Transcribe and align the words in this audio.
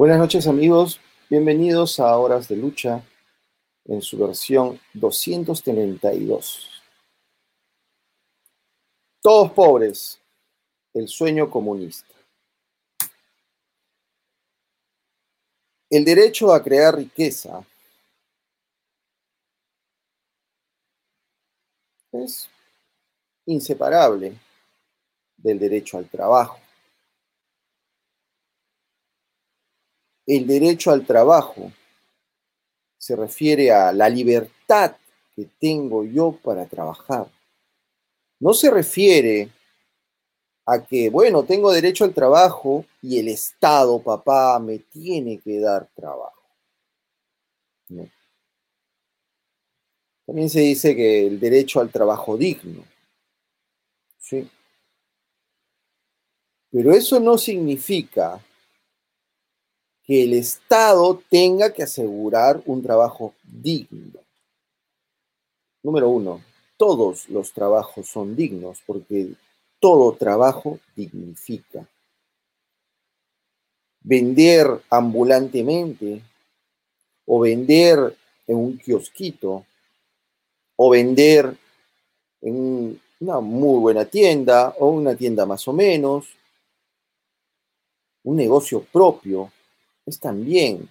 Buenas 0.00 0.18
noches 0.18 0.46
amigos, 0.46 0.98
bienvenidos 1.28 2.00
a 2.00 2.16
Horas 2.16 2.48
de 2.48 2.56
Lucha 2.56 3.02
en 3.84 4.00
su 4.00 4.16
versión 4.16 4.80
232. 4.94 6.82
Todos 9.20 9.52
pobres, 9.52 10.18
el 10.94 11.06
sueño 11.06 11.50
comunista. 11.50 12.14
El 15.90 16.06
derecho 16.06 16.54
a 16.54 16.62
crear 16.62 16.96
riqueza 16.96 17.62
es 22.12 22.48
inseparable 23.44 24.32
del 25.36 25.58
derecho 25.58 25.98
al 25.98 26.08
trabajo. 26.08 26.58
El 30.32 30.46
derecho 30.46 30.92
al 30.92 31.04
trabajo 31.04 31.72
se 32.96 33.16
refiere 33.16 33.72
a 33.72 33.92
la 33.92 34.08
libertad 34.08 34.94
que 35.34 35.48
tengo 35.58 36.04
yo 36.04 36.38
para 36.40 36.66
trabajar. 36.66 37.28
No 38.38 38.54
se 38.54 38.70
refiere 38.70 39.50
a 40.66 40.86
que, 40.86 41.10
bueno, 41.10 41.42
tengo 41.42 41.72
derecho 41.72 42.04
al 42.04 42.14
trabajo 42.14 42.84
y 43.02 43.18
el 43.18 43.26
Estado, 43.26 44.00
papá, 44.00 44.60
me 44.60 44.78
tiene 44.78 45.40
que 45.40 45.58
dar 45.58 45.88
trabajo. 45.96 46.48
También 50.24 50.48
se 50.48 50.60
dice 50.60 50.94
que 50.94 51.26
el 51.26 51.40
derecho 51.40 51.80
al 51.80 51.90
trabajo 51.90 52.36
digno. 52.36 52.84
¿sí? 54.16 54.48
Pero 56.70 56.92
eso 56.92 57.18
no 57.18 57.36
significa 57.36 58.40
que 60.10 60.24
el 60.24 60.32
Estado 60.32 61.22
tenga 61.30 61.72
que 61.72 61.84
asegurar 61.84 62.60
un 62.66 62.82
trabajo 62.82 63.32
digno. 63.44 64.18
Número 65.84 66.08
uno, 66.08 66.42
todos 66.76 67.28
los 67.28 67.52
trabajos 67.52 68.08
son 68.08 68.34
dignos 68.34 68.82
porque 68.84 69.34
todo 69.78 70.16
trabajo 70.16 70.80
dignifica. 70.96 71.86
Vender 74.00 74.82
ambulantemente 74.90 76.22
o 77.24 77.38
vender 77.38 78.16
en 78.48 78.56
un 78.56 78.78
kiosquito 78.78 79.64
o 80.74 80.90
vender 80.90 81.56
en 82.40 83.00
una 83.20 83.38
muy 83.38 83.78
buena 83.78 84.06
tienda 84.06 84.74
o 84.76 84.88
una 84.88 85.14
tienda 85.14 85.46
más 85.46 85.68
o 85.68 85.72
menos, 85.72 86.26
un 88.24 88.34
negocio 88.34 88.84
propio 88.92 89.52
es 90.10 90.20
también 90.20 90.88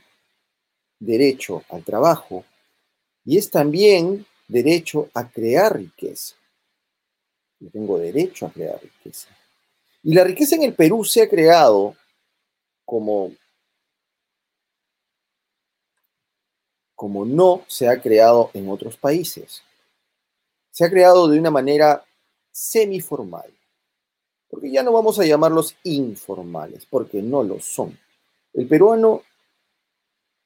derecho 0.97 1.63
al 1.69 1.84
trabajo 1.84 2.44
y 3.24 3.38
es 3.38 3.52
también 3.52 4.25
derecho 4.47 5.09
a 5.13 5.30
crear 5.30 5.78
riqueza. 5.78 6.35
Yo 7.59 7.69
tengo 7.69 8.00
derecho 8.00 8.46
a 8.46 8.52
crear 8.52 8.81
riqueza. 8.81 9.28
Y 10.02 10.13
la 10.13 10.24
riqueza 10.24 10.56
en 10.56 10.63
el 10.63 10.74
Perú 10.74 11.03
se 11.03 11.22
ha 11.22 11.30
creado 11.30 11.96
como, 12.85 13.34
como 16.96 17.25
no 17.25 17.63
se 17.68 17.88
ha 17.88 18.01
creado 18.01 18.50
en 18.53 18.69
otros 18.69 18.97
países. 18.97 19.62
Se 20.72 20.86
ha 20.86 20.90
creado 20.90 21.28
de 21.28 21.38
una 21.38 21.51
manera 21.51 22.03
semiformal. 22.51 23.53
Porque 24.50 24.72
ya 24.72 24.81
no 24.81 24.94
vamos 24.94 25.19
a 25.19 25.25
llamarlos 25.25 25.75
informales, 25.84 26.86
porque 26.86 27.22
no 27.22 27.44
lo 27.44 27.59
son. 27.59 28.00
El 28.54 28.68
peruano 28.68 29.24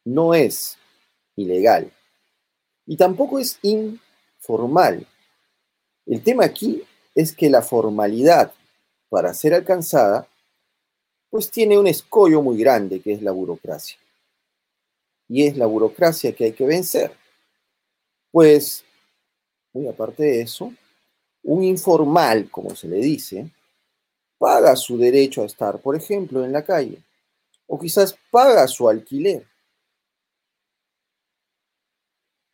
no 0.05 0.33
es 0.33 0.77
ilegal 1.35 1.91
y 2.85 2.97
tampoco 2.97 3.39
es 3.39 3.57
informal. 3.61 5.07
El 6.05 6.21
tema 6.21 6.45
aquí 6.45 6.83
es 7.15 7.35
que 7.35 7.49
la 7.49 7.61
formalidad 7.61 8.53
para 9.09 9.33
ser 9.33 9.53
alcanzada 9.53 10.27
pues 11.29 11.49
tiene 11.49 11.79
un 11.79 11.87
escollo 11.87 12.41
muy 12.41 12.57
grande 12.57 12.99
que 12.99 13.13
es 13.13 13.21
la 13.21 13.31
burocracia. 13.31 13.97
Y 15.27 15.47
es 15.47 15.57
la 15.57 15.65
burocracia 15.65 16.35
que 16.35 16.45
hay 16.45 16.51
que 16.51 16.65
vencer. 16.65 17.11
Pues, 18.29 18.83
muy 19.71 19.87
aparte 19.87 20.23
de 20.23 20.41
eso, 20.41 20.71
un 21.43 21.63
informal, 21.63 22.49
como 22.51 22.75
se 22.75 22.87
le 22.87 22.97
dice, 22.97 23.49
paga 24.37 24.75
su 24.75 24.97
derecho 24.97 25.41
a 25.41 25.45
estar, 25.45 25.79
por 25.79 25.95
ejemplo, 25.95 26.43
en 26.45 26.51
la 26.51 26.63
calle 26.63 27.01
o 27.67 27.79
quizás 27.79 28.17
paga 28.31 28.67
su 28.67 28.87
alquiler. 28.87 29.47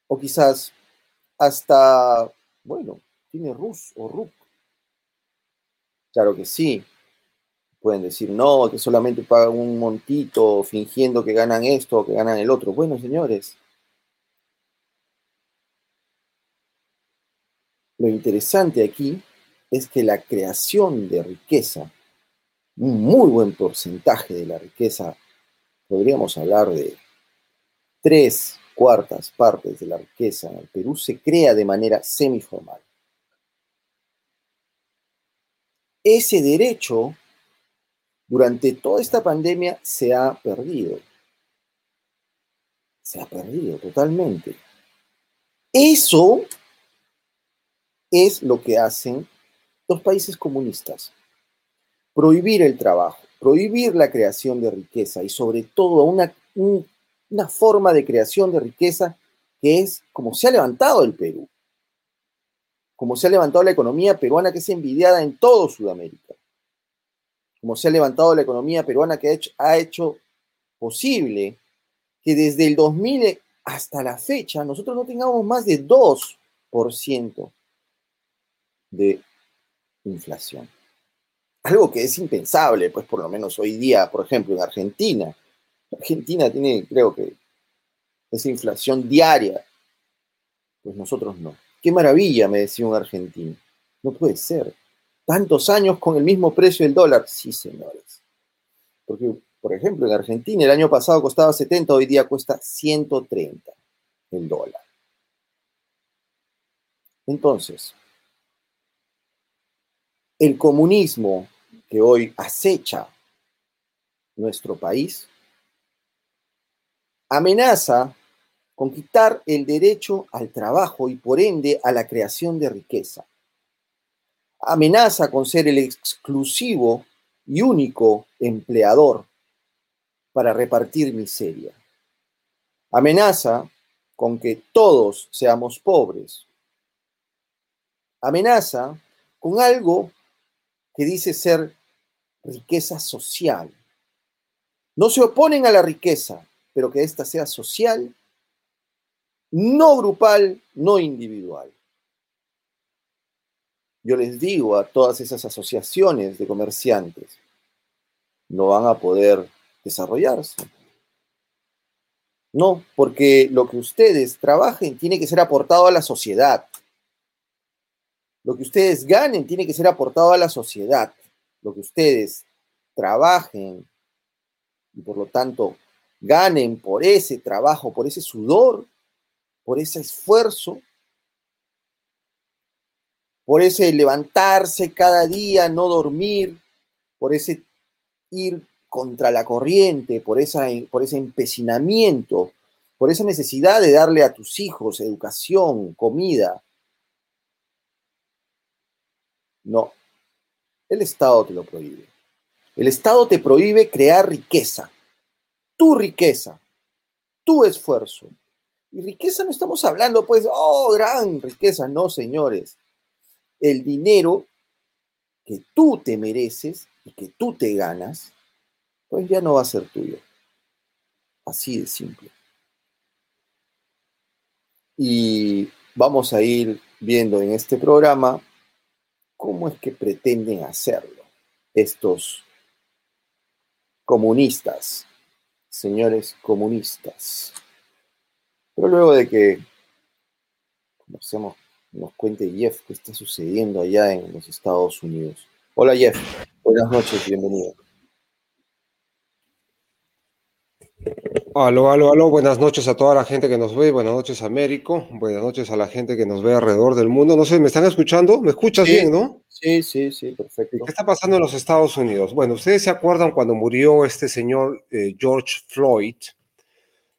O 0.07 0.17
quizás 0.17 0.73
hasta, 1.37 2.31
bueno, 2.63 2.99
tiene 3.31 3.53
RUS 3.53 3.93
o 3.95 4.07
RUC. 4.07 4.31
Claro 6.11 6.35
que 6.35 6.45
sí. 6.45 6.83
Pueden 7.79 8.01
decir, 8.01 8.29
no, 8.29 8.69
que 8.69 8.77
solamente 8.77 9.23
pagan 9.23 9.57
un 9.57 9.79
montito 9.79 10.63
fingiendo 10.63 11.23
que 11.23 11.33
ganan 11.33 11.63
esto 11.63 11.99
o 11.99 12.05
que 12.05 12.13
ganan 12.13 12.37
el 12.37 12.49
otro. 12.49 12.73
Bueno, 12.73 12.97
señores, 12.99 13.57
lo 17.97 18.07
interesante 18.09 18.83
aquí 18.83 19.21
es 19.71 19.87
que 19.87 20.03
la 20.03 20.21
creación 20.21 21.07
de 21.07 21.23
riqueza 21.23 21.91
un 22.79 23.01
muy 23.03 23.29
buen 23.29 23.53
porcentaje 23.53 24.33
de 24.33 24.45
la 24.45 24.57
riqueza, 24.57 25.15
podríamos 25.87 26.37
hablar 26.37 26.69
de 26.69 26.97
tres 28.01 28.57
cuartas 28.73 29.31
partes 29.31 29.79
de 29.79 29.85
la 29.85 29.97
riqueza 29.97 30.49
en 30.49 30.59
el 30.59 30.67
Perú, 30.69 30.95
se 30.95 31.19
crea 31.19 31.53
de 31.53 31.65
manera 31.65 32.01
semiformal. 32.01 32.81
Ese 36.01 36.41
derecho 36.41 37.13
durante 38.25 38.71
toda 38.71 39.01
esta 39.01 39.21
pandemia 39.21 39.77
se 39.83 40.13
ha 40.13 40.33
perdido. 40.33 40.99
Se 43.01 43.19
ha 43.19 43.25
perdido 43.25 43.77
totalmente. 43.79 44.55
Eso 45.73 46.45
es 48.09 48.41
lo 48.41 48.61
que 48.61 48.77
hacen 48.77 49.27
los 49.87 50.01
países 50.01 50.37
comunistas 50.37 51.11
prohibir 52.19 52.61
el 52.61 52.77
trabajo, 52.77 53.17
prohibir 53.39 53.95
la 53.95 54.11
creación 54.11 54.59
de 54.59 54.69
riqueza 54.69 55.23
y 55.23 55.29
sobre 55.29 55.63
todo 55.63 56.03
una, 56.03 56.35
una 56.53 57.47
forma 57.47 57.93
de 57.93 58.03
creación 58.03 58.51
de 58.51 58.59
riqueza 58.59 59.17
que 59.61 59.79
es 59.79 60.03
como 60.11 60.33
se 60.33 60.49
ha 60.49 60.51
levantado 60.51 61.05
el 61.05 61.13
Perú, 61.13 61.47
como 62.97 63.15
se 63.15 63.27
ha 63.27 63.29
levantado 63.29 63.63
la 63.63 63.71
economía 63.71 64.19
peruana 64.19 64.51
que 64.51 64.59
es 64.59 64.67
envidiada 64.67 65.23
en 65.23 65.37
todo 65.37 65.69
Sudamérica, 65.69 66.35
como 67.61 67.77
se 67.77 67.87
ha 67.87 67.91
levantado 67.91 68.35
la 68.35 68.41
economía 68.41 68.85
peruana 68.85 69.15
que 69.15 69.29
ha 69.29 69.31
hecho, 69.31 69.51
ha 69.57 69.77
hecho 69.77 70.17
posible 70.77 71.57
que 72.21 72.35
desde 72.35 72.67
el 72.67 72.75
2000 72.75 73.39
hasta 73.63 74.03
la 74.03 74.17
fecha 74.17 74.65
nosotros 74.65 74.93
no 74.93 75.05
tengamos 75.05 75.45
más 75.45 75.65
de 75.65 75.87
2% 75.87 77.49
de 78.91 79.21
inflación 80.03 80.67
algo 81.63 81.91
que 81.91 82.03
es 82.03 82.17
impensable, 82.17 82.89
pues 82.89 83.05
por 83.05 83.21
lo 83.21 83.29
menos 83.29 83.59
hoy 83.59 83.77
día, 83.77 84.09
por 84.09 84.25
ejemplo, 84.25 84.55
en 84.55 84.61
Argentina. 84.61 85.35
Argentina 85.91 86.49
tiene, 86.49 86.85
creo 86.87 87.13
que, 87.13 87.33
esa 88.31 88.49
inflación 88.49 89.09
diaria, 89.09 89.65
pues 90.83 90.95
nosotros 90.95 91.37
no. 91.39 91.55
Qué 91.81 91.91
maravilla, 91.91 92.47
me 92.47 92.59
decía 92.59 92.85
un 92.85 92.95
argentino. 92.95 93.55
No 94.03 94.11
puede 94.11 94.35
ser. 94.35 94.73
Tantos 95.25 95.69
años 95.69 95.97
con 95.99 96.15
el 96.15 96.23
mismo 96.23 96.53
precio 96.53 96.85
del 96.85 96.93
dólar. 96.93 97.25
Sí, 97.27 97.51
señores. 97.51 98.21
Porque, 99.05 99.33
por 99.59 99.73
ejemplo, 99.73 100.05
en 100.05 100.13
Argentina 100.13 100.63
el 100.65 100.71
año 100.71 100.89
pasado 100.89 101.21
costaba 101.21 101.51
70, 101.53 101.93
hoy 101.93 102.05
día 102.05 102.27
cuesta 102.27 102.59
130 102.61 103.71
el 104.31 104.47
dólar. 104.47 104.81
Entonces, 107.25 107.93
el 110.39 110.57
comunismo 110.57 111.47
que 111.89 112.01
hoy 112.01 112.33
acecha 112.37 113.07
nuestro 114.37 114.75
país 114.77 115.27
amenaza 117.29 118.15
con 118.73 118.91
quitar 118.91 119.43
el 119.45 119.65
derecho 119.65 120.25
al 120.31 120.49
trabajo 120.49 121.09
y 121.09 121.15
por 121.15 121.39
ende 121.39 121.79
a 121.83 121.91
la 121.91 122.07
creación 122.07 122.57
de 122.57 122.69
riqueza. 122.69 123.25
Amenaza 124.61 125.29
con 125.29 125.45
ser 125.45 125.67
el 125.67 125.77
exclusivo 125.77 127.05
y 127.45 127.61
único 127.61 128.25
empleador 128.39 129.25
para 130.31 130.53
repartir 130.53 131.13
miseria. 131.13 131.73
Amenaza 132.91 133.69
con 134.15 134.39
que 134.39 134.63
todos 134.71 135.27
seamos 135.31 135.79
pobres. 135.79 136.45
Amenaza 138.21 138.97
con 139.39 139.59
algo 139.59 140.11
que 140.99 141.05
dice 141.05 141.33
ser 141.33 141.73
riqueza 142.43 142.99
social. 142.99 143.73
No 144.97 145.09
se 145.09 145.21
oponen 145.21 145.65
a 145.65 145.71
la 145.71 145.81
riqueza, 145.81 146.45
pero 146.73 146.91
que 146.91 147.01
ésta 147.01 147.23
sea 147.23 147.45
social, 147.45 148.13
no 149.49 149.95
grupal, 149.95 150.61
no 150.73 150.99
individual. 150.99 151.71
Yo 154.03 154.17
les 154.17 154.41
digo 154.41 154.75
a 154.75 154.85
todas 154.85 155.21
esas 155.21 155.45
asociaciones 155.45 156.37
de 156.37 156.45
comerciantes, 156.45 157.37
no 158.49 158.67
van 158.67 158.85
a 158.85 158.99
poder 158.99 159.49
desarrollarse. 159.85 160.69
No, 162.51 162.83
porque 162.97 163.47
lo 163.49 163.69
que 163.69 163.77
ustedes 163.77 164.37
trabajen 164.37 164.97
tiene 164.97 165.17
que 165.17 165.27
ser 165.27 165.39
aportado 165.39 165.87
a 165.87 165.91
la 165.91 166.01
sociedad. 166.01 166.65
Lo 168.49 168.57
que 168.57 168.63
ustedes 168.63 169.05
ganen 169.05 169.45
tiene 169.45 169.67
que 169.67 169.75
ser 169.75 169.85
aportado 169.85 170.33
a 170.33 170.37
la 170.39 170.49
sociedad. 170.49 171.13
Lo 171.61 171.71
que 171.71 171.81
ustedes 171.81 172.47
trabajen 172.95 173.87
y 174.91 175.03
por 175.03 175.17
lo 175.17 175.27
tanto 175.27 175.77
ganen 176.19 176.79
por 176.79 177.03
ese 177.03 177.37
trabajo, 177.37 177.93
por 177.93 178.07
ese 178.07 178.21
sudor, 178.21 178.87
por 179.63 179.77
ese 179.77 179.99
esfuerzo, 179.99 180.81
por 183.45 183.61
ese 183.61 183.93
levantarse 183.93 184.95
cada 184.95 185.27
día, 185.27 185.69
no 185.69 185.87
dormir, 185.87 186.57
por 187.19 187.35
ese 187.35 187.61
ir 188.31 188.65
contra 188.87 189.29
la 189.29 189.45
corriente, 189.45 190.21
por, 190.21 190.41
esa, 190.41 190.65
por 190.89 191.03
ese 191.03 191.17
empecinamiento, 191.17 192.51
por 192.97 193.11
esa 193.11 193.23
necesidad 193.23 193.79
de 193.79 193.91
darle 193.91 194.23
a 194.23 194.33
tus 194.33 194.59
hijos 194.59 195.01
educación, 195.01 195.93
comida. 195.93 196.63
No, 199.69 199.93
el 200.89 201.01
Estado 201.01 201.45
te 201.45 201.53
lo 201.53 201.63
prohíbe. 201.63 202.07
El 202.75 202.87
Estado 202.87 203.27
te 203.27 203.39
prohíbe 203.39 203.89
crear 203.89 204.27
riqueza, 204.27 204.89
tu 205.75 205.95
riqueza, 205.95 206.59
tu 207.43 207.63
esfuerzo. 207.65 208.29
Y 208.91 209.01
riqueza 209.01 209.43
no 209.43 209.51
estamos 209.51 209.85
hablando, 209.85 210.25
pues, 210.25 210.47
oh, 210.51 210.91
gran 210.93 211.41
riqueza, 211.41 211.87
no, 211.87 212.09
señores. 212.09 212.77
El 213.59 213.83
dinero 213.83 214.47
que 215.45 215.61
tú 215.73 216.01
te 216.03 216.17
mereces 216.17 216.87
y 217.03 217.11
que 217.11 217.27
tú 217.37 217.53
te 217.53 217.73
ganas 217.73 218.33
pues 219.09 219.27
ya 219.27 219.41
no 219.41 219.55
va 219.55 219.61
a 219.63 219.65
ser 219.65 219.89
tuyo. 219.89 220.19
Así 221.45 221.81
de 221.81 221.87
simple. 221.87 222.29
Y 224.95 225.69
vamos 225.95 226.31
a 226.33 226.41
ir 226.41 226.79
viendo 226.99 227.41
en 227.41 227.51
este 227.51 227.77
programa 227.77 228.39
cómo 229.39 229.69
es 229.69 229.79
que 229.79 229.93
pretenden 229.93 230.65
hacerlo 230.65 231.23
estos 231.73 232.43
comunistas, 234.03 235.07
señores 235.69 236.35
comunistas. 236.41 237.53
Pero 238.75 238.89
luego 238.89 239.13
de 239.13 239.29
que 239.29 239.59
conocemos, 240.97 241.55
nos 241.93 242.13
cuente 242.15 242.51
Jeff 242.51 242.81
qué 242.85 242.91
está 242.91 243.13
sucediendo 243.13 243.79
allá 243.79 244.11
en 244.11 244.33
los 244.33 244.45
Estados 244.49 245.01
Unidos. 245.01 245.47
Hola 245.73 245.95
Jeff, 245.95 246.17
buenas 246.61 246.91
noches, 246.91 247.25
bienvenido. 247.25 247.75
Aló, 251.61 251.91
aló, 251.91 252.13
aló, 252.13 252.29
buenas 252.29 252.57
noches 252.57 252.87
a 252.87 252.95
toda 252.95 253.13
la 253.13 253.25
gente 253.25 253.49
que 253.49 253.57
nos 253.57 253.75
ve, 253.75 253.91
buenas 253.91 254.13
noches 254.13 254.41
Américo, 254.43 255.09
buenas 255.11 255.43
noches 255.43 255.69
a 255.69 255.75
la 255.75 255.87
gente 255.87 256.15
que 256.15 256.25
nos 256.25 256.41
ve 256.41 256.53
alrededor 256.53 256.95
del 256.95 257.09
mundo. 257.09 257.35
No 257.35 257.43
sé, 257.43 257.59
¿me 257.59 257.67
están 257.67 257.83
escuchando? 257.83 258.39
¿Me 258.39 258.51
escuchas 258.51 258.87
bien, 258.87 259.11
no? 259.11 259.43
Sí, 259.49 259.83
sí, 259.83 260.09
sí, 260.13 260.31
perfecto. 260.31 260.77
¿Qué 260.85 260.89
está 260.89 261.05
pasando 261.05 261.35
en 261.35 261.41
los 261.41 261.53
Estados 261.53 261.97
Unidos? 261.97 262.33
Bueno, 262.33 262.53
ustedes 262.53 262.83
se 262.83 262.89
acuerdan 262.89 263.31
cuando 263.31 263.55
murió 263.55 264.05
este 264.05 264.29
señor 264.29 264.85
eh, 264.89 265.17
George 265.19 265.55
Floyd 265.67 266.15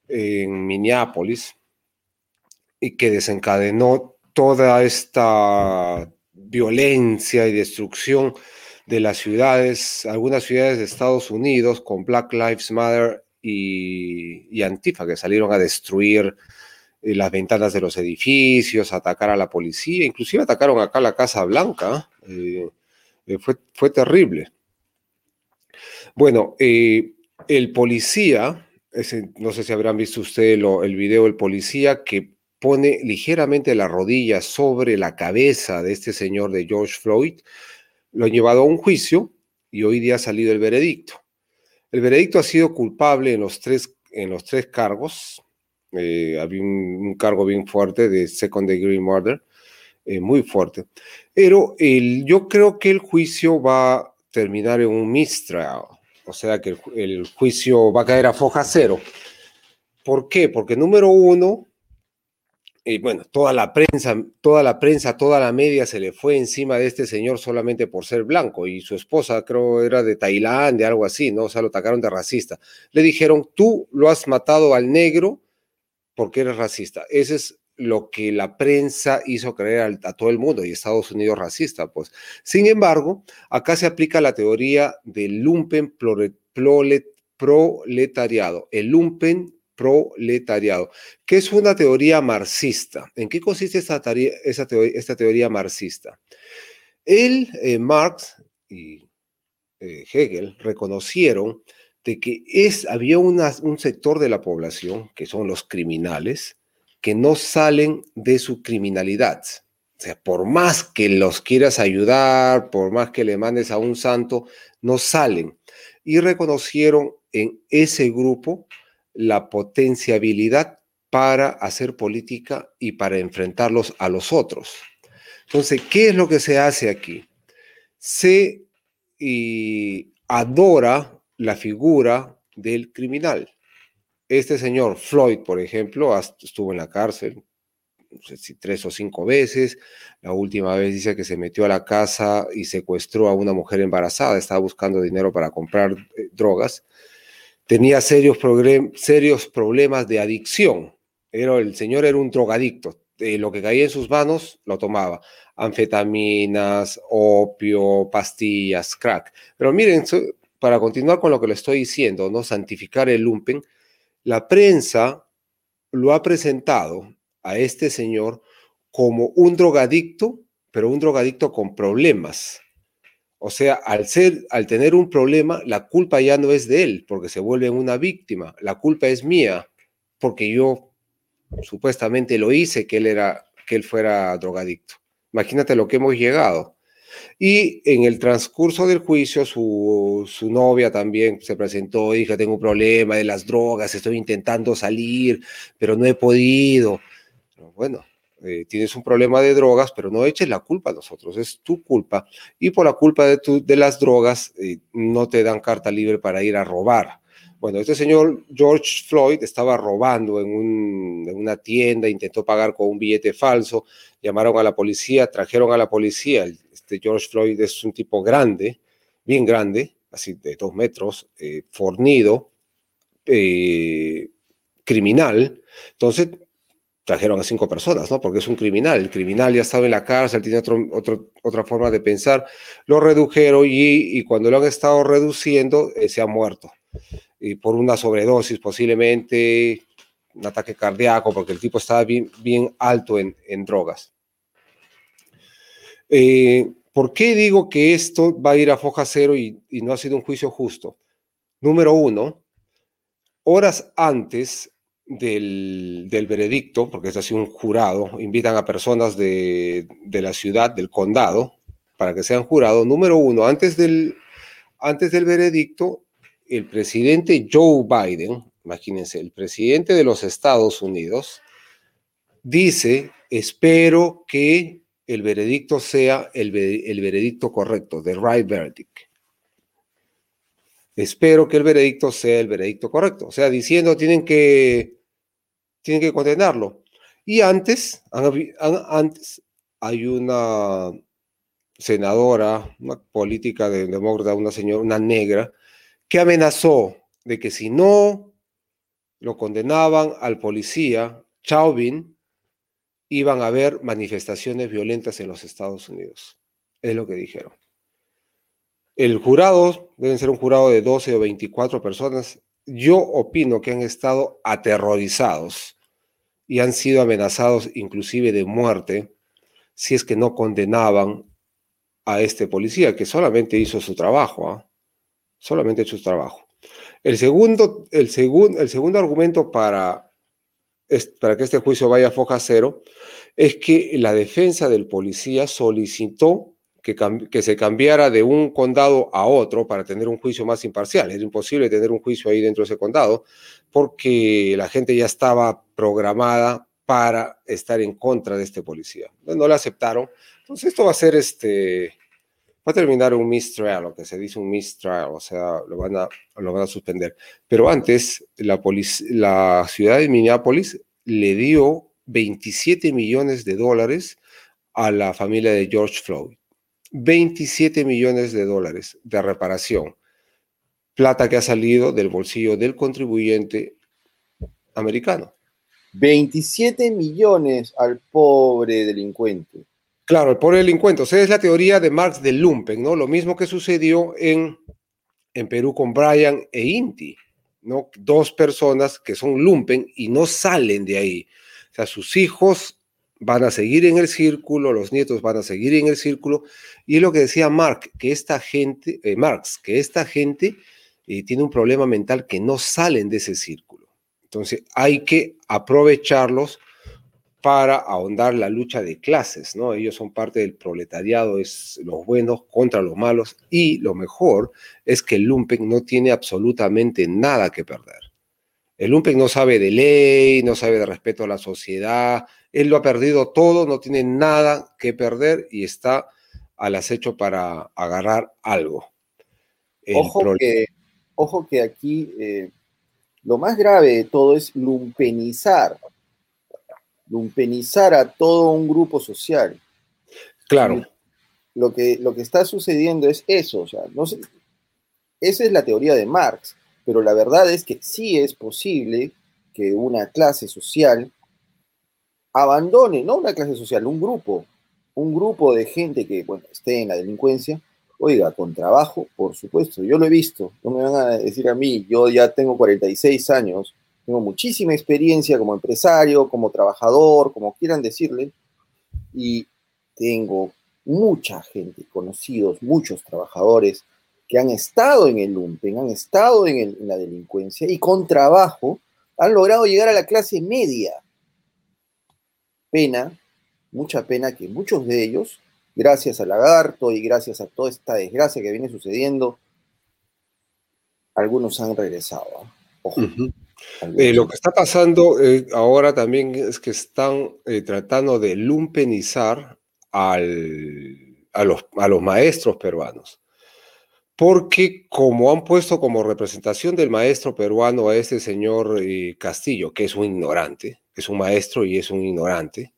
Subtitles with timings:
[0.09, 1.55] en Minneapolis
[2.81, 8.33] y que desencadenó toda esta violencia y destrucción
[8.87, 15.17] de las ciudades, algunas ciudades de Estados Unidos con Black Lives Matter y, Antifa, que
[15.17, 16.37] salieron a destruir
[17.03, 21.45] eh, las ventanas de los edificios, atacar a la policía, inclusive atacaron acá la Casa
[21.45, 22.11] Blanca.
[22.29, 22.69] Eh,
[23.27, 24.53] eh, fue, fue, terrible.
[26.15, 28.67] Bueno, el policía,
[29.39, 34.43] no sé si habrán visto ustedes el video, el policía que pone ligeramente la rodilla
[34.43, 37.41] sobre la cabeza de este señor de George Floyd,
[38.13, 39.33] lo han llevado a un juicio
[39.71, 41.15] y hoy día ha salido el veredicto.
[41.93, 45.43] El veredicto ha sido culpable en los tres, en los tres cargos.
[45.93, 49.43] Eh, había un, cargo bien fuerte de second degree murder,
[50.05, 50.87] eh, muy fuerte.
[51.35, 55.83] Pero el, yo creo que el juicio va a terminar en un mistrial,
[56.25, 59.01] o sea que el, el juicio va a caer a foja cero.
[60.05, 60.49] ¿Por qué?
[60.49, 61.67] Porque número uno,
[62.91, 66.79] y bueno, toda la prensa, toda la prensa, toda la media se le fue encima
[66.79, 71.05] de este señor solamente por ser blanco y su esposa creo era de Tailandia, algo
[71.05, 71.45] así, ¿no?
[71.45, 72.59] O sea, lo atacaron de racista.
[72.93, 75.41] Le dijeron, tú lo has matado al negro
[76.15, 77.05] porque eres racista.
[77.09, 81.39] Ese es lo que la prensa hizo creer a, todo el mundo y Estados Unidos
[81.39, 82.13] racista, pues.
[82.43, 85.95] Sin embargo, acá se aplica la teoría del lumpen
[87.35, 88.69] proletariado.
[88.71, 90.91] El lumpen proletariado,
[91.25, 93.11] que es una teoría marxista.
[93.17, 94.03] ¿En qué consiste esta,
[95.17, 96.21] teoría, marxista?
[97.03, 98.35] Él, eh, Marx
[98.69, 99.09] y
[99.81, 101.63] eh, Hegel reconocieron
[102.05, 106.59] de que es, había un sector de la población, que son los criminales,
[107.01, 109.41] que no salen de su criminalidad.
[109.99, 113.97] O sea, por más que los quieras ayudar, por más que le mandes a un
[113.97, 114.47] santo,
[114.83, 115.59] no salen.
[116.05, 118.67] Y reconocieron en ese grupo
[119.15, 124.77] la potenciabilidad para hacer política y para enfrentarlos a los otros.
[125.47, 127.29] Entonces, ¿qué es lo que se hace aquí?
[127.99, 128.63] Se
[130.29, 133.51] adora la figura del criminal.
[134.29, 137.43] Este señor Floyd, por ejemplo, estuvo en la cárcel,
[138.61, 139.77] tres o cinco veces.
[140.21, 143.81] La última vez dice que se metió a la casa y secuestró a una mujer
[143.81, 146.85] embarazada, estaba buscando dinero para comprar eh, drogas
[147.71, 148.37] tenía serios,
[149.47, 150.93] problemas de adicción.
[151.31, 152.99] El señor era un drogadicto.
[153.17, 155.21] lo que caía en sus manos lo tomaba.
[155.55, 159.33] Anfetaminas, opio, pastillas, crack.
[159.57, 160.05] Pero miren,
[160.59, 162.43] para continuar con lo que le estoy diciendo, ¿no?
[162.43, 163.63] Santificar el lumpen,
[164.25, 165.25] la prensa
[165.93, 168.43] lo ha presentado a este señor
[168.91, 170.41] como un drogadicto,
[170.73, 172.61] pero un drogadicto con problemas.
[173.43, 177.07] O sea, al, ser, al tener un problema, la culpa ya no es de él,
[177.09, 178.55] porque se vuelve una víctima.
[178.61, 179.67] La culpa es mía,
[180.19, 180.93] porque yo
[181.63, 184.97] supuestamente lo hice que él, era, que él fuera drogadicto.
[185.33, 186.77] Imagínate lo que hemos llegado.
[187.39, 192.61] Y en el transcurso del juicio, su, su, novia también se presentó dijo, tengo un
[192.61, 195.41] problema de las drogas, estoy intentando salir,
[195.79, 197.01] pero no he podido.
[197.75, 198.05] Bueno,
[198.43, 201.83] eh, tienes un problema de drogas, pero no eches la culpa a nosotros, es tu
[201.83, 202.27] culpa.
[202.59, 206.19] Y por la culpa de, tu, de las drogas, eh, no te dan carta libre
[206.19, 207.21] para ir a robar.
[207.59, 212.89] Bueno, este señor George Floyd estaba robando en, un, en, una tienda, intentó pagar con
[212.89, 213.85] un billete falso,
[214.23, 216.47] llamaron a la policía, trajeron a la policía.
[216.73, 218.81] Este George Floyd es un tipo grande,
[219.25, 222.49] bien grande, así de dos metros, eh, fornido,
[224.85, 225.63] criminal.
[225.93, 226.29] Entonces
[227.05, 228.21] trajeron a cinco personas, ¿no?
[228.21, 229.01] Porque es un criminal.
[229.01, 232.47] El criminal ya estaba en la cárcel, tiene otro, otra forma de pensar.
[232.87, 236.71] Lo redujeron y, y cuando lo han estado reduciendo, eh, se ha muerto
[237.39, 239.83] y por una sobredosis posiblemente,
[240.35, 244.13] un ataque cardíaco, porque el tipo estaba bien, bien alto en, en drogas.
[246.09, 249.93] Eh, ¿Por qué digo que esto va a ir a foja cero y, y no
[249.93, 250.99] ha sido un juicio justo?
[251.61, 252.43] Número uno,
[253.45, 254.71] horas antes
[255.11, 260.71] del, del, veredicto, porque es así un jurado, invitan a personas de, de, la ciudad,
[260.71, 261.55] del condado,
[261.97, 262.87] para que sean jurados.
[262.87, 264.15] Número uno, antes del,
[264.79, 266.05] antes del veredicto,
[266.49, 271.43] el presidente Joe Biden, imagínense, el presidente de los Estados Unidos,
[272.45, 278.97] dice, espero que el veredicto sea el, el veredicto correcto, the right verdict.
[280.95, 283.27] Espero que el veredicto sea el veredicto correcto.
[283.27, 285.00] O sea, diciendo, tienen que,
[285.83, 286.83] tienen que condenarlo.
[287.25, 289.43] Y antes, antes
[289.81, 290.91] hay una
[291.79, 295.53] senadora, una política de demócrata, una señora, una negra,
[296.09, 298.35] que amenazó de que si no
[299.21, 302.17] lo condenaban al policía Chauvin,
[303.09, 306.39] iban a haber manifestaciones violentas en los Estados Unidos.
[306.83, 307.53] Es lo que dijeron.
[308.97, 313.83] El jurado, deben ser un jurado de 12 o 24 personas, yo opino que han
[313.83, 315.77] estado aterrorizados
[316.47, 319.15] y han sido amenazados inclusive de muerte
[319.75, 321.25] si es que no condenaban
[322.05, 324.59] a este policía que solamente hizo su trabajo.
[324.59, 324.71] ¿eh?
[325.41, 326.47] solamente hecho su trabajo.
[327.03, 328.11] El segundo, el,
[328.59, 330.13] el segundo argumento para,
[331.21, 332.83] para que este juicio vaya a foja cero
[333.37, 336.50] es que la defensa del policía solicitó
[336.83, 336.97] que,
[337.31, 341.11] que, se cambiara de un condado a otro para tener un juicio más imparcial.
[341.11, 343.25] Era imposible tener un juicio ahí dentro de ese condado
[343.71, 349.11] porque la gente ya estaba programada para estar en contra de este policía.
[349.23, 350.09] No le aceptaron.
[350.41, 351.95] Entonces esto va a ser este,
[352.67, 355.97] va a terminar un mistrial, lo que se dice un mistrial, o sea, lo van
[355.97, 357.17] a, lo van a suspender.
[357.47, 358.61] Pero antes, la,
[359.11, 364.19] la ciudad de Minneapolis le dio 27 millones de dólares
[364.75, 366.37] a la familia de George Floyd.
[366.91, 369.97] 27 millones de dólares de reparación.
[370.95, 373.77] Plata que ha salido del bolsillo del contribuyente
[374.75, 375.35] americano.
[375.93, 379.65] 27 millones al pobre delincuente.
[380.05, 381.03] Claro, el pobre delincuente.
[381.03, 382.97] O sea, es la teoría de Marx del Lumpen, ¿no?
[382.97, 384.59] Lo mismo que sucedió en,
[385.35, 387.17] en Perú con Brian e Inti,
[387.63, 387.91] ¿no?
[387.97, 391.27] Dos personas que son Lumpen y no salen de ahí.
[391.71, 392.80] O sea, sus hijos
[393.21, 396.43] van a seguir en el círculo, los nietos van a seguir en el círculo.
[396.87, 400.57] Y es lo que decía Marx, que esta gente, eh, Marx, que esta gente
[401.07, 403.89] eh, tiene un problema mental que no salen de ese círculo.
[404.25, 406.59] Entonces, hay que aprovecharlos
[407.43, 409.73] para ahondar la lucha de clases, ¿no?
[409.73, 414.53] Ellos son parte del proletariado, es los buenos contra los malos y lo mejor
[414.85, 418.13] es que el lumpen no tiene absolutamente nada que perder.
[418.77, 422.77] El lumpen no sabe de ley, no sabe de respeto a la sociedad, él lo
[422.77, 426.09] ha perdido todo, no tiene nada que perder y está
[426.57, 428.87] al acecho para agarrar algo.
[429.95, 430.67] Ojo que,
[431.15, 432.51] ojo que, aquí eh,
[433.23, 435.79] lo más grave de todo es lumpenizar
[437.11, 439.61] lumpenizar a todo un grupo social.
[440.49, 440.83] Claro.
[441.55, 444.05] Lo que, lo que está sucediendo es eso, o sea, no
[445.21, 449.13] esa es la teoría de Marx, pero la verdad es que sí es posible
[449.53, 451.13] que una clase social
[452.33, 454.45] abandone, no una clase social, un grupo,
[454.95, 457.61] un grupo de gente que esté en la delincuencia,
[457.99, 461.55] oiga, con trabajo, por supuesto, yo lo he visto, no me van a decir a
[461.55, 463.75] mí, yo ya tengo 46 años,
[464.07, 468.31] tengo muchísima experiencia como empresario, como trabajador, como quieran decirle,
[469.13, 469.47] y
[469.95, 470.53] tengo
[470.85, 473.85] mucha gente, conocidos, muchos trabajadores
[474.27, 478.79] que han estado en el lumpen, han estado en la delincuencia y con trabajo
[479.19, 480.93] han logrado llegar a la clase media.
[482.71, 483.13] Pena,
[483.73, 485.41] mucha pena que muchos de ellos,
[485.75, 489.39] gracias al lagarto y gracias a toda esta desgracia que viene sucediendo,
[491.15, 492.27] algunos han regresado.
[493.99, 499.59] Eh, lo que está pasando eh, ahora también es que están eh, tratando de lumpenizar
[499.93, 503.21] al, a, los, a los maestros peruanos.
[504.17, 508.79] Porque como han puesto como representación del maestro peruano a este señor
[509.19, 512.73] Castillo, que es un ignorante, es un maestro y es un ignorante,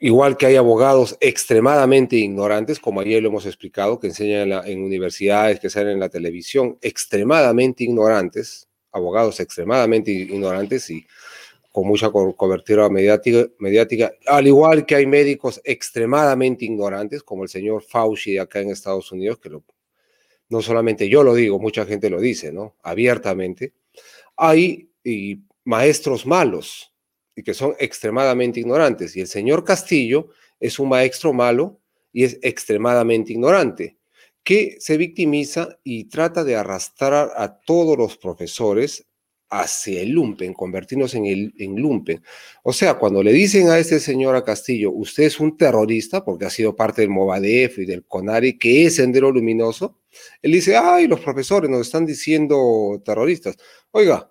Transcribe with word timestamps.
igual 0.00 0.36
que 0.36 0.46
hay 0.46 0.56
abogados 0.56 1.16
extremadamente 1.20 2.16
ignorantes, 2.16 2.80
como 2.80 3.00
ayer 3.00 3.22
lo 3.22 3.28
hemos 3.28 3.46
explicado, 3.46 3.98
que 3.98 4.08
enseñan 4.08 4.52
en, 4.66 4.82
universidades, 4.82 5.60
que 5.60 5.70
salen 5.70 5.94
en 5.94 6.00
la 6.00 6.08
televisión, 6.08 6.78
extremadamente 6.82 7.84
ignorantes, 7.84 8.68
abogados 8.92 9.38
extremadamente 9.38 10.10
ignorantes 10.10 10.90
y 10.90 11.06
con 11.70 11.86
mucha 11.86 12.10
cobertura 12.10 12.88
mediática, 12.88 13.46
mediática, 13.60 14.12
al 14.26 14.48
igual 14.48 14.84
que 14.84 14.96
hay 14.96 15.06
médicos 15.06 15.60
extremadamente 15.62 16.64
ignorantes, 16.64 17.22
como 17.22 17.44
el 17.44 17.48
señor 17.48 17.82
Fauci 17.82 18.32
de 18.32 18.40
acá 18.40 18.60
en 18.60 18.70
Estados 18.70 19.12
Unidos, 19.12 19.38
que 19.38 19.50
no 20.48 20.62
solamente 20.62 21.08
yo 21.08 21.22
lo 21.22 21.32
digo, 21.34 21.60
mucha 21.60 21.86
gente 21.86 22.10
lo 22.10 22.20
dice, 22.20 22.50
¿no? 22.50 22.74
Abiertamente. 22.82 23.74
Hay 24.36 24.90
y 25.04 25.38
maestros 25.70 26.26
malos 26.26 26.92
y 27.34 27.42
que 27.42 27.54
son 27.54 27.74
extremadamente 27.78 28.60
ignorantes. 28.60 29.16
Y 29.16 29.20
el 29.20 29.28
señor 29.28 29.64
Castillo 29.64 30.28
es 30.58 30.78
un 30.78 30.88
maestro 30.88 31.32
malo 31.32 31.80
y 32.12 32.24
es 32.24 32.38
extremadamente 32.42 33.32
ignorante 33.32 33.96
que 34.42 34.76
se 34.80 34.96
victimiza 34.96 35.78
y 35.84 36.04
trata 36.04 36.44
de 36.44 36.56
arrastrar 36.56 37.30
a 37.36 37.60
todos 37.60 37.96
los 37.96 38.16
profesores 38.16 39.06
hacia 39.50 40.00
el 40.00 40.10
lumpen, 40.10 40.54
convertirnos 40.54 41.14
en, 41.14 41.26
el, 41.26 41.52
en 41.58 41.76
lumpen. 41.76 42.22
O 42.62 42.72
sea, 42.72 42.94
cuando 42.94 43.22
le 43.22 43.32
dicen 43.32 43.68
a 43.68 43.78
este 43.78 44.00
señor 44.00 44.42
Castillo, 44.44 44.90
usted 44.92 45.24
es 45.24 45.40
un 45.40 45.56
terrorista 45.56 46.24
porque 46.24 46.46
ha 46.46 46.50
sido 46.50 46.74
parte 46.74 47.02
del 47.02 47.10
Movadef 47.10 47.78
y 47.78 47.84
del 47.84 48.04
CONARI, 48.04 48.58
que 48.58 48.86
es 48.86 48.96
Sendero 48.96 49.30
Luminoso, 49.30 49.98
él 50.42 50.52
dice, 50.52 50.76
ay, 50.76 51.06
los 51.06 51.20
profesores 51.20 51.70
nos 51.70 51.82
están 51.82 52.06
diciendo 52.06 53.00
terroristas. 53.04 53.56
Oiga, 53.90 54.30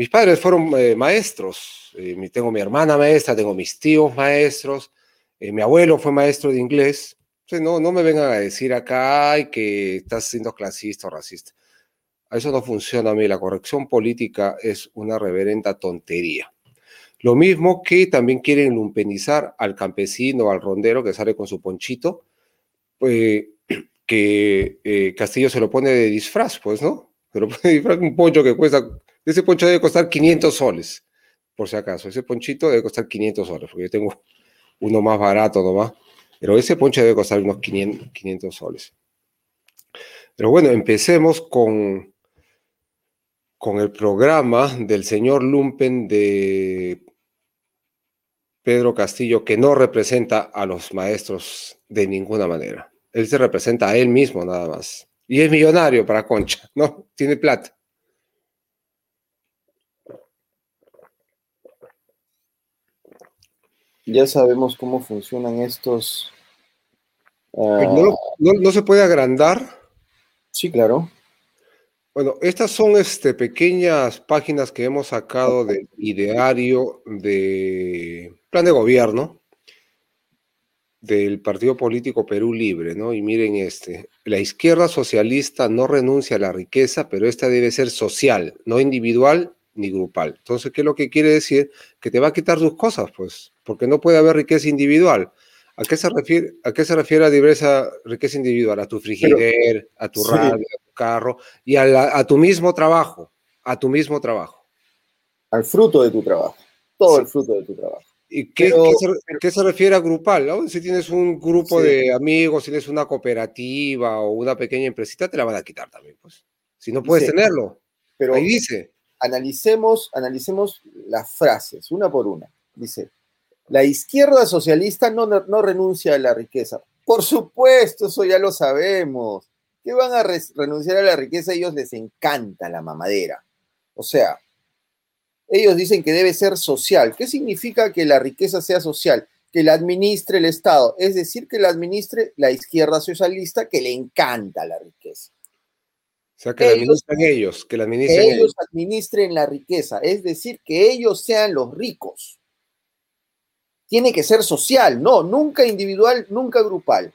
mis 0.00 0.08
padres 0.08 0.40
fueron 0.40 0.72
eh, 0.78 0.96
maestros, 0.96 1.92
eh, 1.94 2.16
tengo 2.32 2.50
mi 2.50 2.58
hermana 2.58 2.96
maestra, 2.96 3.36
tengo 3.36 3.54
mis 3.54 3.78
tíos 3.78 4.16
maestros, 4.16 4.90
eh, 5.38 5.52
mi 5.52 5.60
abuelo 5.60 5.98
fue 5.98 6.10
maestro 6.10 6.50
de 6.50 6.58
inglés, 6.58 7.18
no, 7.60 7.78
no 7.80 7.92
me 7.92 8.02
vengan 8.02 8.32
a 8.32 8.38
decir 8.38 8.72
acá 8.72 9.50
que 9.50 9.96
estás 9.96 10.24
siendo 10.24 10.54
clasista 10.54 11.08
o 11.08 11.10
racista. 11.10 11.52
Eso 12.30 12.50
no 12.50 12.62
funciona 12.62 13.10
a 13.10 13.14
mí. 13.14 13.28
La 13.28 13.38
corrección 13.38 13.88
política 13.88 14.56
es 14.62 14.90
una 14.94 15.18
reverenda 15.18 15.78
tontería. 15.78 16.50
Lo 17.18 17.34
mismo 17.34 17.82
que 17.82 18.06
también 18.06 18.38
quieren 18.38 18.76
lumpenizar 18.76 19.54
al 19.58 19.74
campesino, 19.74 20.50
al 20.50 20.62
rondero 20.62 21.04
que 21.04 21.12
sale 21.12 21.36
con 21.36 21.46
su 21.46 21.60
ponchito, 21.60 22.24
pues, 22.96 23.44
que 24.06 24.80
eh, 24.82 25.14
Castillo 25.14 25.50
se 25.50 25.60
lo 25.60 25.68
pone 25.68 25.90
de 25.90 26.06
disfraz, 26.06 26.58
pues, 26.58 26.80
¿no? 26.80 27.12
Se 27.30 27.38
lo 27.38 27.48
pone 27.48 27.60
de 27.64 27.72
disfraz, 27.72 27.98
un 27.98 28.16
poncho 28.16 28.42
que 28.42 28.56
cuesta, 28.56 28.88
ese 29.24 29.42
poncho 29.42 29.66
debe 29.66 29.80
costar 29.80 30.08
500 30.08 30.54
soles, 30.54 31.04
por 31.54 31.68
si 31.68 31.76
acaso. 31.76 32.08
Ese 32.08 32.22
ponchito 32.22 32.70
debe 32.70 32.82
costar 32.82 33.06
500 33.06 33.46
soles, 33.46 33.70
porque 33.70 33.84
yo 33.84 33.90
tengo 33.90 34.22
uno 34.80 35.02
más 35.02 35.18
barato 35.18 35.62
nomás. 35.62 35.92
Pero 36.40 36.56
ese 36.56 36.76
ponche 36.76 37.02
debe 37.02 37.14
costar 37.14 37.40
unos 37.42 37.58
500, 37.58 38.54
soles. 38.54 38.94
Pero 40.34 40.50
bueno, 40.50 40.70
empecemos 40.70 41.42
con, 41.42 42.14
con 43.58 43.78
el 43.78 43.92
programa 43.92 44.74
del 44.74 45.04
señor 45.04 45.42
Lumpen 45.42 46.08
de 46.08 47.04
Pedro 48.62 48.94
Castillo, 48.94 49.44
que 49.44 49.58
no 49.58 49.74
representa 49.74 50.40
a 50.40 50.64
los 50.64 50.94
maestros 50.94 51.78
de 51.88 52.06
ninguna 52.06 52.46
manera. 52.46 52.90
Él 53.12 53.26
se 53.26 53.36
representa 53.36 53.90
a 53.90 53.96
él 53.96 54.08
mismo 54.08 54.42
nada 54.44 54.66
más. 54.66 55.08
Y 55.26 55.42
es 55.42 55.50
millonario 55.50 56.06
para 56.06 56.24
Concha, 56.26 56.70
¿no? 56.74 57.08
Tiene 57.14 57.36
plata. 57.36 57.76
Ya 64.12 64.26
sabemos 64.26 64.76
cómo 64.76 65.00
funcionan 65.00 65.60
estos. 65.60 66.32
Ah, 67.56 67.86
¿No, 68.38 68.72
se 68.72 68.82
puede 68.82 69.02
agrandar? 69.02 69.80
Sí, 70.50 70.70
claro. 70.70 71.10
Bueno, 72.14 72.34
estas 72.42 72.70
son 72.70 72.96
este, 72.96 73.34
pequeñas 73.34 74.20
páginas 74.20 74.72
que 74.72 74.84
hemos 74.84 75.08
sacado 75.08 75.64
del 75.64 75.88
ideario 75.96 77.02
de 77.06 78.34
plan 78.50 78.64
de 78.64 78.72
gobierno 78.72 79.40
del 81.00 81.40
Partido 81.40 81.76
Político 81.76 82.26
Perú 82.26 82.52
Libre, 82.52 82.94
¿no? 82.94 83.14
Y 83.14 83.22
miren 83.22 83.56
este, 83.56 84.08
la 84.24 84.38
izquierda 84.38 84.88
socialista 84.88 85.68
no 85.68 85.86
renuncia 85.86 86.36
a 86.36 86.40
la 86.40 86.52
riqueza, 86.52 87.08
pero 87.08 87.26
esta 87.26 87.48
debe 87.48 87.70
ser 87.70 87.90
social, 87.90 88.54
no 88.66 88.80
individual 88.80 89.54
ni 89.74 89.90
grupal. 89.90 90.34
Entonces, 90.38 90.72
¿qué 90.72 90.82
es 90.82 90.84
lo 90.84 90.94
que 90.94 91.08
quiere 91.08 91.30
decir? 91.30 91.70
Que 92.00 92.10
te 92.10 92.20
va 92.20 92.28
a 92.28 92.32
quitar 92.32 92.58
tus 92.58 92.76
cosas, 92.76 93.10
pues 93.16 93.52
porque 93.70 93.86
no 93.86 94.00
puede 94.00 94.18
haber 94.18 94.34
riqueza 94.34 94.68
individual. 94.68 95.30
¿A 95.76 95.84
qué 95.84 95.96
se 95.96 96.08
refiere 96.08 96.54
a, 96.64 96.72
qué 96.72 96.84
se 96.84 96.96
refiere 96.96 97.24
a 97.24 97.30
diversa 97.30 97.88
riqueza 98.04 98.36
individual? 98.36 98.80
A 98.80 98.88
tu 98.88 98.98
frigider, 98.98 99.88
a 99.96 100.08
tu 100.08 100.24
radio, 100.24 100.54
a 100.54 100.84
tu 100.84 100.92
carro 100.92 101.36
y 101.64 101.76
a, 101.76 102.24
tu 102.24 102.36
mismo 102.36 102.74
trabajo, 102.74 103.30
a 103.62 103.78
tu 103.78 103.88
mismo 103.88 104.20
trabajo. 104.20 104.66
Al 105.52 105.62
fruto 105.62 106.02
de 106.02 106.10
tu 106.10 106.20
trabajo, 106.20 106.56
todo 106.98 107.20
el 107.20 107.28
fruto 107.28 107.52
de 107.52 107.62
tu 107.62 107.76
trabajo. 107.76 108.02
¿Y 108.28 108.52
qué, 108.52 108.72
se, 109.52 109.62
refiere 109.62 109.94
a 109.94 110.00
grupal? 110.00 110.68
Si 110.68 110.80
tienes 110.80 111.08
un 111.10 111.38
grupo 111.38 111.80
de 111.80 112.12
amigos, 112.12 112.64
si 112.64 112.72
tienes 112.72 112.88
una 112.88 113.06
cooperativa 113.06 114.18
o 114.18 114.32
una 114.32 114.56
pequeña 114.56 114.86
empresita, 114.86 115.28
te 115.28 115.36
la 115.36 115.44
van 115.44 115.54
a 115.54 115.62
quitar 115.62 115.88
también, 115.88 116.16
pues. 116.20 116.44
Si 116.76 116.90
no 116.90 117.04
puedes 117.04 117.28
tenerlo. 117.28 117.80
Pero 118.16 118.34
Ahí 118.34 118.46
dice. 118.46 118.94
Analicemos, 119.20 120.10
analicemos 120.12 120.82
las 121.06 121.36
frases, 121.36 121.92
una 121.92 122.10
por 122.10 122.26
una. 122.26 122.52
Dice, 122.74 123.12
la 123.70 123.84
izquierda 123.84 124.46
socialista 124.46 125.10
no, 125.10 125.26
no, 125.26 125.62
renuncia 125.62 126.14
a 126.14 126.18
la 126.18 126.34
riqueza. 126.34 126.82
Por 127.04 127.22
supuesto, 127.22 128.08
eso 128.08 128.24
ya 128.24 128.38
lo 128.38 128.50
sabemos. 128.50 129.48
¿Qué 129.84 129.92
van 129.92 130.12
a 130.12 130.24
renunciar 130.24 130.96
a 130.96 131.02
la 131.02 131.16
riqueza? 131.16 131.52
A 131.52 131.54
ellos 131.54 131.72
les 131.72 131.92
encanta 131.92 132.68
la 132.68 132.82
mamadera. 132.82 133.44
O 133.94 134.02
sea, 134.02 134.38
ellos 135.48 135.76
dicen 135.76 136.02
que 136.02 136.12
debe 136.12 136.34
ser 136.34 136.58
social. 136.58 137.14
¿Qué 137.16 137.28
significa 137.28 137.92
que 137.92 138.04
la 138.04 138.18
riqueza 138.18 138.60
sea 138.60 138.80
social? 138.80 139.28
Que 139.52 139.62
la 139.62 139.74
administre 139.74 140.38
el 140.38 140.46
Estado, 140.46 140.96
es 140.98 141.14
decir, 141.14 141.46
que 141.46 141.60
la 141.60 141.68
administre 141.68 142.32
la 142.36 142.50
izquierda 142.50 143.00
socialista 143.00 143.68
que 143.68 143.80
le 143.80 143.92
encanta 143.92 144.66
la 144.66 144.80
riqueza. 144.80 145.30
O 146.36 146.42
sea, 146.42 146.54
que 146.54 146.64
la 146.64 146.72
administren 146.72 147.20
ellos, 147.20 147.64
que 147.64 147.76
la 147.76 147.84
administren 147.84 148.20
ellos. 148.20 148.36
ellos 148.36 148.54
administren 148.68 149.34
la 149.34 149.46
riqueza, 149.46 149.98
es 149.98 150.24
decir, 150.24 150.60
que 150.64 150.90
ellos 150.90 151.24
sean 151.24 151.54
los 151.54 151.72
ricos 151.72 152.39
tiene 153.90 154.12
que 154.12 154.22
ser 154.22 154.44
social, 154.44 155.02
no, 155.02 155.24
nunca 155.24 155.66
individual, 155.66 156.24
nunca 156.30 156.62
grupal. 156.62 157.12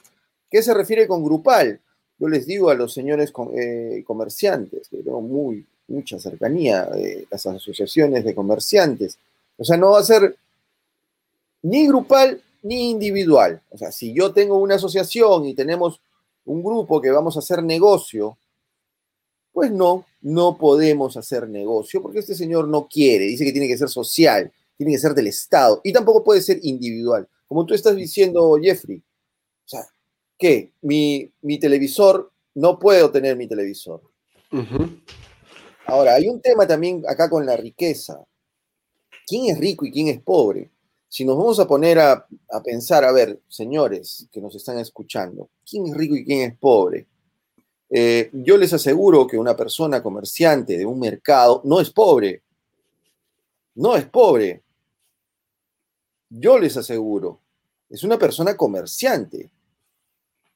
¿Qué 0.52 0.62
se 0.62 0.74
refiere 0.74 1.08
con 1.08 1.24
grupal? 1.24 1.80
Yo 2.20 2.28
les 2.28 2.46
digo 2.46 2.70
a 2.70 2.76
los 2.76 2.94
señores 2.94 3.32
eh, 3.54 4.04
comerciantes, 4.06 4.90
que 4.90 4.98
tengo 4.98 5.22
muy, 5.22 5.66
mucha 5.88 6.20
cercanía, 6.20 6.90
eh, 6.98 7.28
las 7.32 7.46
asociaciones 7.46 8.26
de 8.26 8.36
comerciantes. 8.36 9.18
O 9.58 9.64
sea, 9.64 9.78
no 9.78 9.92
va 9.92 10.00
a 10.00 10.04
ser 10.04 10.36
ni 11.62 11.88
grupal 11.88 12.42
ni 12.64 12.90
individual. 12.90 13.62
O 13.72 13.78
sea, 13.78 13.94
si 13.94 14.14
yo 14.14 14.34
tengo 14.34 14.58
una 14.58 14.76
asociación 14.76 15.46
y 15.46 15.54
tenemos 15.54 16.02
un 16.44 16.62
grupo 16.62 17.00
que 17.00 17.10
vamos 17.10 17.38
a 17.38 17.40
hacer 17.40 17.64
negocio, 17.64 18.38
pues 19.54 19.72
no, 19.72 20.06
no 20.22 20.58
podemos 20.58 21.16
hacer 21.16 21.48
negocio 21.48 22.02
porque 22.02 22.20
este 22.20 22.36
señor 22.36 22.68
no 22.68 22.90
quiere, 22.90 23.24
dice 23.24 23.46
que 23.46 23.54
tiene 23.54 23.70
que 23.70 23.78
ser 23.78 23.88
social 23.88 24.52
tiene 24.78 24.94
que 24.94 25.00
ser 25.00 25.14
del 25.14 25.28
Estado 25.28 25.82
y 25.84 25.94
tampoco 25.94 26.24
puede 26.24 26.42
ser 26.42 26.60
individual. 26.64 27.28
Como 27.48 27.66
tú 27.66 27.74
estás 27.74 27.96
diciendo, 27.96 28.58
Jeffrey, 28.62 28.98
o 28.98 29.68
sea, 29.68 29.88
¿qué? 30.38 30.72
Mi, 30.82 31.32
mi 31.42 31.60
televisor, 31.60 32.32
no 32.54 32.80
puedo 32.80 33.12
tener 33.12 33.36
mi 33.36 33.48
televisor. 33.48 34.02
Ahora, 35.86 36.16
hay 36.16 36.28
un 36.28 36.42
tema 36.42 36.66
también 36.66 37.04
acá 37.08 37.30
con 37.30 37.46
la 37.46 37.58
riqueza. 37.58 38.24
¿Quién 39.28 39.46
es 39.54 39.60
rico 39.60 39.86
y 39.86 39.92
quién 39.92 40.08
es 40.08 40.22
pobre? 40.22 40.72
si 41.16 41.24
nos 41.24 41.38
vamos 41.38 41.58
a 41.62 41.66
poner 41.66 41.98
a, 41.98 42.28
pensar, 42.62 43.06
a 43.06 43.12
ver, 43.14 43.40
señores 43.48 44.28
que 44.34 44.42
nos 44.42 44.54
están 44.54 44.80
escuchando, 44.80 45.48
¿quién 45.66 45.88
es 45.88 45.96
rico 45.96 46.14
y 46.14 46.26
quién 46.26 46.52
es 46.52 46.58
pobre? 46.58 47.08
Eh, 47.90 48.30
yo 48.34 48.58
les 48.58 48.74
aseguro 48.74 49.26
que 49.26 49.38
una 49.38 49.56
persona 49.56 50.04
comerciante 50.04 50.78
de 50.78 50.86
un 50.86 51.00
mercado 51.00 51.62
no 51.64 51.80
es 51.80 51.90
pobre. 51.90 52.44
No 53.76 53.96
es 53.96 54.06
pobre. 54.08 54.64
Yo 56.38 56.60
les 56.60 56.76
aseguro, 56.76 57.40
es 57.90 58.04
una 58.04 58.20
persona 58.20 58.58
comerciante. 58.58 59.52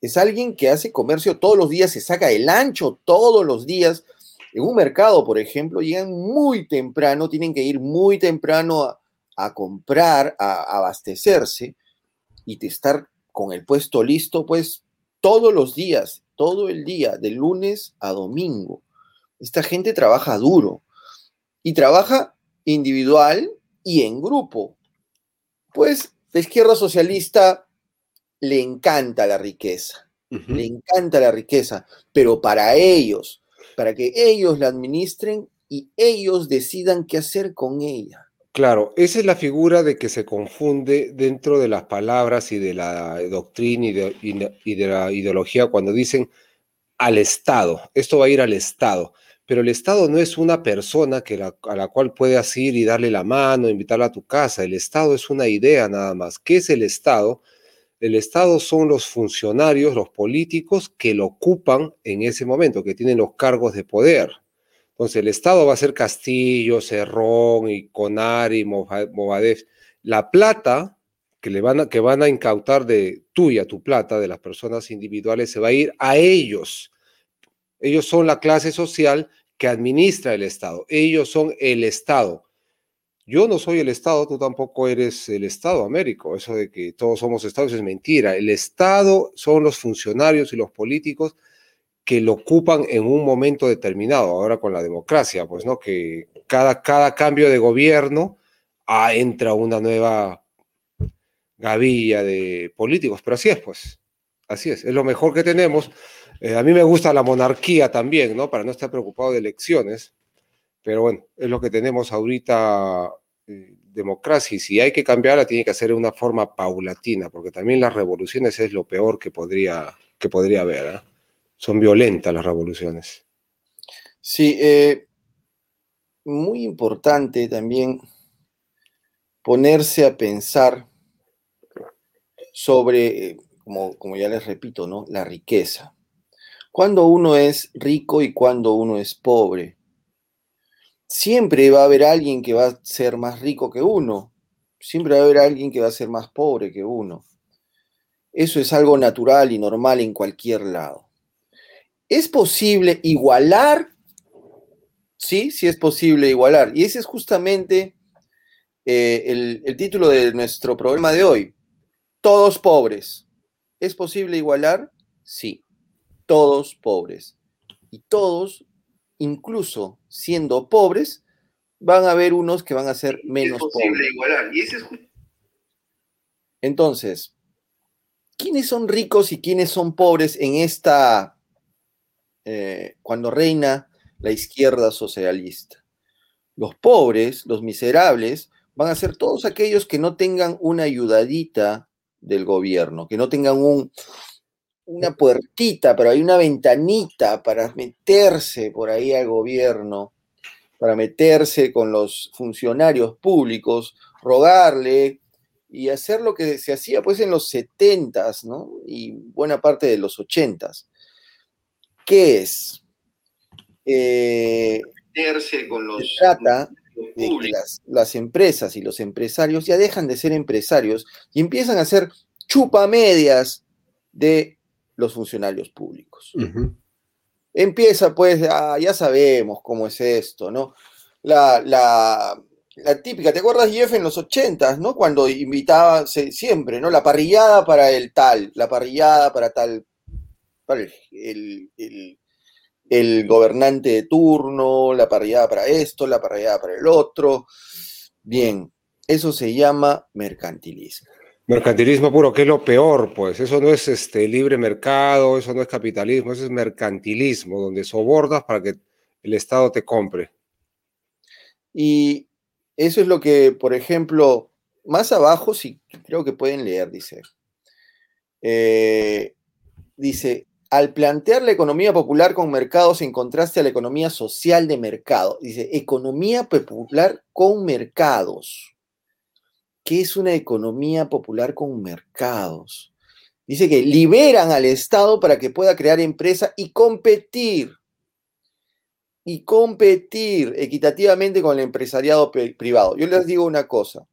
Es 0.02 0.18
alguien 0.18 0.58
que 0.58 0.70
hace 0.70 0.92
comercio 0.92 1.40
todos 1.40 1.58
los 1.58 1.70
días, 1.70 1.92
se 1.92 2.02
saca 2.02 2.32
el 2.32 2.50
ancho 2.50 3.00
todos 3.06 3.46
los 3.46 3.66
días. 3.66 4.04
En 4.54 4.64
un 4.64 4.76
mercado, 4.76 5.24
por 5.24 5.40
ejemplo, 5.40 5.80
llegan 5.80 6.12
muy 6.12 6.68
temprano, 6.68 7.30
tienen 7.30 7.54
que 7.54 7.64
ir 7.64 7.80
muy 7.80 8.20
temprano 8.20 8.98
a, 9.38 9.54
comprar, 9.54 10.36
a, 10.38 10.64
abastecerse 10.64 11.76
y 12.46 12.66
estar 12.66 13.08
con 13.32 13.54
el 13.54 13.64
puesto 13.64 14.04
listo, 14.04 14.46
pues 14.46 14.84
todos 15.22 15.54
los 15.54 15.76
días, 15.76 16.24
todo 16.36 16.68
el 16.68 16.84
día, 16.84 17.16
de 17.16 17.32
lunes 17.32 17.96
a 18.02 18.12
domingo. 18.12 18.82
Esta 19.40 19.64
gente 19.64 19.94
trabaja 19.94 20.38
duro 20.38 20.82
y 21.64 21.74
trabaja 21.74 22.36
individual 22.66 23.50
y 23.86 24.02
en 24.02 24.22
grupo. 24.22 24.76
Pues 25.74 26.12
la 26.32 26.40
izquierda 26.40 26.76
socialista 26.76 27.68
le 28.40 28.62
encanta 28.62 29.28
la 29.28 29.38
riqueza, 29.38 30.10
le 30.30 30.66
encanta 30.66 31.20
la 31.20 31.32
riqueza, 31.32 31.86
pero 32.14 32.42
para 32.42 32.76
ellos, 32.76 33.42
para 33.76 33.94
que 33.94 34.12
ellos 34.16 34.60
la 34.60 34.68
administren 34.68 35.48
y 35.68 35.90
ellos 35.98 36.50
decidan 36.50 37.06
qué 37.06 37.18
hacer 37.18 37.54
con 37.54 37.82
ella. 37.82 38.30
Claro, 38.52 38.94
esa 38.98 39.20
es 39.20 39.26
la 39.26 39.36
figura 39.36 39.84
de 39.84 39.98
que 39.98 40.10
se 40.10 40.26
confunde 40.26 41.12
dentro 41.14 41.60
de 41.60 41.68
las 41.68 41.84
palabras 41.84 42.52
y 42.52 42.58
de 42.58 42.74
la 42.74 43.20
doctrina 43.30 43.86
y 43.86 43.94
de, 44.76 44.88
la 44.88 45.12
ideología 45.12 45.68
cuando 45.68 45.94
dicen 45.94 46.30
al 46.98 47.18
Estado. 47.20 47.90
Esto 47.94 48.18
va 48.18 48.26
a 48.26 48.30
ir 48.30 48.42
al 48.42 48.54
Estado. 48.54 49.14
Pero 49.50 49.62
el 49.62 49.70
Estado 49.70 50.08
no 50.08 50.20
es 50.20 50.38
una 50.38 50.62
persona 50.62 51.24
a 51.64 51.76
la 51.76 51.88
cual 51.88 52.14
puedas 52.14 52.56
ir 52.56 52.76
y 52.76 52.86
darle 52.86 53.10
la 53.10 53.24
mano, 53.24 53.68
invitarla 53.68 54.06
a 54.06 54.12
tu 54.12 54.24
casa. 54.24 54.64
El 54.64 54.76
Estado 54.76 55.16
es 55.16 55.28
una 55.32 55.48
idea 55.48 55.90
nada 55.90 56.14
más. 56.14 56.38
¿Qué 56.38 56.58
es 56.58 56.70
el 56.70 56.84
Estado? 56.84 57.42
El 58.00 58.14
Estado 58.14 58.60
son 58.60 58.88
los 58.88 59.08
funcionarios, 59.08 59.96
los 59.96 60.10
políticos 60.10 60.94
que 60.96 61.16
lo 61.16 61.26
ocupan 61.26 61.96
en 62.04 62.22
ese 62.22 62.46
momento, 62.46 62.84
que 62.84 62.94
tienen 62.94 63.18
los 63.18 63.34
cargos 63.38 63.74
de 63.74 63.84
poder. 63.84 64.30
Entonces, 64.92 65.16
el 65.16 65.28
Estado 65.28 65.66
va 65.66 65.74
a 65.74 65.78
ser 65.78 65.96
Castillo, 65.96 66.80
Cerrón, 66.80 67.72
y 67.72 67.88
Conari, 67.88 68.66
Movadez. 68.66 69.66
La 70.04 70.30
plata 70.30 70.96
que, 71.42 71.50
le 71.50 71.62
van 71.62 71.80
a, 71.80 71.90
que 71.90 72.00
van 72.02 72.22
a 72.22 72.30
incautar 72.30 72.86
de 72.86 73.24
tuya, 73.34 73.66
tu 73.66 73.82
plata, 73.82 74.20
de 74.20 74.28
las 74.28 74.38
personas 74.38 74.92
individuales, 74.92 75.52
se 75.52 75.60
va 75.60 75.70
a 75.70 75.74
ir 75.74 75.92
a 75.98 76.18
ellos. 76.18 76.92
Ellos 77.80 78.06
son 78.06 78.28
la 78.28 78.40
clase 78.40 78.72
social 78.72 79.30
que 79.60 79.68
administra 79.68 80.34
el 80.34 80.42
Estado. 80.42 80.86
Ellos 80.88 81.30
son 81.30 81.54
el 81.60 81.84
Estado. 81.84 82.46
Yo 83.28 83.48
no 83.48 83.60
soy 83.60 83.80
el 83.80 83.90
Estado, 83.90 84.28
tú 84.28 84.40
tampoco 84.40 84.88
eres 84.88 85.30
el 85.30 85.44
Estado, 85.44 85.84
Américo. 85.84 86.36
Eso 86.36 86.56
de 86.56 86.72
que 86.72 86.94
todos 86.94 87.20
somos 87.20 87.44
Estados 87.44 87.74
es 87.74 87.84
mentira. 87.84 88.36
El 88.36 88.50
Estado 88.50 89.32
son 89.36 89.64
los 89.64 89.78
funcionarios 89.78 90.54
y 90.54 90.56
los 90.56 90.72
políticos 90.72 91.36
que 92.06 92.22
lo 92.22 92.32
ocupan 92.34 92.86
en 92.90 93.06
un 93.06 93.24
momento 93.24 93.68
determinado, 93.68 94.30
ahora 94.30 94.58
con 94.58 94.74
la 94.74 94.82
democracia, 94.82 95.46
pues, 95.46 95.66
¿no? 95.66 95.78
Que 95.78 96.30
cada, 96.48 96.82
cada 96.82 97.14
cambio 97.14 97.50
de 97.50 97.60
gobierno 97.60 98.38
ah, 98.88 99.14
entra 99.14 99.54
una 99.54 99.80
nueva 99.80 100.44
gavilla 101.58 102.24
de 102.24 102.74
políticos, 102.76 103.22
pero 103.22 103.36
así 103.36 103.50
es, 103.50 103.60
pues, 103.60 104.00
así 104.48 104.72
es, 104.72 104.86
es 104.86 104.94
lo 104.94 105.04
mejor 105.04 105.34
que 105.34 105.44
tenemos. 105.44 105.92
Eh, 106.42 106.56
a 106.56 106.64
mí 106.64 106.74
me 106.74 106.84
gusta 106.84 107.14
la 107.14 107.24
monarquía 107.24 107.92
también, 107.92 108.36
¿no? 108.36 108.50
Para 108.50 108.64
no 108.64 108.72
estar 108.72 108.90
preocupado 108.90 109.32
de 109.32 109.40
elecciones, 109.40 110.16
pero 110.82 111.02
bueno, 111.02 111.26
es 111.36 111.50
lo 111.50 111.60
que 111.60 111.70
tenemos 111.70 112.12
ahorita, 112.12 113.12
eh, 113.48 113.76
democracia, 113.94 114.56
y 114.56 114.60
si 114.60 114.80
hay 114.80 114.92
que 114.92 115.04
cambiarla, 115.04 115.46
tiene 115.46 115.66
que 115.66 115.72
hacer 115.72 115.90
de 115.90 115.96
una 115.96 116.14
forma 116.14 116.56
paulatina, 116.56 117.30
porque 117.30 117.52
también 117.52 117.82
las 117.82 117.94
revoluciones 117.94 118.60
es 118.60 118.72
lo 118.72 118.86
peor 118.86 119.20
que 119.20 119.32
podría, 119.32 119.98
que 120.18 120.30
podría 120.30 120.62
haber, 120.62 120.96
¿eh? 120.96 121.02
son 121.58 121.80
violentas 121.80 122.34
las 122.34 122.46
revoluciones. 122.46 123.26
Sí, 124.22 124.58
eh, 124.62 125.08
muy 126.24 126.64
importante 126.64 127.48
también 127.50 128.00
ponerse 129.42 130.06
a 130.06 130.16
pensar 130.16 130.88
sobre, 132.54 133.38
como, 133.64 133.98
como, 133.98 134.16
ya 134.16 134.30
les 134.30 134.46
repito, 134.46 134.88
¿no? 134.88 135.06
La 135.10 135.24
riqueza. 135.26 135.96
Cuando 136.80 137.08
uno 137.08 137.36
es 137.36 137.72
rico 137.74 138.22
y 138.22 138.32
cuando 138.32 138.72
uno 138.72 139.00
es 139.00 139.14
pobre. 139.14 139.76
Siempre 141.10 141.70
va 141.72 141.82
a 141.82 141.84
haber 141.84 142.06
alguien 142.06 142.42
que 142.42 142.54
va 142.54 142.68
a 142.68 142.80
ser 142.84 143.18
más 143.18 143.42
rico 143.42 143.70
que 143.70 143.82
uno. 143.82 144.34
Siempre 144.80 145.16
va 145.16 145.20
a 145.20 145.24
haber 145.26 145.40
alguien 145.40 145.74
que 145.74 145.82
va 145.82 145.88
a 145.88 145.92
ser 145.92 146.08
más 146.08 146.30
pobre 146.32 146.72
que 146.72 146.86
uno. 146.86 147.26
Eso 148.32 148.62
es 148.62 148.72
algo 148.72 148.98
natural 148.98 149.52
y 149.52 149.60
normal 149.60 150.00
en 150.00 150.14
cualquier 150.14 150.62
lado. 150.62 151.10
¿Es 152.08 152.30
posible 152.30 153.02
igualar? 153.04 153.90
Sí, 155.18 155.52
sí 155.52 155.68
es 155.68 155.76
posible 155.76 156.30
igualar. 156.30 156.72
Y 156.74 156.86
ese 156.86 157.00
es 157.00 157.06
justamente 157.06 157.98
eh, 158.86 159.62
el, 159.66 159.76
título 159.76 160.08
de 160.08 160.32
nuestro 160.32 160.78
programa 160.78 161.12
de 161.12 161.26
hoy. 161.26 161.56
Todos 162.22 162.58
pobres. 162.58 163.28
¿Es 163.82 163.96
posible 163.96 164.38
igualar? 164.38 164.94
Sí, 165.24 165.66
todos 166.30 166.76
pobres. 166.76 167.36
Y 167.90 168.04
todos, 168.08 168.64
incluso 169.18 169.98
siendo 170.10 170.70
pobres, 170.70 171.24
van 171.80 172.06
a 172.06 172.12
haber 172.12 172.34
unos 172.34 172.62
que 172.62 172.76
van 172.76 172.88
a 172.88 172.94
ser 172.94 173.20
menos 173.24 173.56
es 173.56 173.64
posible 173.74 174.08
Igualar. 174.14 174.56
Y 174.56 174.60
ese 174.60 174.78
es 174.78 174.84
Entonces, 176.62 177.34
¿quiénes 178.38 178.68
son 178.68 178.88
ricos 178.88 179.32
y 179.32 179.42
quiénes 179.42 179.72
son 179.72 179.96
pobres 179.96 180.38
en 180.40 180.54
esta 180.54 181.36
eh, 182.46 182.98
cuando 183.02 183.32
reina 183.32 183.90
la 184.20 184.32
izquierda 184.32 184.92
socialista. 184.92 185.84
Los 186.56 186.76
pobres, 186.76 187.48
los 187.48 187.64
miserables, 187.64 188.52
van 188.76 188.90
a 188.90 188.96
ser 188.96 189.16
todos 189.16 189.46
aquellos 189.46 189.88
que 189.88 189.98
no 189.98 190.16
tengan 190.16 190.58
una 190.60 190.84
ayudadita 190.84 191.90
del 192.22 192.46
gobierno, 192.46 193.08
que 193.08 193.18
no 193.18 193.30
tengan 193.30 193.58
un, 193.58 193.92
una 194.90 195.16
puertita, 195.16 195.96
pero 195.96 196.10
hay 196.10 196.22
una 196.22 196.36
ventanita 196.36 197.44
para 197.44 197.72
meterse 197.76 198.72
por 198.72 198.90
ahí 198.90 199.14
al 199.14 199.28
gobierno, 199.28 200.14
para 200.80 200.96
meterse 200.96 201.72
con 201.72 201.92
los 201.92 202.32
funcionarios 202.34 203.16
públicos, 203.18 203.96
rogarle 204.24 205.20
y 205.70 205.90
hacer 205.90 206.22
lo 206.22 206.34
que 206.34 206.58
se 206.58 206.74
hacía 206.74 207.04
pues 207.04 207.20
en 207.20 207.30
los 207.30 207.50
setentas, 207.50 208.44
¿no? 208.44 208.72
Y 208.88 209.12
buena 209.12 209.62
parte 209.62 209.86
de 209.86 210.00
los 210.00 210.20
ochentas. 210.20 210.90
¿Qué 212.04 212.40
es? 212.40 212.84
Eh, 213.86 214.82
con 215.70 215.86
los 215.86 216.00
se 216.00 216.16
trata 216.18 216.70
de 217.16 217.28
que 217.28 217.52
las, 217.86 218.16
empresas 218.16 218.76
y 218.76 218.82
los 218.82 219.00
empresarios 219.00 219.66
ya 219.66 219.78
dejan 219.78 220.08
de 220.08 220.18
ser 220.18 220.32
empresarios 220.32 221.06
y 221.32 221.42
empiezan 221.42 221.78
a 221.78 221.86
ser 221.86 222.10
chupamedias 222.48 223.66
de 224.12 224.59
los 225.00 225.14
funcionarios 225.14 225.70
públicos. 225.70 226.34
Empieza, 227.54 228.14
pues, 228.14 228.42
ya 228.42 228.94
sabemos 228.94 229.60
cómo 229.64 229.88
es 229.88 230.00
esto, 230.02 230.52
¿no? 230.52 230.76
La, 231.22 231.62
la, 231.66 233.02
típica, 233.02 233.32
¿te 233.32 233.40
acuerdas, 233.40 233.72
Jeff, 233.72 233.94
en 233.94 234.04
los 234.04 234.18
ochentas, 234.18 234.78
¿no? 234.78 234.96
Cuando 234.96 235.30
invitaba 235.30 236.06
siempre, 236.06 236.82
¿no? 236.82 236.90
La 236.90 237.02
parrillada 237.02 237.66
para 237.66 237.90
el 237.92 238.14
tal, 238.14 238.52
la 238.56 238.68
parrillada 238.68 239.32
para 239.32 239.52
tal 239.52 239.86
el, 241.12 241.72
el, 242.90 243.28
gobernante 243.28 243.90
de 243.90 244.04
turno, 244.04 244.94
la 244.94 245.08
parrillada 245.08 245.48
para 245.48 245.66
esto, 245.66 246.06
la 246.08 246.22
parrillada 246.22 246.60
para 246.60 246.76
el 246.76 246.86
otro. 246.88 247.48
Bien, 248.22 248.72
eso 249.08 249.32
se 249.32 249.54
llama 249.54 250.08
mercantilismo. 250.14 251.10
Mercantilismo 251.50 252.12
puro, 252.12 252.32
que 252.32 252.44
es 252.44 252.48
lo 252.48 252.64
peor, 252.64 253.12
pues. 253.16 253.40
Eso 253.40 253.60
no 253.60 253.70
es 253.70 253.88
este 253.88 254.28
libre 254.28 254.56
mercado, 254.56 255.36
eso 255.36 255.52
no 255.52 255.64
es 255.64 255.68
capitalismo, 255.68 256.32
eso 256.32 256.44
es 256.44 256.52
mercantilismo, 256.52 257.60
donde 257.60 257.84
sobordas 257.84 258.44
para 258.44 258.62
que 258.62 258.76
el 259.24 259.34
Estado 259.34 259.72
te 259.72 259.84
compre. 259.84 260.30
Y 261.74 262.28
eso 262.78 263.02
es 263.02 263.08
lo 263.08 263.20
que, 263.20 263.52
por 263.52 263.74
ejemplo, 263.74 264.52
más 264.86 265.12
abajo, 265.12 265.56
sí 265.56 265.80
creo 266.06 266.24
que 266.24 266.34
pueden 266.34 266.64
leer, 266.64 266.92
dice. 266.92 267.24
Eh, 268.44 269.34
dice, 269.98 270.46
al 270.70 270.94
plantear 270.94 271.42
la 271.42 271.52
economía 271.52 271.92
popular 271.92 272.36
con 272.36 272.52
mercados 272.52 273.02
en 273.02 273.12
contraste 273.12 273.60
a 273.60 273.64
la 273.64 273.70
economía 273.70 274.12
social 274.12 274.68
de 274.68 274.78
mercado. 274.78 275.40
Dice, 275.42 275.68
economía 275.72 276.44
popular 276.44 277.24
con 277.34 277.66
mercados. 277.66 278.76
¿Qué 279.90 280.02
es 280.02 280.16
una 280.18 280.36
economía 280.36 281.10
popular 281.10 281.56
con 281.56 281.82
mercados? 281.82 282.94
Dice 283.48 283.68
que 283.68 283.82
liberan 283.82 284.52
al 284.52 284.66
Estado 284.66 285.20
para 285.20 285.40
que 285.40 285.50
pueda 285.50 285.76
crear 285.76 286.00
empresa 286.00 286.54
y 286.56 286.70
competir. 286.74 287.72
Y 289.26 289.44
competir 289.46 290.54
equitativamente 290.58 291.42
con 291.42 291.58
el 291.58 291.64
empresariado 291.64 292.32
privado. 292.32 292.98
Yo 292.98 293.08
les 293.08 293.26
digo 293.26 293.44
una 293.46 293.68
cosa. 293.68 294.08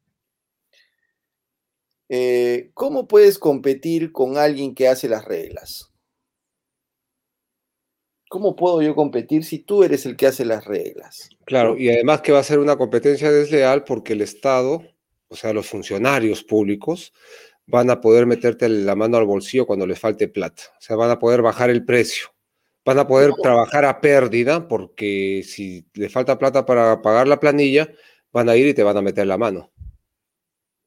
Eh, 2.09 2.71
¿Cómo 2.73 3.07
puedes 3.07 3.37
competir 3.37 4.11
con 4.11 4.35
alguien 4.35 4.73
que 4.73 4.87
hace 4.87 5.07
las 5.07 5.25
reglas? 5.25 5.93
¿Cómo 8.31 8.55
puedo 8.55 8.81
yo 8.81 8.95
competir 8.95 9.43
si 9.43 9.59
tú 9.59 9.83
eres 9.83 10.07
el 10.07 10.17
que 10.17 10.25
hace 10.25 10.43
las 10.43 10.65
reglas? 10.65 11.29
Claro, 11.45 11.77
y 11.77 11.89
además 11.89 12.21
que 12.21 12.31
va 12.31 12.39
a 12.39 12.43
ser 12.43 12.57
una 12.57 12.77
competencia 12.77 13.31
desleal 13.31 13.83
porque 13.83 14.13
el 14.13 14.21
Estado, 14.21 14.81
o 15.29 15.35
sea, 15.35 15.53
los 15.53 15.67
funcionarios 15.67 16.43
públicos, 16.43 17.13
van 17.67 17.89
a 17.89 17.99
poder 17.99 18.25
meterte 18.25 18.69
la 18.69 18.95
mano 18.95 19.17
al 19.17 19.25
bolsillo 19.25 19.67
cuando 19.67 19.85
les 19.85 19.99
falte 19.99 20.27
plata. 20.27 20.63
O 20.77 20.81
sea, 20.81 20.95
van 20.95 21.11
a 21.11 21.19
poder 21.19 21.41
bajar 21.41 21.69
el 21.69 21.85
precio. 21.85 22.27
Van 22.85 22.97
a 22.99 23.07
poder 23.07 23.33
trabajar 23.41 23.83
a 23.83 23.99
pérdida 23.99 24.67
porque 24.67 25.43
si 25.45 25.85
le 25.93 26.09
falta 26.09 26.39
plata 26.39 26.65
para 26.65 27.01
pagar 27.01 27.27
la 27.27 27.39
planilla, 27.39 27.91
van 28.31 28.47
a 28.47 28.55
ir 28.55 28.67
y 28.67 28.73
te 28.73 28.83
van 28.83 28.95
a 28.95 29.01
meter 29.01 29.27
la 29.27 29.37
mano. 29.37 29.71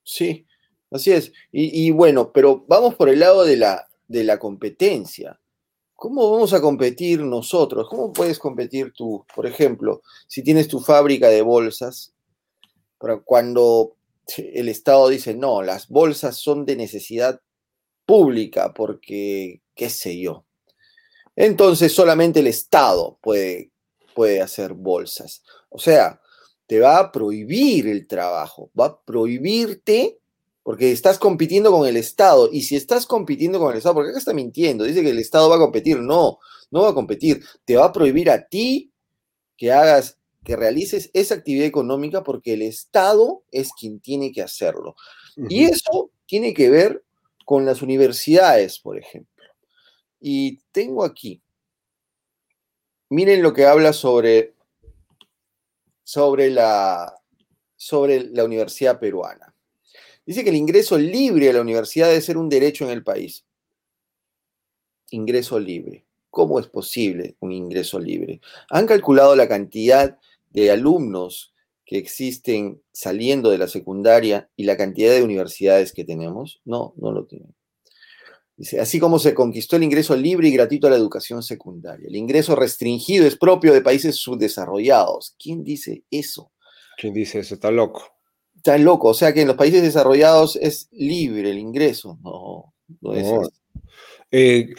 Sí, 0.02 0.46
así 0.90 1.12
es. 1.12 1.32
Y, 1.52 1.86
y 1.86 1.90
bueno, 1.90 2.32
pero 2.32 2.64
vamos 2.66 2.94
por 2.94 3.10
el 3.10 3.20
lado 3.20 3.44
de 3.44 3.58
la, 3.58 3.86
de 4.08 4.24
la 4.24 4.38
competencia. 4.38 5.38
¿Cómo 5.94 6.32
vamos 6.32 6.54
a 6.54 6.62
competir 6.62 7.20
nosotros? 7.20 7.86
¿Cómo 7.90 8.10
puedes 8.10 8.38
competir 8.38 8.94
tú? 8.94 9.26
Por 9.34 9.46
ejemplo, 9.46 10.00
si 10.26 10.42
tienes 10.42 10.66
tu 10.66 10.80
fábrica 10.80 11.28
de 11.28 11.42
bolsas, 11.42 12.14
cuando 13.24 13.96
el 14.38 14.68
Estado 14.68 15.08
dice, 15.08 15.34
no, 15.34 15.62
las 15.62 15.88
bolsas 15.88 16.36
son 16.38 16.64
de 16.64 16.76
necesidad 16.76 17.40
pública 18.06 18.72
porque, 18.74 19.62
qué 19.74 19.90
sé 19.90 20.18
yo. 20.18 20.44
Entonces 21.36 21.92
solamente 21.92 22.40
el 22.40 22.46
Estado 22.46 23.18
puede, 23.22 23.72
puede 24.14 24.40
hacer 24.40 24.74
bolsas. 24.74 25.42
O 25.68 25.78
sea, 25.78 26.20
te 26.66 26.78
va 26.78 26.98
a 26.98 27.10
prohibir 27.12 27.88
el 27.88 28.06
trabajo, 28.06 28.70
va 28.78 28.86
a 28.86 29.00
prohibirte 29.02 30.20
porque 30.62 30.92
estás 30.92 31.18
compitiendo 31.18 31.72
con 31.72 31.84
el 31.88 31.96
Estado. 31.96 32.48
Y 32.52 32.62
si 32.62 32.76
estás 32.76 33.06
compitiendo 33.06 33.58
con 33.58 33.72
el 33.72 33.78
Estado, 33.78 33.96
porque 33.96 34.10
acá 34.10 34.20
está 34.20 34.32
mintiendo, 34.32 34.84
dice 34.84 35.02
que 35.02 35.10
el 35.10 35.18
Estado 35.18 35.48
va 35.48 35.56
a 35.56 35.60
competir. 35.60 35.98
No, 35.98 36.38
no 36.70 36.82
va 36.82 36.90
a 36.90 36.94
competir. 36.94 37.42
Te 37.64 37.74
va 37.74 37.86
a 37.86 37.92
prohibir 37.92 38.30
a 38.30 38.46
ti 38.46 38.92
que 39.56 39.72
hagas, 39.72 40.19
que 40.44 40.56
realices 40.56 41.10
esa 41.12 41.34
actividad 41.34 41.66
económica 41.66 42.22
porque 42.22 42.54
el 42.54 42.62
Estado 42.62 43.44
es 43.50 43.72
quien 43.72 44.00
tiene 44.00 44.32
que 44.32 44.42
hacerlo. 44.42 44.96
Y 45.48 45.64
eso 45.64 46.10
tiene 46.26 46.54
que 46.54 46.70
ver 46.70 47.04
con 47.44 47.66
las 47.66 47.82
universidades, 47.82 48.78
por 48.78 48.98
ejemplo. 48.98 49.44
Y 50.20 50.58
tengo 50.72 51.04
aquí, 51.04 51.42
miren 53.08 53.42
lo 53.42 53.52
que 53.52 53.66
habla 53.66 53.92
sobre, 53.92 54.54
sobre, 56.04 56.50
la, 56.50 57.14
sobre 57.76 58.24
la 58.24 58.44
universidad 58.44 58.98
peruana. 58.98 59.54
Dice 60.24 60.44
que 60.44 60.50
el 60.50 60.56
ingreso 60.56 60.98
libre 60.98 61.50
a 61.50 61.54
la 61.54 61.62
universidad 61.62 62.08
debe 62.08 62.20
ser 62.20 62.36
un 62.36 62.48
derecho 62.48 62.84
en 62.84 62.90
el 62.90 63.02
país. 63.02 63.44
Ingreso 65.10 65.58
libre. 65.58 66.04
¿Cómo 66.30 66.60
es 66.60 66.68
posible 66.68 67.34
un 67.40 67.50
ingreso 67.50 67.98
libre? 67.98 68.40
¿Han 68.68 68.86
calculado 68.86 69.34
la 69.34 69.48
cantidad 69.48 70.18
de 70.50 70.70
alumnos 70.70 71.54
que 71.84 71.98
existen 71.98 72.82
saliendo 72.92 73.50
de 73.50 73.58
la 73.58 73.66
secundaria 73.66 74.48
y 74.54 74.64
la 74.64 74.76
cantidad 74.76 75.12
de 75.12 75.24
universidades 75.24 75.92
que 75.92 76.04
tenemos? 76.04 76.60
No, 76.64 76.94
no 76.96 77.12
lo 77.12 77.26
tienen. 77.26 77.54
Dice, 78.56 78.78
así 78.78 79.00
como 79.00 79.18
se 79.18 79.32
conquistó 79.32 79.76
el 79.76 79.84
ingreso 79.84 80.14
libre 80.14 80.48
y 80.48 80.52
gratuito 80.52 80.86
a 80.86 80.90
la 80.90 80.96
educación 80.96 81.42
secundaria. 81.42 82.06
El 82.06 82.16
ingreso 82.16 82.54
restringido 82.54 83.26
es 83.26 83.36
propio 83.36 83.72
de 83.72 83.80
países 83.80 84.16
subdesarrollados. 84.16 85.34
¿Quién 85.42 85.64
dice 85.64 86.04
eso? 86.10 86.52
¿Quién 86.98 87.14
dice 87.14 87.38
eso? 87.38 87.54
Está 87.54 87.70
loco. 87.70 88.04
Está 88.54 88.76
loco, 88.76 89.08
o 89.08 89.14
sea 89.14 89.32
que 89.32 89.40
en 89.40 89.48
los 89.48 89.56
países 89.56 89.82
desarrollados 89.82 90.56
es 90.56 90.88
libre 90.92 91.50
el 91.50 91.58
ingreso. 91.58 92.18
No, 92.22 92.74
no 93.00 93.14
es 93.14 93.50
eh, 94.30 94.74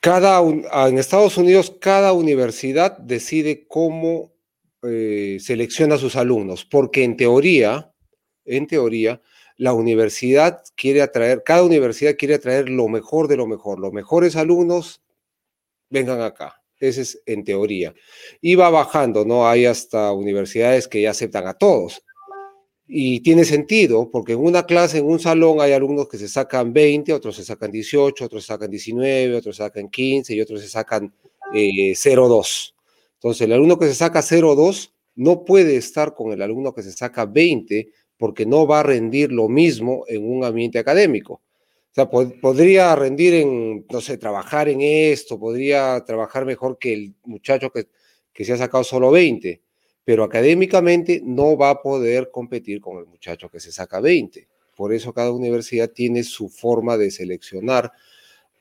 cada, 0.00 0.40
en 0.40 0.98
Estados 0.98 1.38
Unidos, 1.38 1.74
cada 1.80 2.12
universidad 2.12 2.98
decide 2.98 3.66
cómo 3.68 4.32
eh, 4.82 5.38
selecciona 5.40 5.96
a 5.96 5.98
sus 5.98 6.16
alumnos, 6.16 6.64
porque 6.64 7.04
en 7.04 7.16
teoría, 7.16 7.92
en 8.44 8.66
teoría, 8.66 9.20
la 9.56 9.74
universidad 9.74 10.62
quiere 10.74 11.02
atraer, 11.02 11.42
cada 11.44 11.64
universidad 11.64 12.16
quiere 12.16 12.36
atraer 12.36 12.70
lo 12.70 12.88
mejor 12.88 13.28
de 13.28 13.36
lo 13.36 13.46
mejor. 13.46 13.78
Los 13.78 13.92
mejores 13.92 14.34
alumnos 14.36 15.02
vengan 15.90 16.22
acá. 16.22 16.62
Ese 16.78 17.02
es 17.02 17.22
en 17.26 17.44
teoría. 17.44 17.92
Y 18.40 18.54
va 18.54 18.70
bajando, 18.70 19.26
¿no? 19.26 19.46
Hay 19.46 19.66
hasta 19.66 20.12
universidades 20.12 20.88
que 20.88 21.02
ya 21.02 21.10
aceptan 21.10 21.46
a 21.46 21.52
todos. 21.52 22.02
Y 22.86 23.20
tiene 23.20 23.44
sentido, 23.44 24.10
porque 24.10 24.32
en 24.32 24.38
una 24.38 24.64
clase, 24.64 24.98
en 24.98 25.06
un 25.06 25.20
salón, 25.20 25.60
hay 25.60 25.72
alumnos 25.72 26.08
que 26.08 26.16
se 26.16 26.26
sacan 26.26 26.72
20, 26.72 27.12
otros 27.12 27.36
se 27.36 27.44
sacan 27.44 27.70
18, 27.70 28.24
otros 28.24 28.42
se 28.42 28.48
sacan 28.48 28.70
19, 28.70 29.36
otros 29.36 29.56
se 29.56 29.62
sacan 29.62 29.90
15 29.90 30.34
y 30.34 30.40
otros 30.40 30.62
se 30.62 30.68
sacan 30.68 31.12
eh, 31.54 31.92
0,2. 31.92 32.72
Entonces, 33.20 33.42
el 33.42 33.52
alumno 33.52 33.78
que 33.78 33.86
se 33.86 33.94
saca 33.94 34.20
0,2 34.20 34.92
no 35.16 35.44
puede 35.44 35.76
estar 35.76 36.14
con 36.14 36.32
el 36.32 36.42
alumno 36.42 36.74
que 36.74 36.82
se 36.82 36.92
saca 36.92 37.26
20 37.26 37.92
porque 38.16 38.46
no 38.46 38.66
va 38.66 38.80
a 38.80 38.82
rendir 38.82 39.30
lo 39.32 39.48
mismo 39.48 40.04
en 40.08 40.30
un 40.30 40.44
ambiente 40.44 40.78
académico. 40.78 41.34
O 41.34 41.94
sea, 41.94 42.08
podría 42.08 42.94
rendir 42.96 43.34
en, 43.34 43.86
no 43.90 44.00
sé, 44.00 44.16
trabajar 44.16 44.68
en 44.68 44.80
esto, 44.80 45.38
podría 45.38 46.02
trabajar 46.04 46.44
mejor 46.44 46.78
que 46.78 46.92
el 46.92 47.14
muchacho 47.24 47.70
que, 47.70 47.88
que 48.32 48.44
se 48.44 48.52
ha 48.52 48.56
sacado 48.56 48.84
solo 48.84 49.10
20 49.10 49.60
pero 50.10 50.24
académicamente 50.24 51.22
no 51.24 51.56
va 51.56 51.70
a 51.70 51.82
poder 51.82 52.32
competir 52.32 52.80
con 52.80 52.98
el 52.98 53.06
muchacho 53.06 53.48
que 53.48 53.60
se 53.60 53.70
saca 53.70 54.00
20. 54.00 54.48
Por 54.74 54.92
eso 54.92 55.12
cada 55.12 55.30
universidad 55.30 55.90
tiene 55.90 56.24
su 56.24 56.48
forma 56.48 56.96
de 56.96 57.12
seleccionar 57.12 57.92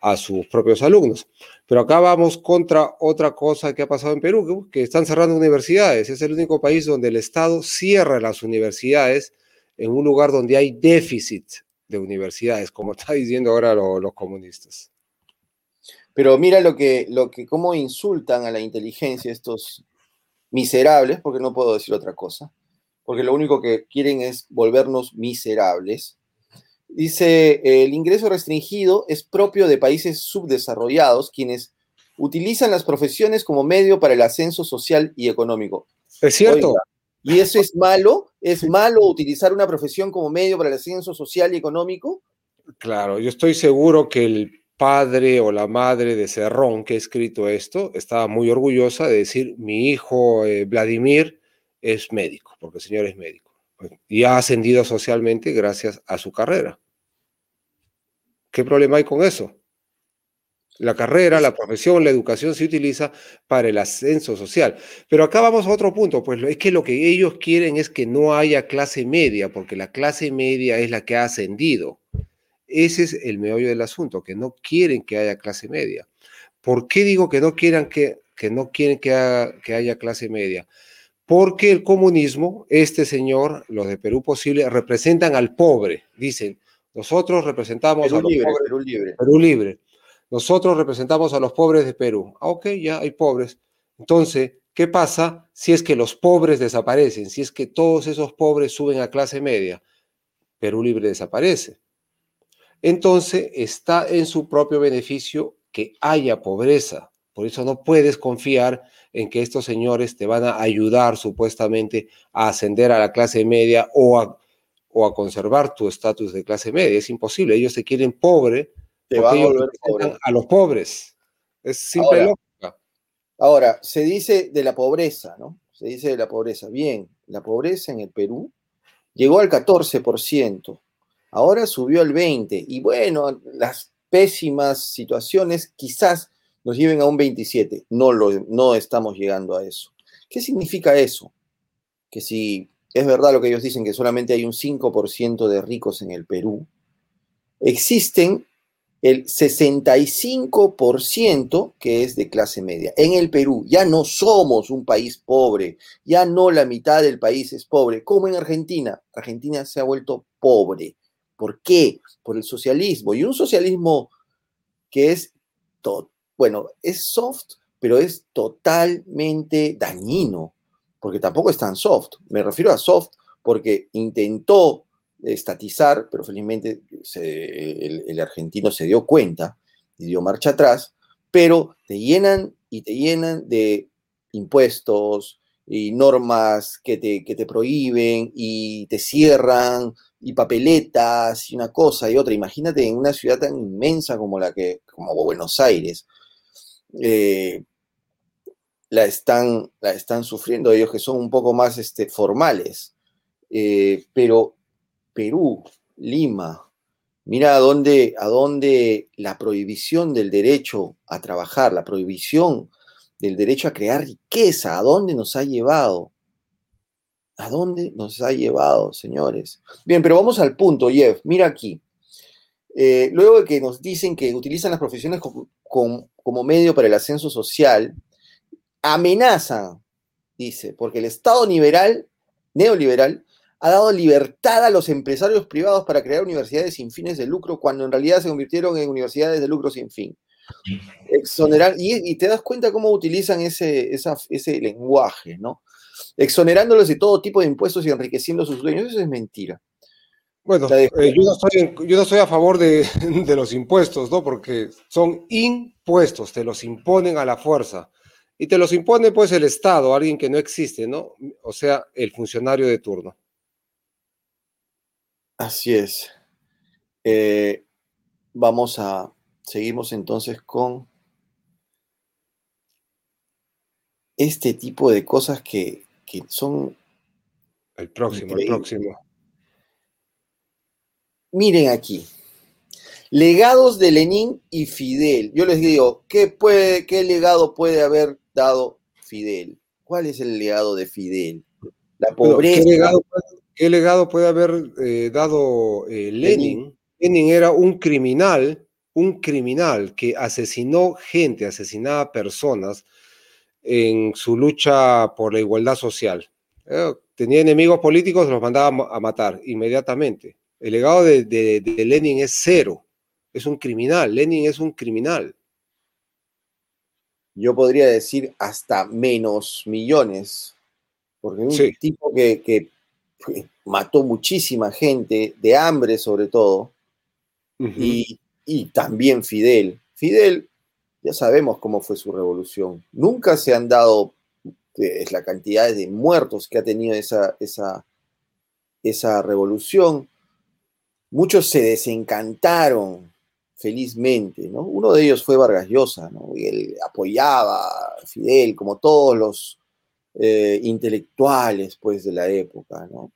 a 0.02 0.18
sus 0.18 0.48
propios 0.48 0.82
alumnos. 0.82 1.28
Pero 1.66 1.82
acá 1.82 2.00
vamos 2.00 2.38
contra 2.38 2.96
otra 3.00 3.36
cosa 3.36 3.74
que 3.74 3.82
ha 3.82 3.88
pasado 3.88 4.14
en 4.14 4.22
Perú, 4.22 4.70
que 4.72 4.84
están 4.84 5.06
cerrando 5.06 5.36
universidades. 5.36 6.10
Es 6.10 6.22
el 6.22 6.34
único 6.34 6.60
país 6.62 6.86
donde 6.86 7.10
el 7.10 7.16
Estado 7.16 7.64
cierra 7.64 8.20
las 8.20 8.44
universidades 8.44 9.34
en 9.78 9.92
un 9.92 10.04
lugar 10.04 10.32
donde 10.32 10.58
hay 10.58 10.72
déficit 10.72 11.46
de 11.88 11.98
universidades, 11.98 12.72
como 12.72 12.92
está 12.98 13.14
diciendo 13.14 13.52
ahora 13.52 13.74
los 13.74 14.14
comunistas. 14.14 14.92
Pero 16.14 16.38
mira 16.38 16.60
lo 16.60 16.76
que, 16.76 17.06
lo 17.10 17.32
que, 17.32 17.46
cómo 17.46 17.74
insultan 17.74 18.46
a 18.46 18.52
la 18.52 18.60
inteligencia 18.60 19.32
estos 19.32 19.86
miserables, 20.52 21.22
porque 21.22 21.40
no 21.40 21.54
puedo 21.54 21.74
decir 21.74 21.94
otra 21.94 22.14
cosa, 22.14 22.52
porque 23.04 23.24
lo 23.24 23.34
único 23.34 23.62
que 23.62 23.86
quieren 23.86 24.22
es 24.22 24.46
volvernos 24.50 25.16
miserables. 25.16 26.18
Dice, 26.89 27.62
el 27.63 27.93
ingreso 27.93 28.30
restringido 28.30 29.06
es 29.08 29.23
propio 29.23 29.67
de 29.67 29.78
países 29.78 30.21
subdesarrollados, 30.21 31.32
quienes 31.32 31.73
utilizan 32.17 32.71
las 32.71 32.84
profesiones 32.84 33.43
como 33.43 33.63
medio 33.63 33.99
para 33.99 34.13
el 34.13 34.21
ascenso 34.21 34.63
social 34.63 35.13
y 35.15 35.30
económico. 35.30 35.88
Es 36.21 36.36
cierto. 36.36 36.75
¿Y 37.21 37.39
eso 37.39 37.60
es 37.60 37.75
malo? 37.75 38.32
¿Es 38.41 38.67
malo 38.67 39.06
utilizar 39.06 39.54
una 39.54 39.67
profesión 39.67 40.12
como 40.12 40.30
medio 40.30 40.58
para 40.58 40.69
el 40.69 40.75
ascenso 40.75 41.13
social 41.13 41.54
y 41.54 41.58
económico? 41.58 42.21
Claro, 42.78 43.19
yo 43.19 43.30
estoy 43.30 43.54
seguro 43.54 44.10
que 44.10 44.25
el 44.25 44.63
padre 44.78 45.41
o 45.41 45.52
la 45.52 45.67
madre 45.67 46.15
de 46.15 46.28
Cerrón 46.28 46.86
que 46.86 46.93
ha 46.93 46.97
escrito 46.97 47.49
esto 47.49 47.91
estaba 47.93 48.28
muy 48.28 48.49
orgullosa 48.49 49.08
de 49.08 49.17
decir, 49.17 49.56
mi 49.58 49.89
hijo 49.89 50.45
eh, 50.45 50.65
Vladimir 50.65 51.41
es 51.82 52.12
médico, 52.13 52.54
porque 52.60 52.78
el 52.78 52.84
señor 52.84 53.06
es 53.06 53.17
médico. 53.17 53.49
Y 54.08 54.24
ha 54.24 54.38
ascendido 54.38 54.84
socialmente 54.84 55.52
gracias 55.52 56.02
a 56.06 56.18
su 56.18 56.32
carrera. 56.32 56.80
¿Qué 58.52 58.63
problema 58.65 58.98
hay 58.98 59.04
con 59.04 59.24
eso? 59.24 59.56
La 60.80 60.96
carrera, 60.96 61.42
la 61.42 61.54
profesión, 61.54 62.04
la 62.06 62.10
educación 62.10 62.56
se 62.56 62.63
utiliza 62.63 63.12
para 63.48 63.68
el 63.68 63.78
ascenso 63.78 64.38
social. 64.38 64.78
Pero 65.10 65.26
acá 65.26 65.42
vamos 65.42 65.68
a 65.68 65.72
otro 65.72 65.94
punto, 65.94 66.24
pues 66.24 66.42
es 66.44 66.58
que 66.58 66.72
lo 66.72 66.84
que 66.84 67.10
ellos 67.10 67.36
quieren 67.39 67.76
es 67.76 67.89
que 67.89 68.06
no 68.06 68.34
haya 68.34 68.65
clase 68.65 69.06
media, 69.06 69.50
porque 69.52 69.76
la 69.76 69.92
clase 69.92 70.32
media 70.32 70.80
es 70.80 70.89
la 70.89 71.04
que 71.04 71.18
ha 71.18 71.26
ascendido. 71.26 72.00
Ese 72.65 73.04
es 73.04 73.13
el 73.13 73.39
meollo 73.39 73.68
del 73.68 73.82
asunto, 73.82 74.24
que 74.24 74.36
no 74.36 74.56
quieren 74.62 75.02
que 75.02 75.18
haya 75.18 75.38
clase 75.38 75.68
media. 75.68 76.08
¿Por 76.62 76.88
qué 76.88 77.04
digo 77.04 77.28
que 77.28 77.42
no, 77.42 77.56
quieran 77.56 77.89
que, 77.89 78.20
que 78.36 78.50
no 78.50 78.72
quieren 78.72 79.00
que, 79.00 79.13
haya 79.74 79.98
clase 79.98 80.30
media? 80.30 80.68
Porque 81.30 81.70
el 81.72 81.84
comunismo, 81.84 82.65
este 82.70 83.06
señor, 83.06 83.63
los 83.68 83.86
de 83.86 84.00
Perú 84.00 84.24
Posible, 84.24 84.68
representan 84.68 85.36
al 85.36 85.56
pobre. 85.56 86.06
Dicen, 86.18 86.60
nosotros 86.96 87.46
representamos 87.46 88.12
a 88.12 88.15
los 88.15 88.24
pobres. 88.24 88.58
Perú 88.63 88.80
libre. 88.80 89.15
Perú 89.15 89.38
libre. 89.38 89.80
Nosotros 90.32 90.76
representamos 90.76 91.36
a 91.36 91.39
los 91.39 91.54
pobres 91.54 91.86
de 91.86 91.94
Perú. 91.94 92.34
Ah, 92.42 92.48
ok, 92.48 92.70
ya 92.82 92.98
hay 92.98 93.12
pobres. 93.12 93.60
Entonces, 94.00 94.54
¿qué 94.74 94.88
pasa 94.88 95.48
si 95.54 95.72
es 95.72 95.84
que 95.84 95.96
los 95.96 96.15
pobres 96.15 96.58
desaparecen? 96.58 97.30
Si 97.30 97.42
es 97.42 97.52
que 97.52 97.68
todos 97.68 98.08
esos 98.08 98.34
pobres 98.34 98.72
suben 98.72 99.00
a 99.00 99.12
clase 99.12 99.39
media 99.39 99.84
Perú 100.58 100.82
Libre 100.82 101.10
desaparece. 101.10 101.80
Entonces 102.82 103.52
está 103.54 104.08
en 104.08 104.26
su 104.26 104.50
propio 104.50 104.80
beneficio 104.80 105.58
que 105.72 105.94
haya 106.02 106.42
pobreza. 106.42 107.09
Por 107.39 107.47
eso 107.47 107.63
no 107.63 107.86
puedes 107.86 108.17
confiar 108.17 108.84
en 109.13 109.30
que 109.30 109.41
estos 109.41 109.63
señores 109.63 110.17
te 110.17 110.25
van 110.25 110.43
a 110.43 110.60
ayudar 110.60 111.15
supuestamente 111.15 112.10
a 112.34 112.49
ascender 112.49 112.91
a 112.91 112.99
la 112.99 113.13
clase 113.13 113.45
media 113.45 113.88
o 113.93 114.19
a, 114.19 114.38
o 114.89 115.06
a 115.06 115.13
conservar 115.13 115.73
tu 115.73 115.88
estatus 115.88 116.34
de 116.34 116.43
clase 116.43 116.73
media. 116.73 116.99
Es 116.99 117.10
imposible. 117.10 117.56
Ellos 117.56 117.71
se 117.71 117.86
quieren 117.86 118.12
pobre. 118.12 118.73
Te 119.08 119.21
van 119.21 119.38
a 119.38 119.45
volver 119.45 119.69
pobre. 119.80 120.17
A 120.21 120.32
los 120.32 120.47
pobres. 120.47 121.15
Es 121.63 121.78
simple 121.78 122.10
ahora, 122.10 122.25
lógica. 122.25 122.78
Ahora, 123.38 123.80
se 123.84 124.02
dice 124.02 124.49
de 124.52 124.62
la 124.65 124.75
pobreza, 124.75 125.38
¿no? 125.39 125.62
Se 125.71 125.86
dice 125.86 126.10
de 126.10 126.17
la 126.17 126.28
pobreza. 126.28 126.67
Bien, 126.67 127.08
la 127.28 127.41
pobreza 127.41 127.93
en 127.93 128.02
el 128.02 128.10
Perú 128.10 128.52
llegó 129.13 129.39
al 129.39 129.49
14%. 129.49 130.78
Ahora 131.32 131.65
subió 131.65 132.02
al 132.02 132.13
20%. 132.13 132.65
Y 132.67 132.82
bueno, 132.82 133.39
las 133.45 133.93
pésimas 134.10 134.88
situaciones 134.89 135.71
quizás 135.78 136.32
nos 136.63 136.78
lleven 136.78 137.02
a 137.02 137.06
un 137.06 137.17
27. 137.17 137.86
No, 137.89 138.12
lo, 138.12 138.32
no 138.48 138.76
estamos 138.76 139.17
llegando 139.17 139.56
a 139.56 139.65
eso. 139.65 139.91
¿Qué 140.30 140.41
significa 140.41 140.98
eso? 140.98 141.32
Que 142.10 142.22
si 142.22 142.69
es 142.93 143.06
verdad 143.06 143.34
lo 143.34 143.41
que 143.41 143.50
ellos 143.50 143.63
dicen, 143.63 143.84
que 143.84 143.93
solamente 143.93 144.34
hay 144.34 144.45
un 144.45 144.54
5% 144.54 145.48
de 145.48 145.62
ricos 145.62 146.02
en 146.02 146.12
el 146.12 146.26
Perú, 146.26 146.65
existen 147.60 148.45
el 149.02 149.26
65% 149.26 151.74
que 151.80 152.04
es 152.04 152.15
de 152.15 152.30
clase 152.30 152.62
media. 152.62 152.93
En 152.98 153.13
el 153.13 153.30
Perú 153.30 153.63
ya 153.65 153.86
no 153.86 154.04
somos 154.04 154.69
un 154.69 154.84
país 154.86 155.17
pobre, 155.17 155.78
ya 156.04 156.26
no 156.26 156.52
la 156.52 156.65
mitad 156.65 157.02
del 157.02 157.17
país 157.19 157.54
es 157.54 157.63
pobre, 157.65 158.04
como 158.04 158.28
en 158.28 158.36
Argentina. 158.36 159.02
Argentina 159.13 159.63
se 159.65 159.80
ha 159.80 159.84
vuelto 159.84 160.26
pobre. 160.39 160.98
¿Por 161.38 161.62
qué? 161.62 162.02
Por 162.24 162.36
el 162.36 162.43
socialismo. 162.43 163.13
Y 163.13 163.24
un 163.24 163.34
socialismo 163.34 164.10
que 164.89 165.13
es, 165.13 165.32
bueno, 166.39 166.67
es 166.82 167.04
soft, 167.04 167.56
pero 167.82 167.97
es 167.97 168.23
totalmente 168.32 169.75
dañino, 169.78 170.54
porque 171.02 171.19
tampoco 171.19 171.49
es 171.49 171.58
tan 171.58 171.75
soft. 171.75 172.12
Me 172.30 172.41
refiero 172.41 172.71
a 172.71 172.78
soft 172.78 173.10
porque 173.43 173.89
intentó 173.91 174.86
estatizar, 175.21 176.08
pero 176.10 176.23
felizmente 176.23 176.80
el, 177.15 178.19
argentino 178.21 178.71
se 178.71 178.86
dio 178.86 179.06
cuenta 179.06 179.58
y 179.97 180.06
dio 180.06 180.21
marcha 180.21 180.52
atrás, 180.52 180.93
pero 181.30 181.75
te 181.86 181.99
llenan 181.99 182.56
y 182.69 182.84
te 182.84 182.95
llenan 182.95 183.49
de 183.49 183.89
impuestos 184.32 185.41
y 185.67 185.91
normas 185.91 186.80
que 186.82 186.95
te, 186.95 187.25
que 187.25 187.36
te 187.36 187.45
prohíben 187.45 188.32
y 188.34 188.88
te 188.88 188.97
cierran 188.97 189.93
y 190.21 190.32
papeletas 190.32 191.52
y 191.52 191.58
una 191.58 191.73
cosa 191.73 192.10
y 192.10 192.15
otra. 192.15 192.34
Imagínate 192.34 192.88
en 192.88 192.95
una 192.95 193.12
ciudad 193.12 193.39
tan 193.39 193.60
inmensa 193.60 194.17
como 194.17 194.39
la 194.39 194.54
que, 194.54 194.80
como 194.86 195.13
Buenos 195.13 195.60
Aires, 195.60 196.06
eh, 196.93 197.63
la, 198.89 199.06
están, 199.06 199.71
la 199.82 199.91
están 199.91 200.23
sufriendo 200.23 200.71
ellos 200.71 200.91
que 200.91 200.99
son 200.99 201.17
un 201.17 201.30
poco 201.30 201.54
más 201.54 201.78
este, 201.78 202.10
formales. 202.10 202.95
Eh, 203.49 204.06
pero 204.13 204.56
Perú, 205.13 205.63
Lima, 205.97 206.69
mira 207.25 207.56
a 207.56 207.60
dónde, 207.60 208.15
a 208.17 208.28
dónde 208.28 209.10
la 209.15 209.38
prohibición 209.38 210.13
del 210.13 210.32
derecho 210.32 210.95
a 211.08 211.19
trabajar, 211.21 211.73
la 211.73 211.84
prohibición 211.84 212.69
del 213.19 213.36
derecho 213.36 213.67
a 213.67 213.73
crear 213.73 214.06
riqueza, 214.06 214.78
a 214.78 214.82
dónde 214.82 215.13
nos 215.13 215.36
ha 215.36 215.43
llevado. 215.43 216.12
¿A 217.38 217.49
dónde 217.49 217.93
nos 217.95 218.21
ha 218.21 218.34
llevado, 218.34 218.91
señores? 218.91 219.62
Bien, 219.86 220.02
pero 220.02 220.15
vamos 220.15 220.39
al 220.39 220.58
punto, 220.58 220.89
Jeff. 220.89 221.21
Mira 221.23 221.45
aquí. 221.47 221.82
Eh, 222.82 223.10
luego 223.12 223.42
de 223.42 223.46
que 223.46 223.60
nos 223.60 223.82
dicen 223.82 224.15
que 224.15 224.34
utilizan 224.34 224.72
las 224.72 224.80
profesiones 224.80 225.20
como 225.20 226.44
medio 226.46 226.74
para 226.74 226.88
el 226.88 226.94
ascenso 226.94 227.30
social, 227.30 227.94
amenazan, 228.82 229.84
dice, 230.38 230.72
porque 230.72 231.00
el 231.00 231.06
Estado 231.06 231.46
liberal, 231.46 232.08
neoliberal, 232.54 233.26
ha 233.60 233.70
dado 233.72 233.92
libertad 233.92 234.63
a 234.63 234.70
los 234.70 234.88
empresarios 234.88 235.46
privados 235.48 235.84
para 235.84 236.02
crear 236.02 236.24
universidades 236.24 236.76
sin 236.76 236.89
fines 236.89 237.18
de 237.18 237.26
lucro, 237.26 237.60
cuando 237.60 237.84
en 237.84 237.92
realidad 237.92 238.22
se 238.22 238.30
convirtieron 238.30 238.78
en 238.78 238.88
universidades 238.88 239.42
de 239.42 239.50
lucro 239.50 239.70
sin 239.70 239.92
fin. 239.92 240.18
Exonerar, 241.10 241.76
y, 241.78 242.18
te 242.18 242.30
das 242.30 242.42
cuenta 242.42 242.72
cómo 242.72 242.92
utilizan 242.92 243.42
ese, 243.42 243.92
ese 243.94 244.62
lenguaje, 244.62 245.38
¿no? 245.38 245.63
Exonerándolos 246.15 246.88
de 246.88 246.96
todo 246.96 247.22
tipo 247.22 247.42
de 247.42 247.48
impuestos 247.48 247.86
y 247.86 247.89
enriqueciendo 247.89 248.46
sus 248.46 248.62
dueños. 248.62 248.88
Eso 248.88 249.02
es 249.02 249.08
mentira. 249.10 249.62
Bueno, 250.50 250.68
eh, 250.72 250.90
yo, 251.16 251.22
no 251.22 251.34
estoy, 251.34 251.88
yo, 251.88 251.96
no 251.96 252.02
estoy, 252.02 252.18
a 252.18 252.26
favor 252.26 252.58
de, 252.58 252.84
de, 253.24 253.36
los 253.36 253.54
impuestos, 253.54 254.10
¿no? 254.10 254.24
Porque 254.24 254.72
son 254.88 255.28
impuestos, 255.30 256.34
te 256.34 256.44
los 256.44 256.64
imponen 256.64 257.20
a 257.20 257.26
la 257.26 257.38
fuerza. 257.38 257.92
Y 258.36 258.48
te 258.48 258.58
los 258.58 258.74
impone 258.74 259.12
pues 259.12 259.32
el 259.32 259.44
Estado, 259.44 259.94
alguien 259.94 260.18
que 260.18 260.28
no 260.28 260.40
existe, 260.40 260.88
¿no? 260.88 261.14
O 261.44 261.54
sea, 261.54 261.86
el 261.94 262.12
funcionario 262.12 262.66
de 262.66 262.80
turno. 262.80 263.16
Así 265.38 265.76
es. 265.76 266.10
Eh, 267.04 267.64
vamos 268.34 268.80
a, 268.80 269.14
seguimos 269.44 269.94
entonces 269.94 270.42
con 270.42 270.88
este 274.18 274.56
tipo 274.56 274.90
de 274.90 275.06
cosas 275.06 275.44
que, 275.44 275.84
son... 276.28 276.76
El 277.78 277.92
próximo, 277.92 278.36
el 278.36 278.48
próximo. 278.48 279.09
Miren 281.32 281.70
aquí. 281.70 282.06
Legados 283.12 283.80
de 283.80 283.92
Lenin 283.92 284.42
y 284.50 284.65
Fidel. 284.65 285.32
Yo 285.34 285.46
les 285.46 285.60
digo, 285.60 286.04
¿qué, 286.08 286.28
puede, 286.28 286.86
¿qué 286.86 287.04
legado 287.04 287.54
puede 287.54 287.82
haber 287.82 288.20
dado 288.34 288.80
Fidel? 289.02 289.58
¿Cuál 289.84 290.06
es 290.06 290.20
el 290.20 290.38
legado 290.38 290.76
de 290.76 290.86
Fidel? 290.86 291.44
La 291.98 292.15
pobreza. 292.15 292.63
¿qué, 292.63 292.70
legado 292.70 293.04
¿Qué 293.56 293.70
legado 293.70 294.08
puede 294.08 294.28
haber 294.28 294.72
eh, 294.82 295.10
dado 295.12 295.88
eh, 295.88 296.12
Lenin? 296.12 296.78
Lenin 297.00 297.30
era 297.30 297.52
un 297.52 297.80
criminal, 297.80 298.65
un 298.94 299.20
criminal 299.20 299.96
que 299.96 300.15
asesinó 300.15 300.94
gente, 300.94 301.46
asesinaba 301.46 302.12
personas 302.12 302.86
en 303.62 304.13
su 304.15 304.38
lucha 304.38 305.13
por 305.15 305.34
la 305.34 305.39
igualdad 305.39 305.76
social. 305.76 306.30
Eh, 306.66 306.93
tenía 307.16 307.41
enemigos 307.41 307.80
políticos, 307.80 308.30
los 308.30 308.41
mandaba 308.41 308.95
a 308.95 308.99
matar 308.99 309.41
inmediatamente. 309.43 310.38
El 310.60 310.72
legado 310.74 311.03
de, 311.03 311.24
de 311.24 311.86
Lenin 311.86 312.20
es 312.20 312.34
cero. 312.36 312.84
Es 313.34 313.45
un 313.45 313.57
criminal. 313.57 314.14
Lenin 314.14 314.47
es 314.47 314.60
un 314.60 314.72
criminal. 314.72 315.34
Yo 317.36 317.55
podría 317.55 317.88
decir 317.88 318.34
hasta 318.38 318.86
menos 318.86 319.64
millones, 319.66 320.55
porque 321.22 321.43
un 321.43 321.76
tipo 321.80 322.14
que, 322.14 322.41
que 322.41 322.68
mató 323.66 324.03
muchísima 324.03 324.72
gente, 324.72 325.34
de 325.41 325.55
hambre 325.55 325.97
sobre 325.97 326.28
todo, 326.28 326.72
y, 327.57 328.20
también 328.74 329.24
Fidel. 329.24 329.80
Fidel, 329.95 330.49
ya 331.01 331.14
sabemos 331.14 331.60
cómo 331.60 331.82
fue 331.82 331.95
su 331.95 332.12
revolución. 332.12 332.84
Nunca 332.91 333.38
se 333.38 333.53
han 333.53 333.70
dado 333.70 334.14
es 334.76 335.12
la 335.12 335.24
cantidad 335.24 335.74
de 335.74 335.88
muertos 335.88 336.47
que 336.47 336.57
ha 336.57 336.64
tenido 336.64 336.95
esa, 336.95 337.36
esa, 337.39 337.86
esa 338.82 339.22
revolución. 339.22 340.07
Muchos 341.12 341.49
se 341.49 341.62
desencantaron 341.62 343.12
felizmente, 343.55 344.47
¿no? 344.47 344.62
Uno 344.62 344.93
de 344.93 345.03
ellos 345.03 345.24
fue 345.24 345.38
Vargas 345.38 345.68
Llosa, 345.68 346.10
¿no? 346.10 346.32
Y 346.36 346.45
él 346.45 346.76
apoyaba 346.86 347.66
a 347.66 348.05
Fidel, 348.05 348.55
como 348.55 348.78
todos 348.78 349.18
los 349.18 349.60
eh, 350.16 350.60
intelectuales 350.64 351.78
pues, 351.78 352.03
de 352.03 352.12
la 352.12 352.28
época. 352.28 352.88
¿no? 352.91 353.12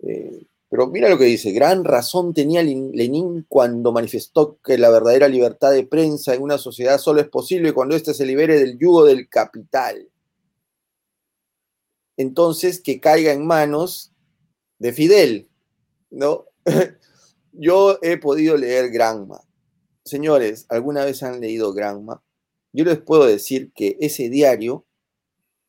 Eh, 0.00 0.44
pero 0.68 0.88
mira 0.88 1.08
lo 1.08 1.18
que 1.18 1.24
dice, 1.24 1.52
gran 1.52 1.84
razón 1.84 2.34
tenía 2.34 2.62
Lenin 2.62 3.46
cuando 3.48 3.92
manifestó 3.92 4.58
que 4.64 4.78
la 4.78 4.90
verdadera 4.90 5.28
libertad 5.28 5.70
de 5.72 5.86
prensa 5.86 6.34
en 6.34 6.42
una 6.42 6.58
sociedad 6.58 6.98
solo 6.98 7.20
es 7.20 7.28
posible 7.28 7.72
cuando 7.72 7.94
éste 7.94 8.12
se 8.14 8.26
libere 8.26 8.58
del 8.58 8.78
yugo 8.78 9.04
del 9.04 9.28
capital. 9.28 10.08
Entonces, 12.16 12.80
que 12.80 12.98
caiga 12.98 13.32
en 13.32 13.46
manos 13.46 14.10
de 14.78 14.92
Fidel, 14.92 15.48
¿no? 16.10 16.46
Yo 17.58 17.98
he 18.02 18.16
podido 18.16 18.56
leer 18.56 18.90
Granma. 18.90 19.40
Señores, 20.04 20.66
¿alguna 20.68 21.04
vez 21.04 21.22
han 21.22 21.40
leído 21.40 21.72
Granma? 21.72 22.22
Yo 22.72 22.84
les 22.84 22.98
puedo 22.98 23.26
decir 23.26 23.72
que 23.74 23.96
ese 24.00 24.28
diario 24.28 24.86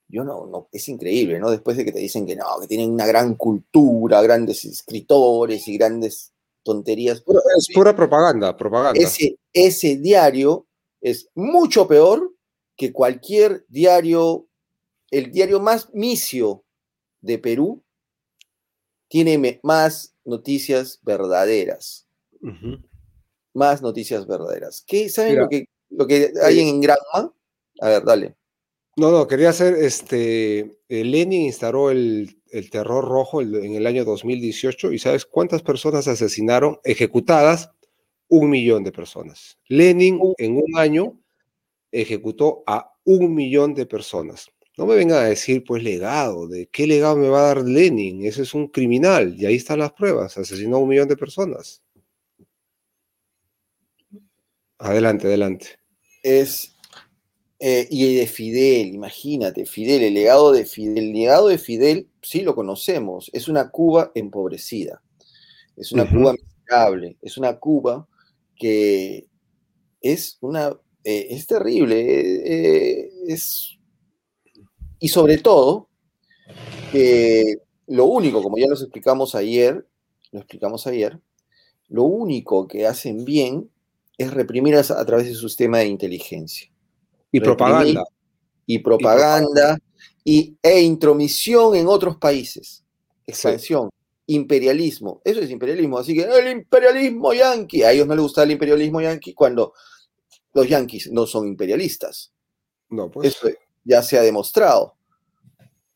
yo 0.10 0.24
no, 0.24 0.46
no, 0.48 0.70
es 0.72 0.88
increíble, 0.88 1.40
¿no? 1.40 1.52
Después 1.52 1.76
de 1.76 1.84
que 1.84 1.92
te 1.92 2.00
dicen 2.00 2.26
que 2.26 2.36
no, 2.36 2.46
que 2.62 2.68
tienen 2.68 2.92
una 2.92 3.06
gran 3.06 3.36
cultura, 3.36 4.22
grandes 4.22 4.64
escritores 4.64 5.68
y 5.68 5.78
grandes 5.78 6.32
tonterías. 6.64 7.24
Es 7.58 7.68
pura 7.74 7.96
propaganda, 7.96 8.56
propaganda. 8.56 9.00
Ese, 9.00 9.38
ese 9.52 9.98
diario 9.98 10.66
es 11.02 11.30
mucho 11.36 11.88
peor 11.88 12.34
que 12.78 12.94
cualquier 12.94 13.66
diario, 13.68 14.48
el 15.12 15.32
diario 15.32 15.60
más 15.60 15.94
misio 15.94 16.64
de 17.22 17.38
Perú, 17.40 17.84
tiene 19.10 19.60
más 19.64 20.16
noticias 20.28 21.00
verdaderas. 21.04 22.08
Más 23.54 23.82
noticias 23.82 24.28
verdaderas. 24.28 24.84
¿Qué, 24.86 25.10
¿Saben 25.10 25.40
lo 25.40 25.50
que, 25.50 25.66
lo 25.90 26.06
que 26.06 26.32
hay 26.44 26.60
en 26.60 26.80
Granma? 26.82 27.34
A 27.82 27.90
ver, 27.90 28.04
dale. 28.04 28.36
No, 28.98 29.12
no, 29.12 29.28
quería 29.28 29.50
hacer, 29.50 29.76
este, 29.76 30.80
eh, 30.90 31.04
Lenin 31.04 31.44
instaló 31.44 31.92
el, 31.92 32.34
terror 32.72 33.06
rojo 33.06 33.42
en 33.42 33.76
el 33.76 33.86
año 33.86 34.04
2018 34.04 34.92
y 34.94 35.00
¿sabes 35.00 35.26
cuántas 35.26 35.62
personas 35.62 36.08
asesinaron, 36.08 36.80
ejecutadas? 36.84 37.72
Un 38.30 38.50
millón 38.50 38.84
de 38.84 38.92
personas. 38.92 39.60
Lenin 39.68 40.20
en 40.38 40.58
un 40.58 40.78
año 40.78 41.20
ejecutó 41.92 42.64
a 42.66 42.98
un 43.04 43.36
millón 43.36 43.76
de 43.76 43.86
personas. 43.86 44.50
No 44.78 44.86
me 44.86 44.96
vengan 44.96 45.18
a 45.18 45.28
decir, 45.28 45.64
pues, 45.64 45.84
legado. 45.84 46.48
¿De 46.48 46.68
qué 46.68 46.86
legado 46.86 47.18
me 47.18 47.30
va 47.30 47.40
a 47.40 47.48
dar 47.56 47.64
Lenin? 47.64 48.24
Ese 48.26 48.44
es 48.44 48.54
un 48.54 48.68
criminal. 48.68 49.36
Y 49.36 49.46
ahí 49.48 49.56
están 49.56 49.80
las 49.80 49.92
pruebas. 49.92 50.38
Asesinó 50.38 50.78
a 50.78 50.80
un 50.80 50.90
millón 50.90 51.08
de 51.08 51.18
personas. 51.18 51.82
Adelante, 54.78 55.28
adelante. 55.28 55.80
Es. 56.22 56.74
Eh, 57.60 57.88
y 57.90 58.18
de 58.18 58.28
Fidel, 58.28 58.94
imagínate, 58.94 59.66
Fidel, 59.66 60.04
el 60.04 60.14
legado 60.14 60.52
de 60.52 60.64
Fidel. 60.64 60.98
El 61.00 61.14
legado 61.14 61.48
de 61.48 61.58
Fidel, 61.58 62.08
sí 62.22 62.42
lo 62.42 62.54
conocemos. 62.54 63.32
Es 63.34 63.48
una 63.48 63.72
Cuba 63.72 64.12
empobrecida. 64.14 65.02
Es 65.76 65.92
una 65.92 66.08
Cuba 66.08 66.34
miserable. 66.34 67.18
Es 67.24 67.38
una 67.38 67.58
Cuba 67.58 68.08
que 68.56 69.26
es 70.02 70.38
una. 70.42 70.80
Eh, 71.04 71.28
es 71.32 71.48
terrible. 71.48 71.96
Eh, 72.00 73.12
es 73.28 73.77
y 75.00 75.08
sobre 75.10 75.38
todo, 75.38 75.88
lo 77.88 78.06
único, 78.06 78.41
como 78.41 78.58
ya 78.58 78.68
nos 78.68 78.82
explicamos 78.82 79.36
ayer, 79.36 79.88
lo 80.32 80.39
explicamos 80.39 80.88
ayer, 80.88 81.20
lo 81.89 82.04
único 82.04 82.68
que 82.68 82.86
hacen 82.86 83.26
bien 83.26 83.70
es 84.18 84.34
reprimir 84.34 84.76
a, 84.76 84.84
través 85.06 85.28
de 85.28 85.34
su 85.34 85.48
sistema 85.48 85.80
de 85.80 85.88
inteligencia. 85.88 86.72
Y 87.32 87.39
propaganda. 87.39 88.04
Y 88.66 88.80
propaganda, 88.80 89.78
y, 90.24 90.58
e 90.62 90.82
intromisión 90.82 91.76
en 91.76 91.88
otros 91.88 92.18
países. 92.18 92.84
Expansión. 93.26 93.89
Imperialismo. 94.26 95.22
Eso 95.24 95.39
es 95.39 95.50
imperialismo. 95.50 96.00
Así 96.00 96.14
que 96.14 96.24
el 96.24 96.52
imperialismo 96.52 97.34
yanqui. 97.34 97.84
A 97.84 97.93
ellos 97.93 98.08
no 98.08 98.16
les 98.16 98.24
gusta 98.24 98.43
el 98.43 98.52
imperialismo 98.52 99.00
yanqui 99.00 99.34
cuando 99.34 99.74
los 100.54 100.68
yanquis 100.68 101.12
no 101.12 101.26
son 101.26 101.48
imperialistas. 101.48 102.34
No, 102.89 103.10
pues. 103.10 103.30
Eso, 103.30 103.48
ya 103.88 104.04
se 104.04 104.18
ha 104.18 104.22
demostrado. 104.22 104.96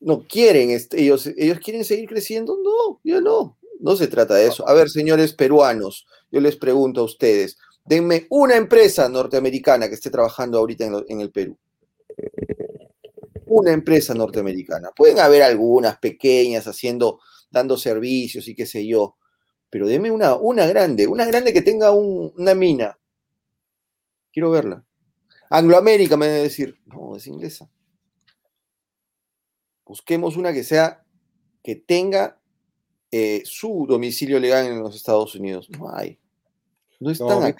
No 0.00 0.26
quieren, 0.26 0.70
este, 0.70 1.00
ellos, 1.00 1.28
ellos 1.36 1.60
quieren 1.60 1.84
seguir 1.84 2.08
creciendo. 2.08 2.56
No, 2.62 3.00
ya 3.04 3.20
no. 3.20 3.58
No 3.78 3.96
se 3.96 4.08
trata 4.08 4.34
de 4.34 4.46
eso. 4.46 4.68
A 4.68 4.74
ver, 4.74 4.88
señores 4.88 5.32
peruanos, 5.32 6.06
yo 6.30 6.40
les 6.40 6.56
pregunto 6.56 7.02
a 7.02 7.04
ustedes, 7.04 7.58
denme 7.84 8.26
una 8.30 8.56
empresa 8.56 9.08
norteamericana 9.08 9.88
que 9.88 9.94
esté 9.94 10.10
trabajando 10.10 10.58
ahorita 10.58 11.04
en, 11.08 11.20
el 11.20 11.30
Perú. 11.30 11.56
Una 13.46 13.72
empresa 13.72 14.14
norteamericana. 14.14 14.90
Pueden 14.96 15.18
haber 15.18 15.42
algunas 15.42 15.98
pequeñas 15.98 16.66
haciendo, 16.66 17.20
dando 17.50 17.76
servicios 17.76 18.48
y 18.48 18.54
qué 18.54 18.66
sé 18.66 18.86
yo, 18.86 19.16
pero 19.68 19.86
denme 19.86 20.10
una, 20.10 20.36
una 20.36 20.66
grande, 20.66 21.06
una 21.06 21.26
grande 21.26 21.52
que 21.52 21.62
tenga 21.62 21.90
una 21.92 22.54
mina. 22.54 22.98
Quiero 24.32 24.50
verla. 24.50 24.84
Angloamérica 25.50 26.16
me 26.16 26.28
debe 26.28 26.42
decir, 26.44 26.78
no, 26.86 27.14
es 27.16 27.26
inglesa. 27.26 27.68
Busquemos 29.92 30.38
una 30.38 30.54
que 30.54 30.64
sea, 30.64 31.04
que 31.62 31.76
tenga 31.76 32.40
eh, 33.10 33.42
su 33.44 33.84
domicilio 33.86 34.40
legal 34.40 34.64
en 34.64 34.80
los 34.80 34.96
Estados 34.96 35.34
Unidos. 35.34 35.68
No 35.68 35.94
hay. 35.94 36.18
No 36.98 37.10
están 37.10 37.28
no, 37.28 37.54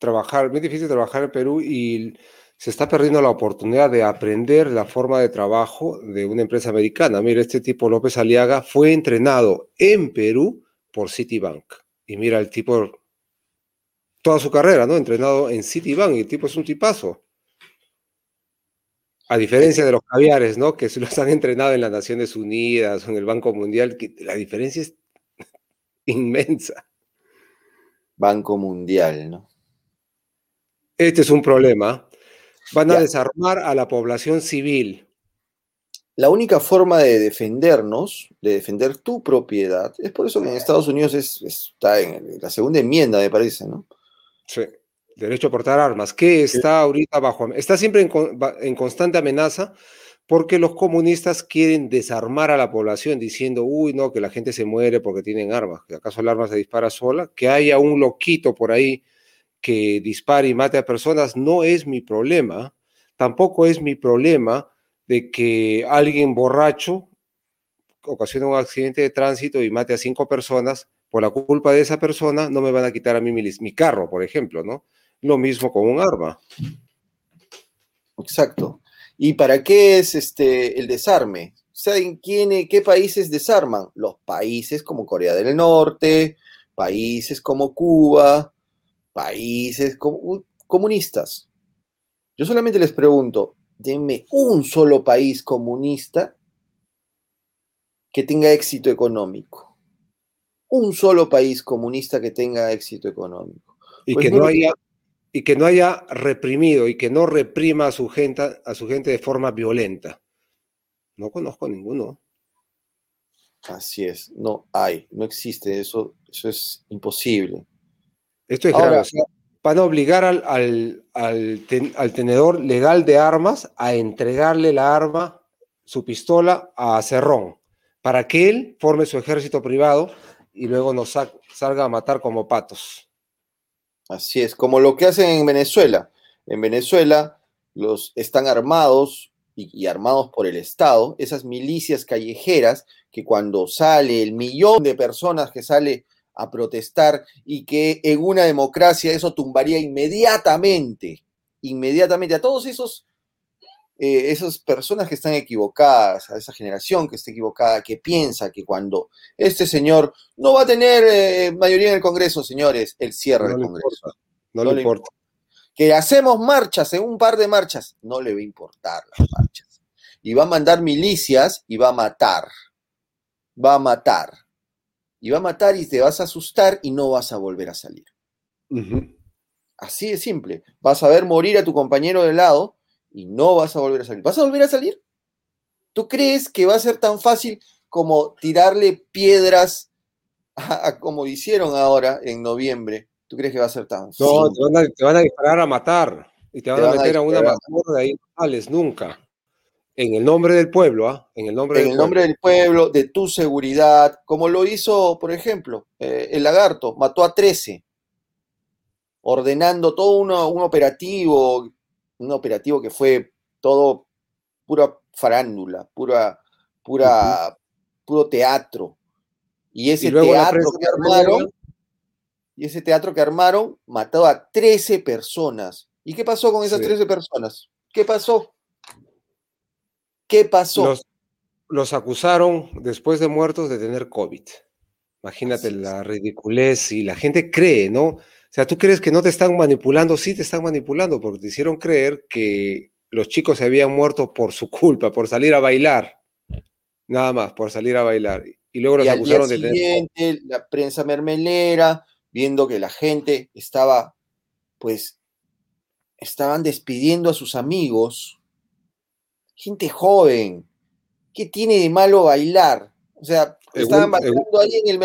Trabajar, 0.00 0.50
muy 0.50 0.58
difícil 0.58 0.88
trabajar 0.88 1.22
en 1.22 1.30
Perú 1.30 1.60
y 1.60 2.18
se 2.56 2.70
está 2.70 2.88
perdiendo 2.88 3.22
la 3.22 3.30
oportunidad 3.30 3.88
de 3.90 4.02
aprender 4.02 4.72
la 4.72 4.86
forma 4.86 5.20
de 5.20 5.28
trabajo 5.28 6.00
de 6.00 6.26
una 6.26 6.42
empresa 6.42 6.70
americana. 6.70 7.22
Mira, 7.22 7.40
este 7.40 7.60
tipo 7.60 7.88
López 7.88 8.18
Aliaga 8.18 8.62
fue 8.62 8.92
entrenado 8.92 9.70
en 9.78 10.12
Perú 10.12 10.64
por 10.90 11.10
Citibank. 11.10 11.62
Y 12.06 12.16
mira, 12.16 12.40
el 12.40 12.50
tipo, 12.50 12.90
toda 14.20 14.40
su 14.40 14.50
carrera, 14.50 14.84
¿no? 14.84 14.96
Entrenado 14.96 15.48
en 15.48 15.62
Citibank 15.62 16.16
y 16.16 16.20
el 16.22 16.26
tipo 16.26 16.48
es 16.48 16.56
un 16.56 16.64
tipazo. 16.64 17.22
A 19.32 19.38
diferencia 19.38 19.82
de 19.86 19.92
los 19.92 20.02
caviares, 20.02 20.58
¿no? 20.58 20.76
Que 20.76 20.90
se 20.90 21.00
los 21.00 21.18
han 21.18 21.30
entrenado 21.30 21.72
en 21.72 21.80
las 21.80 21.90
Naciones 21.90 22.36
Unidas 22.36 23.08
o 23.08 23.10
en 23.12 23.16
el 23.16 23.24
Banco 23.24 23.54
Mundial, 23.54 23.96
que 23.96 24.14
la 24.18 24.34
diferencia 24.34 24.82
es 24.82 24.92
inmensa. 26.04 26.84
Banco 28.14 28.58
Mundial, 28.58 29.30
¿no? 29.30 29.48
Este 30.98 31.22
es 31.22 31.30
un 31.30 31.40
problema. 31.40 32.06
Van 32.74 32.90
a 32.90 33.00
desarmar 33.00 33.60
a 33.60 33.74
la 33.74 33.88
población 33.88 34.42
civil. 34.42 35.06
La 36.14 36.28
única 36.28 36.60
forma 36.60 36.98
de 36.98 37.18
defendernos, 37.18 38.28
de 38.42 38.52
defender 38.52 38.98
tu 38.98 39.22
propiedad, 39.22 39.94
es 39.96 40.12
por 40.12 40.26
eso 40.26 40.42
que 40.42 40.50
en 40.50 40.56
Estados 40.56 40.88
Unidos 40.88 41.14
está 41.14 42.00
en 42.00 42.38
la 42.38 42.50
segunda 42.50 42.80
enmienda, 42.80 43.18
me 43.18 43.30
parece, 43.30 43.66
¿no? 43.66 43.86
Sí. 44.46 44.60
Derecho 45.16 45.48
a 45.48 45.50
portar 45.50 45.78
armas, 45.78 46.12
¿Qué 46.14 46.42
está 46.42 46.80
ahorita 46.80 47.20
bajo, 47.20 47.52
está 47.54 47.76
siempre 47.76 48.08
en, 48.60 48.74
constante 48.74 49.18
amenaza 49.18 49.72
porque 50.26 50.58
los 50.58 50.74
comunistas 50.74 51.42
quieren 51.42 51.88
desarmar 51.90 52.50
a 52.50 52.56
la 52.56 52.70
población 52.70 53.18
diciendo, 53.18 53.64
uy, 53.64 53.92
no, 53.92 54.12
que 54.12 54.20
la 54.20 54.30
gente 54.30 54.52
se 54.52 54.64
muere 54.64 55.00
porque 55.00 55.22
tienen 55.22 55.52
armas, 55.52 55.80
que 55.86 55.96
acaso 55.96 56.20
el 56.20 56.28
arma 56.28 56.48
se 56.48 56.56
dispara 56.56 56.90
sola, 56.90 57.30
que 57.34 57.48
haya 57.48 57.78
un 57.78 58.00
loquito 58.00 58.54
por 58.54 58.72
ahí 58.72 59.02
que 59.60 60.00
dispare 60.00 60.48
y 60.48 60.54
mate 60.54 60.78
a 60.78 60.86
personas, 60.86 61.36
no 61.36 61.64
es 61.64 61.86
mi 61.86 62.00
problema, 62.00 62.74
tampoco 63.16 63.66
es 63.66 63.82
mi 63.82 63.94
problema 63.94 64.70
de 65.06 65.30
que 65.30 65.84
alguien 65.88 66.34
borracho 66.34 67.08
ocasione 68.04 68.46
un 68.46 68.56
accidente 68.56 69.00
de 69.02 69.10
tránsito 69.10 69.62
y 69.62 69.70
mate 69.70 69.94
a 69.94 69.98
cinco 69.98 70.28
personas, 70.28 70.88
por 71.12 71.22
la 71.22 71.30
culpa 71.30 71.72
de 71.72 71.82
esa 71.82 72.00
persona 72.00 72.48
no 72.48 72.62
me 72.62 72.70
van 72.70 72.86
a 72.86 72.92
quitar 72.92 73.16
a 73.16 73.20
mí 73.20 73.32
mi 73.32 73.74
carro, 73.74 74.08
por 74.08 74.22
ejemplo, 74.22 74.64
¿no? 74.64 74.86
Lo 75.22 75.38
mismo 75.38 75.72
con 75.72 75.88
un 75.88 76.00
arma. 76.00 76.38
Exacto. 78.18 78.80
¿Y 79.16 79.34
para 79.34 79.62
qué 79.62 79.98
es 79.98 80.14
este, 80.14 80.78
el 80.78 80.86
desarme? 80.86 81.54
¿Saben 81.72 82.16
quién, 82.16 82.68
qué 82.68 82.82
países 82.82 83.30
desarman? 83.30 83.86
Los 83.94 84.16
países 84.24 84.82
como 84.82 85.06
Corea 85.06 85.34
del 85.34 85.56
Norte, 85.56 86.36
países 86.74 87.40
como 87.40 87.74
Cuba, 87.74 88.52
países 89.12 89.96
como, 89.96 90.44
comunistas. 90.66 91.48
Yo 92.36 92.44
solamente 92.44 92.78
les 92.78 92.92
pregunto, 92.92 93.56
denme 93.78 94.26
un 94.30 94.64
solo 94.64 95.04
país 95.04 95.42
comunista 95.42 96.36
que 98.12 98.24
tenga 98.24 98.52
éxito 98.52 98.90
económico. 98.90 99.76
Un 100.68 100.92
solo 100.94 101.28
país 101.28 101.62
comunista 101.62 102.20
que 102.20 102.30
tenga 102.30 102.72
éxito 102.72 103.08
económico. 103.08 103.76
Y 104.06 104.14
pues 104.14 104.26
que 104.26 104.36
no 104.36 104.46
haya 104.46 104.72
y 105.32 105.42
que 105.42 105.56
no 105.56 105.64
haya 105.64 106.04
reprimido 106.10 106.88
y 106.88 106.96
que 106.96 107.10
no 107.10 107.26
reprima 107.26 107.86
a 107.86 107.92
su 107.92 108.08
gente, 108.08 108.60
a 108.64 108.74
su 108.74 108.86
gente 108.86 109.10
de 109.10 109.18
forma 109.18 109.50
violenta. 109.50 110.20
No 111.16 111.30
conozco 111.30 111.68
ninguno. 111.68 112.20
Así 113.64 114.04
es, 114.04 114.30
no 114.32 114.68
hay, 114.72 115.06
no 115.12 115.24
existe, 115.24 115.80
eso, 115.80 116.16
eso 116.28 116.48
es 116.48 116.84
imposible. 116.88 117.64
Esto 118.48 118.68
es 118.68 118.74
grave, 118.74 119.02
van 119.62 119.78
a 119.78 119.84
obligar 119.84 120.24
al, 120.24 121.04
al, 121.14 122.12
tenedor 122.12 122.60
legal 122.60 123.04
de 123.04 123.18
armas 123.18 123.72
a 123.76 123.94
entregarle 123.94 124.72
la 124.72 124.96
arma, 124.96 125.40
su 125.84 126.04
pistola, 126.04 126.72
a 126.76 127.00
Cerrón, 127.02 127.56
para 128.00 128.26
que 128.26 128.48
él 128.48 128.76
forme 128.80 129.06
su 129.06 129.16
ejército 129.16 129.62
privado 129.62 130.10
y 130.52 130.66
luego 130.66 130.92
nos 130.92 131.16
salga 131.54 131.84
a 131.84 131.88
matar 131.88 132.20
como 132.20 132.48
patos. 132.48 133.11
Así 134.12 134.42
es, 134.42 134.54
como 134.54 134.78
lo 134.78 134.94
que 134.94 135.06
hacen 135.06 135.30
en 135.30 135.46
Venezuela. 135.46 136.10
En 136.46 136.60
Venezuela 136.60 137.38
los 137.74 138.12
están 138.14 138.46
armados 138.46 139.32
y, 139.56 139.86
armados 139.86 140.28
por 140.34 140.46
el 140.46 140.56
Estado, 140.56 141.16
esas 141.18 141.46
milicias 141.46 142.04
callejeras 142.04 142.84
que 143.10 143.24
cuando 143.24 143.66
sale 143.68 144.22
el 144.22 144.32
millón 144.32 144.82
de 144.82 144.94
personas 144.94 145.50
que 145.50 145.62
sale 145.62 146.04
a 146.34 146.50
protestar 146.50 147.24
y 147.46 147.64
que 147.64 148.00
en 148.02 148.22
una 148.22 148.44
democracia 148.44 149.12
eso 149.12 149.32
tumbaría 149.32 149.78
inmediatamente, 149.78 151.22
inmediatamente 151.62 152.34
a 152.34 152.40
todos 152.42 152.66
esos 152.66 153.06
eh, 154.04 154.32
esas 154.32 154.58
personas 154.58 155.08
que 155.08 155.14
están 155.14 155.32
equivocadas, 155.34 156.28
a 156.28 156.36
esa 156.36 156.52
generación 156.52 157.06
que 157.06 157.14
está 157.14 157.30
equivocada, 157.30 157.82
que 157.82 157.98
piensa 157.98 158.50
que 158.50 158.64
cuando 158.64 159.10
este 159.36 159.64
señor 159.64 160.12
no 160.38 160.54
va 160.54 160.62
a 160.62 160.66
tener 160.66 161.04
eh, 161.04 161.52
mayoría 161.52 161.90
en 161.90 161.94
el 161.94 162.00
Congreso, 162.00 162.42
señores, 162.42 162.96
el 162.98 163.12
cierre 163.12 163.50
del 163.50 163.62
Congreso. 163.62 164.12
no, 164.54 164.64
le 164.64 164.82
importa. 164.82 165.08
Que 165.72 165.94
hacemos 165.94 166.40
marchas, 166.40 166.92
en 166.94 167.04
un 167.04 167.16
par 167.16 167.36
de 167.36 167.46
marchas, 167.46 167.96
no 168.02 168.20
le 168.20 168.34
va 168.34 168.40
a 168.40 168.42
importar 168.42 169.04
las 169.16 169.28
marchas. 169.38 169.80
Y 170.20 170.34
va 170.34 170.42
a 170.42 170.46
mandar 170.46 170.82
milicias 170.82 171.62
y 171.68 171.76
va 171.76 171.90
a 171.90 171.92
matar. 171.92 172.48
Va 173.64 173.74
a 173.74 173.78
matar. 173.78 174.32
y 175.20 175.30
va 175.30 175.38
a 175.38 175.42
matar 175.42 175.76
y 175.76 175.86
te 175.86 176.00
vas 176.00 176.18
a 176.18 176.24
asustar 176.24 176.80
y 176.82 176.90
no 176.90 177.10
vas 177.10 177.30
a 177.30 177.36
volver 177.36 177.70
a 177.70 177.74
salir. 177.74 178.06
Así 179.76 180.10
de 180.10 180.16
simple. 180.16 180.64
Vas 180.80 181.04
a 181.04 181.08
ver 181.08 181.24
morir 181.24 181.56
a 181.56 181.62
tu 181.62 181.72
compañero 181.72 182.24
de 182.24 182.32
lado 182.32 182.81
y 183.12 183.26
no 183.26 183.56
vas 183.56 183.76
a 183.76 183.80
volver 183.80 184.00
a 184.00 184.04
salir. 184.04 184.22
¿Vas 184.22 184.38
a 184.38 184.44
volver 184.44 184.62
a 184.62 184.68
salir? 184.68 185.00
¿Tú 185.92 186.08
crees 186.08 186.48
que 186.48 186.66
va 186.66 186.74
a 186.74 186.80
ser 186.80 186.96
tan 186.96 187.20
fácil 187.20 187.60
como 187.88 188.34
tirarle 188.40 189.04
piedras 189.12 189.90
como 191.00 191.26
hicieron 191.26 191.76
ahora 191.76 192.20
en 192.22 192.42
noviembre? 192.42 193.08
¿Tú 193.28 193.36
crees 193.36 193.52
que 193.52 193.60
va 193.60 193.66
a 193.66 193.70
ser 193.70 193.86
tan 193.86 194.12
fácil? 194.12 194.26
No, 194.26 194.50
te 194.50 195.04
van, 195.04 195.16
a, 195.16 195.20
disparar 195.20 195.60
a 195.60 195.66
matar 195.66 196.26
y 196.52 196.62
te 196.62 196.70
van, 196.70 196.84
a 196.84 196.92
meter 196.92 197.16
a, 197.16 197.20
una 197.20 197.42
mazmorra 197.42 197.94
de 197.94 198.00
ahí 198.00 198.12
no 198.12 198.18
sales 198.38 198.70
nunca. 198.70 199.18
En 199.94 200.14
el 200.14 200.24
nombre 200.24 200.54
del 200.54 200.70
pueblo, 200.70 201.08
¿ah? 201.08 201.30
En 201.34 201.46
el 201.46 201.54
nombre, 201.54 201.80
en 201.80 201.84
del, 201.84 201.92
el 201.92 201.98
nombre 201.98 202.20
pueblo. 202.20 202.28
del 202.28 202.38
pueblo, 202.40 202.88
de 202.90 203.08
tu 203.08 203.28
seguridad, 203.28 204.20
como 204.24 204.48
lo 204.48 204.64
hizo, 204.64 205.18
por 205.18 205.32
ejemplo, 205.32 205.86
eh, 205.98 206.30
el 206.32 206.42
lagarto, 206.42 206.94
mató 206.96 207.22
a 207.22 207.34
13, 207.34 207.84
ordenando 209.20 209.94
todo 209.94 210.48
un 210.48 210.62
operativo, 210.62 211.72
un 212.22 212.32
operativo 212.32 212.80
que 212.80 212.90
fue 212.90 213.32
todo 213.60 214.06
pura 214.66 214.96
farándula, 215.12 215.88
pura, 215.92 216.38
pura, 216.82 217.56
puro 218.04 218.28
teatro. 218.28 218.96
Y 219.72 219.90
ese 219.90 220.10
teatro 220.10 220.72
que 220.78 220.86
armaron, 220.86 221.50
y 222.56 222.66
ese 222.66 222.82
teatro 222.82 223.14
que 223.14 223.20
armaron 223.20 223.78
mató 223.86 224.26
a 224.26 224.48
13 224.50 225.00
personas. 225.00 225.88
¿Y 226.04 226.14
qué 226.14 226.24
pasó 226.24 226.52
con 226.52 226.64
esas 226.64 226.80
13 226.80 227.06
personas? 227.06 227.68
¿Qué 227.92 228.04
pasó? 228.04 228.54
¿Qué 230.26 230.44
pasó? 230.44 230.94
Los, 231.68 231.92
acusaron 231.92 232.70
después 232.82 233.18
de 233.20 233.28
muertos 233.28 233.70
de 233.70 233.78
tener 233.78 234.08
COVID. 234.08 234.42
Imagínate 235.22 235.70
la 235.70 236.02
ridiculez 236.02 236.92
y 236.92 237.02
la 237.02 237.14
gente 237.14 237.50
cree, 237.50 237.88
¿no? 237.88 238.18
O 238.52 238.54
sea, 238.54 238.66
tú 238.66 238.76
crees 238.76 239.00
que 239.00 239.10
no 239.10 239.22
te 239.22 239.30
están 239.30 239.56
manipulando, 239.56 240.16
sí 240.18 240.34
te 240.34 240.42
están 240.42 240.62
manipulando 240.62 241.20
porque 241.20 241.38
te 241.38 241.46
hicieron 241.48 241.76
creer 241.76 242.26
que 242.28 242.92
los 243.10 243.28
chicos 243.28 243.58
se 243.58 243.64
habían 243.64 243.90
muerto 243.90 244.34
por 244.34 244.52
su 244.52 244.68
culpa, 244.68 245.10
por 245.10 245.26
salir 245.26 245.54
a 245.54 245.60
bailar. 245.60 246.18
Nada 247.08 247.32
más, 247.32 247.52
por 247.54 247.70
salir 247.70 247.96
a 247.96 248.02
bailar. 248.02 248.44
Y 248.70 248.80
luego 248.80 248.98
los 248.98 249.08
acusaron 249.08 249.48
de 249.48 249.58
tener. 249.58 250.38
La 250.46 250.68
prensa 250.68 251.02
mermelera, 251.02 252.04
viendo 252.30 252.68
que 252.68 252.78
la 252.78 252.90
gente 252.90 253.50
estaba, 253.54 254.16
pues, 254.78 255.18
estaban 256.18 256.62
despidiendo 256.62 257.30
a 257.30 257.34
sus 257.34 257.54
amigos 257.54 258.38
gente 259.62 259.88
joven. 259.88 260.66
¿Qué 261.32 261.46
tiene 261.46 261.78
de 261.78 261.88
malo 261.90 262.24
bailar? 262.24 262.92
O 263.14 263.24
sea, 263.24 263.56
estaban 263.74 264.10
bailando 264.10 264.60
ahí 264.60 264.82
en 264.84 265.02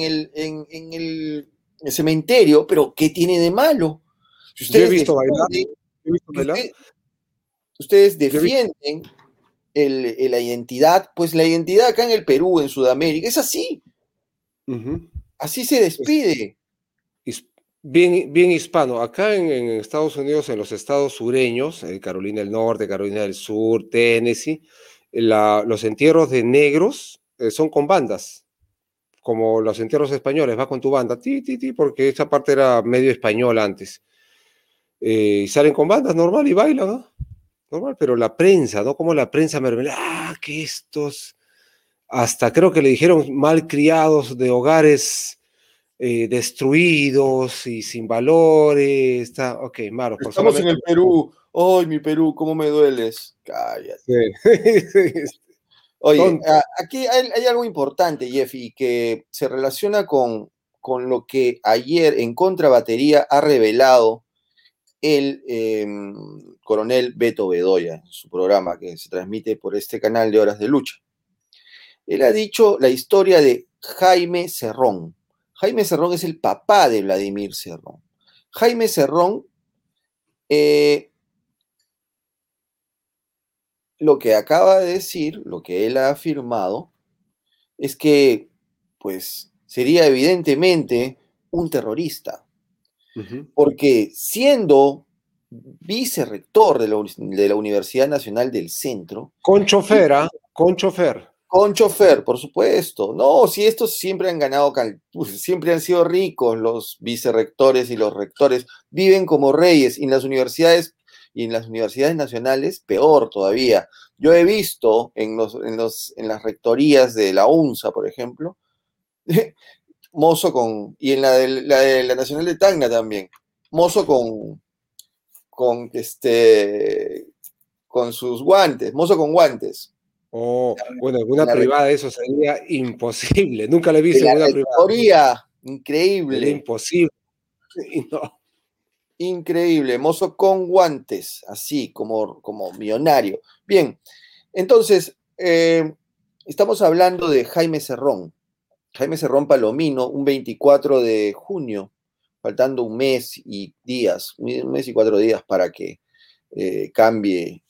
el, 0.00 0.30
en, 0.70 0.92
el, 0.92 1.50
cementerio, 1.90 2.66
pero 2.66 2.94
¿qué 2.94 3.10
tiene 3.10 3.38
de 3.38 3.50
malo? 3.50 4.02
Si 4.54 4.64
ustedes 4.64 4.88
he 4.88 4.92
visto 4.92 5.14
bailar. 5.14 6.58
Ustedes, 7.78 8.18
defienden 8.18 9.02
la 9.74 10.38
identidad, 10.40 11.10
pues 11.16 11.34
la 11.34 11.44
identidad 11.44 11.88
acá 11.88 12.04
en 12.04 12.12
el 12.12 12.24
Perú, 12.24 12.60
en 12.60 12.68
Sudamérica, 12.68 13.28
es 13.28 13.38
así. 13.38 13.82
Así 15.38 15.64
se 15.64 15.80
despide 15.80 16.56
bien, 17.84 18.32
bien 18.32 18.50
hispano. 18.50 19.00
Acá 19.00 19.36
en, 19.36 19.68
Estados 19.68 20.16
Unidos, 20.16 20.48
en 20.48 20.58
los 20.58 20.72
estados 20.72 21.12
sureños, 21.12 21.84
eh, 21.84 22.00
Carolina 22.00 22.40
del 22.40 22.50
Norte, 22.50 22.88
Carolina 22.88 23.20
del 23.22 23.34
Sur, 23.34 23.88
Tennessee, 23.90 24.62
los 25.12 25.84
entierros 25.84 26.30
de 26.30 26.42
negros 26.42 27.20
eh, 27.38 27.50
son 27.50 27.68
con 27.68 27.86
bandas, 27.86 28.43
como 29.24 29.62
los 29.62 29.80
entierros 29.80 30.12
españoles, 30.12 30.58
va 30.58 30.68
con 30.68 30.82
tu 30.82 30.90
banda, 30.90 31.18
ti, 31.18 31.40
ti, 31.40 31.56
ti, 31.56 31.72
porque 31.72 32.10
esa 32.10 32.28
parte 32.28 32.52
era 32.52 32.82
medio 32.82 33.10
español 33.10 33.58
antes. 33.58 34.02
Eh, 35.00 35.44
y 35.44 35.48
salen 35.48 35.72
con 35.72 35.88
bandas 35.88 36.14
normal 36.14 36.46
y 36.46 36.52
bailan, 36.52 36.86
¿no? 36.86 37.14
Normal, 37.70 37.96
pero 37.98 38.16
la 38.16 38.36
prensa, 38.36 38.82
¿no? 38.82 38.94
Como 38.94 39.14
la 39.14 39.30
prensa 39.30 39.62
mermelada, 39.62 39.96
ah, 39.98 40.34
que 40.38 40.62
estos, 40.62 41.38
hasta 42.06 42.52
creo 42.52 42.70
que 42.70 42.82
le 42.82 42.90
dijeron 42.90 43.34
mal 43.34 43.66
criados 43.66 44.36
de 44.36 44.50
hogares 44.50 45.40
eh, 45.98 46.28
destruidos 46.28 47.66
y 47.66 47.80
sin 47.80 48.06
valores. 48.06 49.22
Está, 49.22 49.58
ok, 49.58 49.78
Maro. 49.90 50.18
Estamos 50.20 50.60
en 50.60 50.68
el 50.68 50.80
Perú. 50.84 51.32
¡Ay, 51.54 51.86
mi 51.86 51.98
Perú! 51.98 52.34
¿Cómo 52.34 52.54
me 52.54 52.66
dueles? 52.66 53.38
Cállate. 53.42 54.34
Oye, 56.06 56.38
aquí 56.78 57.06
hay, 57.06 57.46
algo 57.46 57.64
importante, 57.64 58.28
Jeffy, 58.28 58.74
que 58.76 59.24
se 59.30 59.48
relaciona 59.48 60.04
con, 60.04 60.50
con 60.78 61.08
lo 61.08 61.24
que 61.24 61.60
ayer 61.62 62.20
en 62.20 62.34
Contrabatería 62.34 63.26
ha 63.30 63.40
revelado 63.40 64.22
el 65.00 65.42
em, 65.48 66.14
coronel 66.62 67.14
Beto 67.16 67.48
Bedoya 67.48 68.02
en 68.04 68.12
su 68.12 68.28
programa 68.28 68.78
que 68.78 68.98
se 68.98 69.08
transmite 69.08 69.56
por 69.56 69.76
este 69.76 69.98
canal 69.98 70.30
de 70.30 70.40
Horas 70.40 70.58
de 70.58 70.68
Lucha. 70.68 70.96
Él 72.06 72.20
ha 72.20 72.32
dicho 72.32 72.76
la 72.78 72.90
historia 72.90 73.40
de 73.40 73.66
Jaime 73.80 74.50
Cerrón. 74.50 75.14
Jaime 75.54 75.86
Cerrón 75.86 76.12
es 76.12 76.24
el 76.24 76.38
papá 76.38 76.90
de 76.90 77.00
Vladimir 77.00 77.54
Cerrón. 77.54 78.02
Jaime 78.50 78.88
Cerrón, 78.88 79.46
eh, 80.50 81.12
lo 83.98 84.18
que 84.18 84.34
acaba 84.34 84.80
de 84.80 84.94
decir, 84.94 85.40
lo 85.44 85.62
que 85.62 85.86
él 85.86 85.96
ha 85.96 86.10
afirmado, 86.10 86.90
es 87.78 87.96
que, 87.96 88.48
pues, 88.98 89.52
sería 89.66 90.06
evidentemente 90.06 91.18
un 91.50 91.70
terrorista. 91.70 92.44
Porque 93.54 94.10
siendo 94.12 95.06
vicerrector 95.50 96.78
de 96.78 96.88
la, 96.88 96.96
de 97.16 97.48
la 97.48 97.54
Universidad 97.54 98.08
Nacional 98.08 98.50
del 98.50 98.70
Centro. 98.70 99.32
Con 99.42 99.66
chofer, 99.66 100.12
¿ah? 100.12 100.28
Con 100.52 100.76
chofer. 100.76 101.28
Con 101.46 101.72
chofer, 101.74 102.24
por 102.24 102.38
supuesto. 102.38 103.12
No, 103.14 103.46
si 103.46 103.64
estos 103.64 103.96
siempre 103.96 104.28
han 104.28 104.38
ganado, 104.38 104.72
pues, 105.12 105.40
siempre 105.40 105.72
han 105.72 105.80
sido 105.80 106.04
ricos 106.04 106.58
los 106.58 106.96
vicerrectores 107.00 107.90
y 107.90 107.96
los 107.96 108.12
rectores, 108.12 108.66
viven 108.90 109.26
como 109.26 109.52
reyes 109.52 109.98
y 109.98 110.04
en 110.04 110.10
las 110.10 110.24
universidades 110.24 110.93
y 111.34 111.44
en 111.44 111.52
las 111.52 111.66
universidades 111.66 112.16
nacionales 112.16 112.80
peor 112.80 113.28
todavía. 113.28 113.88
Yo 114.16 114.32
he 114.32 114.44
visto 114.44 115.12
en, 115.14 115.36
los, 115.36 115.56
en, 115.56 115.76
los, 115.76 116.14
en 116.16 116.28
las 116.28 116.42
rectorías 116.42 117.14
de 117.14 117.32
la 117.32 117.46
UNSA, 117.46 117.90
por 117.90 118.08
ejemplo, 118.08 118.56
mozo 120.12 120.52
con, 120.52 120.96
y 120.98 121.12
en 121.12 121.20
la 121.20 121.32
de 121.32 122.04
la, 122.04 122.14
Nacional 122.14 122.46
de 122.46 122.56
Tacna 122.56 122.88
también, 122.88 123.28
mozo 123.70 124.06
con, 124.06 124.62
con, 125.50 125.90
este, 125.92 127.26
con 127.88 128.12
sus 128.12 128.42
guantes, 128.42 128.94
mozo 128.94 129.16
con 129.16 129.32
guantes 129.32 129.94
Oh, 130.36 130.74
bueno, 130.98 131.18
alguna 131.18 131.46
privada 131.46 131.88
eso 131.90 132.10
sería 132.10 132.56
imposible. 132.68 133.68
Nunca 133.68 133.92
le 133.92 134.00
he 134.00 134.02
visto 134.02 134.26
en 134.26 134.36
una 134.36 134.46
privada. 134.84 135.48
Increíble. 135.62 136.50
imposible. 136.50 137.10
Increíble. 139.18 139.98
Mozo 139.98 140.36
con 140.36 140.66
guantes, 140.66 141.44
así 141.48 141.92
como, 141.92 142.40
como 142.40 142.72
millonario. 142.72 143.40
Bien, 143.66 143.98
entonces, 144.52 145.16
eh, 145.38 145.94
estamos 146.44 146.82
hablando 146.82 147.28
de 147.28 147.44
Jaime 147.44 147.80
Cerrón. 147.80 148.32
Jaime 148.94 149.16
Cerrón 149.16 149.48
Palomino, 149.48 150.08
un 150.08 150.24
24 150.24 151.00
de 151.00 151.32
junio, 151.36 151.90
faltando 152.40 152.84
un 152.84 152.96
mes 152.96 153.40
y 153.44 153.74
días, 153.82 154.34
un 154.38 154.70
mes 154.70 154.86
y 154.86 154.92
cuatro 154.92 155.18
días 155.18 155.42
para 155.42 155.70
que 155.70 156.00
eh, 156.52 156.92
cambie 156.92 157.64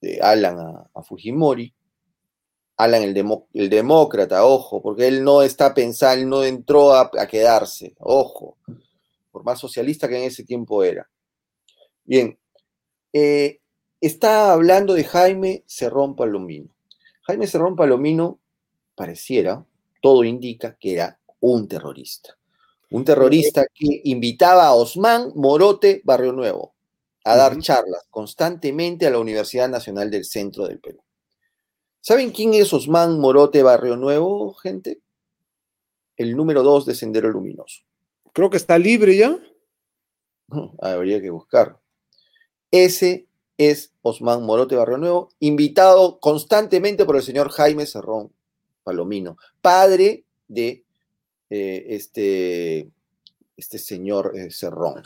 de 0.00 0.20
Alan 0.20 0.58
a 0.94 1.02
Fujimori. 1.02 1.74
Alan 2.78 3.02
el, 3.02 3.16
el, 3.52 3.70
demócrata, 3.70 4.44
ojo, 4.44 4.82
porque 4.82 5.06
él 5.06 5.22
no 5.22 5.42
está 5.42 5.74
pensando, 5.74 6.38
no 6.38 6.44
entró 6.44 6.94
a, 6.94 7.10
quedarse, 7.28 7.94
ojo, 7.98 8.56
por 9.32 9.44
más 9.44 9.58
socialista 9.58 10.08
que 10.08 10.18
en 10.18 10.24
ese 10.24 10.44
tiempo 10.44 10.84
era. 10.84 11.10
Bien, 12.04 12.38
eh, 13.12 13.60
está 14.00 14.52
hablando 14.52 14.94
de 14.94 15.04
Jaime 15.04 15.64
Cerrón 15.66 16.14
Palomino. 16.14 16.68
Jaime 17.22 17.46
Cerrón 17.46 17.74
Palomino 17.74 18.38
pareciera, 18.94 19.64
todo 20.00 20.22
indica 20.22 20.76
que 20.78 20.94
era 20.94 21.18
un 21.40 21.66
terrorista. 21.66 22.38
Un 22.90 23.04
terrorista 23.04 23.64
que 23.74 24.02
invitaba 24.04 24.66
a 24.66 24.74
Osman 24.74 25.32
Morote 25.34 26.02
Barrio 26.04 26.32
Nuevo 26.32 26.74
a 27.24 27.36
dar 27.36 27.58
charlas 27.58 28.04
constantemente 28.10 29.06
a 29.06 29.10
la 29.10 29.18
Universidad 29.18 29.68
Nacional 29.68 30.10
del 30.10 30.24
Centro 30.24 30.66
del 30.66 30.78
Perú. 30.78 31.02
¿Saben 32.00 32.32
quién 32.32 32.52
es 32.54 32.72
Osman 32.72 33.18
Morote 33.18 33.62
Barrio 33.62 33.96
Nuevo, 33.96 34.52
gente? 34.54 35.00
El 36.16 36.36
número 36.36 36.62
dos 36.62 36.84
de 36.84 36.94
Sendero 36.94 37.30
Luminoso. 37.30 37.82
Creo 38.32 38.50
que 38.50 38.56
está 38.56 38.78
libre 38.78 39.16
ya. 39.16 39.38
Habría 40.80 41.20
que 41.20 41.30
buscar. 41.30 41.78
Ese 42.70 43.26
es 43.58 43.92
Osman 44.02 44.42
Morote 44.42 44.76
Barrio 44.76 44.98
Nuevo, 44.98 45.28
invitado 45.38 46.18
constantemente 46.20 47.04
por 47.04 47.16
el 47.16 47.22
señor 47.22 47.50
Jaime 47.50 47.86
Cerrón 47.86 48.32
Palomino, 48.82 49.36
padre 49.60 50.24
de 50.48 50.84
eh, 51.50 51.86
este, 51.90 52.90
este 53.56 53.78
señor 53.78 54.32
eh, 54.34 54.50
Cerrón, 54.50 55.02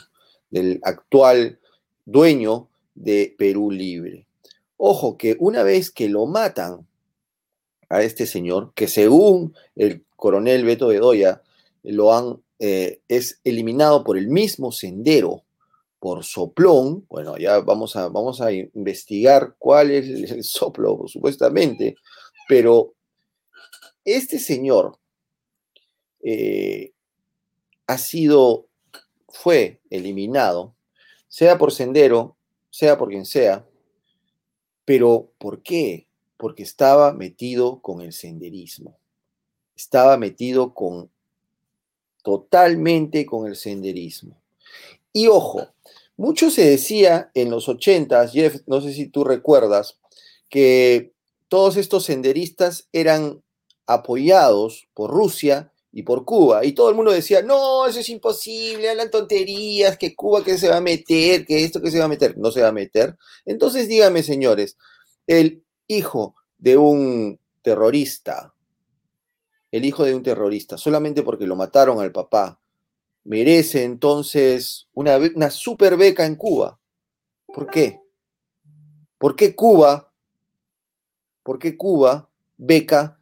del 0.49 0.79
actual 0.83 1.59
dueño 2.05 2.69
de 2.95 3.35
Perú 3.37 3.69
Libre. 3.69 4.25
Ojo 4.77 5.17
que 5.17 5.35
una 5.39 5.63
vez 5.63 5.91
que 5.91 6.09
lo 6.09 6.25
matan 6.25 6.87
a 7.89 8.01
este 8.01 8.25
señor, 8.25 8.73
que 8.73 8.87
según 8.87 9.55
el 9.75 10.03
coronel 10.15 10.65
Beto 10.65 10.87
Bedoya, 10.87 11.41
lo 11.83 12.13
han, 12.13 12.41
eh, 12.59 13.01
es 13.07 13.39
eliminado 13.43 14.03
por 14.03 14.17
el 14.17 14.27
mismo 14.27 14.71
sendero, 14.71 15.43
por 15.99 16.23
soplón, 16.23 17.05
bueno, 17.09 17.37
ya 17.37 17.59
vamos 17.59 17.95
a, 17.95 18.07
vamos 18.07 18.41
a 18.41 18.51
investigar 18.51 19.55
cuál 19.57 19.91
es 19.91 20.31
el 20.31 20.43
soplo, 20.43 21.03
supuestamente, 21.07 21.95
pero 22.47 22.93
este 24.05 24.39
señor 24.39 24.97
eh, 26.21 26.93
ha 27.87 27.97
sido, 27.97 28.67
fue 29.27 29.81
eliminado, 29.89 30.75
sea 31.27 31.57
por 31.57 31.71
sendero, 31.71 32.37
sea 32.69 32.97
por 32.97 33.09
quien 33.09 33.25
sea, 33.25 33.67
pero 34.85 35.31
¿por 35.37 35.61
qué? 35.61 36.07
Porque 36.37 36.63
estaba 36.63 37.11
metido 37.13 37.81
con 37.81 38.01
el 38.01 38.13
senderismo, 38.13 38.97
estaba 39.75 40.17
metido 40.17 40.73
con 40.73 41.11
totalmente 42.27 43.25
con 43.25 43.47
el 43.47 43.55
senderismo. 43.55 44.37
Y 45.13 45.27
ojo, 45.27 45.65
mucho 46.17 46.51
se 46.51 46.69
decía 46.69 47.31
en 47.33 47.49
los 47.49 47.69
80, 47.69 48.27
Jeff, 48.27 48.57
no 48.65 48.81
sé 48.81 48.91
si 48.91 49.07
tú 49.07 49.23
recuerdas, 49.23 49.97
que 50.49 51.13
todos 51.47 51.77
estos 51.77 52.03
senderistas 52.03 52.89
eran 52.91 53.41
apoyados 53.85 54.89
por 54.93 55.09
Rusia 55.09 55.71
y 55.93 56.03
por 56.03 56.25
Cuba. 56.25 56.65
Y 56.65 56.73
todo 56.73 56.89
el 56.89 56.95
mundo 56.95 57.13
decía, 57.13 57.41
no, 57.43 57.85
eso 57.85 58.01
es 58.01 58.09
imposible, 58.09 58.89
hablan 58.89 59.09
tonterías, 59.09 59.97
que 59.97 60.13
Cuba 60.13 60.43
que 60.43 60.57
se 60.57 60.67
va 60.67 60.75
a 60.75 60.81
meter, 60.81 61.45
que 61.45 61.63
esto 61.63 61.79
que 61.79 61.91
se 61.91 61.99
va 61.99 62.05
a 62.05 62.09
meter, 62.09 62.37
no 62.37 62.51
se 62.51 62.61
va 62.61 62.67
a 62.67 62.73
meter. 62.73 63.15
Entonces 63.45 63.87
dígame, 63.87 64.21
señores, 64.21 64.75
el 65.27 65.63
hijo 65.87 66.35
de 66.57 66.75
un 66.75 67.39
terrorista, 67.61 68.53
el 69.71 69.85
hijo 69.85 70.03
de 70.03 70.15
un 70.15 70.23
terrorista, 70.23 70.77
solamente 70.77 71.23
porque 71.23 71.45
lo 71.45 71.55
mataron 71.55 71.99
al 71.99 72.11
papá, 72.11 72.59
merece 73.23 73.83
entonces 73.83 74.87
una, 74.93 75.17
una 75.17 75.49
super 75.49 75.97
beca 75.97 76.25
en 76.25 76.35
Cuba. 76.35 76.79
¿Por 77.45 77.67
qué? 77.69 78.01
¿Por 79.17 79.35
qué 79.35 79.55
Cuba, 79.55 80.13
por 81.43 81.59
qué 81.59 81.75
Cuba 81.75 82.29
beca 82.57 83.19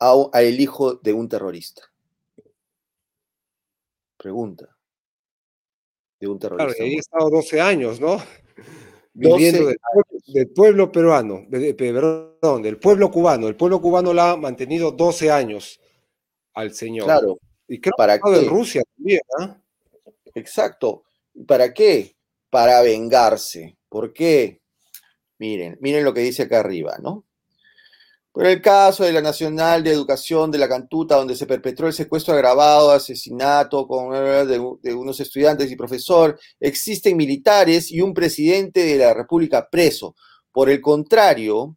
a, 0.00 0.42
el 0.42 0.60
hijo 0.60 0.94
de 0.94 1.12
un 1.12 1.28
terrorista? 1.28 1.82
Pregunta. 4.16 4.74
De 6.18 6.26
un 6.26 6.38
terrorista. 6.38 6.74
Claro, 6.74 6.84
ahí 6.84 6.94
he 6.94 6.98
estado 6.98 7.30
12 7.30 7.60
años, 7.60 8.00
¿no? 8.00 8.16
Viviendo 9.14 9.70
del, 10.26 10.48
pueblo 10.48 10.90
peruano, 10.90 11.46
perdón, 11.48 12.62
del 12.62 12.78
pueblo 12.78 13.10
cubano. 13.12 13.46
El 13.46 13.54
pueblo 13.54 13.80
cubano 13.80 14.12
la 14.12 14.32
ha 14.32 14.36
mantenido 14.36 14.90
12 14.90 15.30
años 15.30 15.80
al 16.54 16.74
señor. 16.74 17.06
Claro. 17.06 17.38
Y 17.68 17.80
creo 17.80 17.94
¿Para 17.96 18.18
que 18.18 18.30
de 18.30 18.44
Rusia 18.44 18.82
también, 18.96 19.20
¿ah? 19.38 19.56
Exacto. 20.34 21.04
¿Para 21.46 21.72
qué? 21.72 22.16
Para 22.50 22.82
vengarse. 22.82 23.76
¿Por 23.88 24.12
qué? 24.12 24.60
Miren, 25.38 25.76
miren 25.80 26.04
lo 26.04 26.14
que 26.14 26.20
dice 26.20 26.44
acá 26.44 26.60
arriba, 26.60 26.96
¿no? 27.00 27.24
Por 28.34 28.46
el 28.46 28.60
caso 28.60 29.04
de 29.04 29.12
la 29.12 29.20
Nacional 29.20 29.84
de 29.84 29.92
Educación 29.92 30.50
de 30.50 30.58
la 30.58 30.68
Cantuta, 30.68 31.14
donde 31.14 31.36
se 31.36 31.46
perpetró 31.46 31.86
el 31.86 31.92
secuestro 31.92 32.34
agravado, 32.34 32.90
asesinato 32.90 33.86
con, 33.86 34.12
eh, 34.12 34.44
de, 34.44 34.92
unos 34.92 35.20
estudiantes 35.20 35.70
y 35.70 35.76
profesor, 35.76 36.36
existen 36.58 37.16
militares 37.16 37.92
y 37.92 38.00
un 38.00 38.12
presidente 38.12 38.84
de 38.84 38.98
la 38.98 39.14
República 39.14 39.68
preso. 39.70 40.16
Por 40.50 40.68
el 40.68 40.80
contrario, 40.80 41.76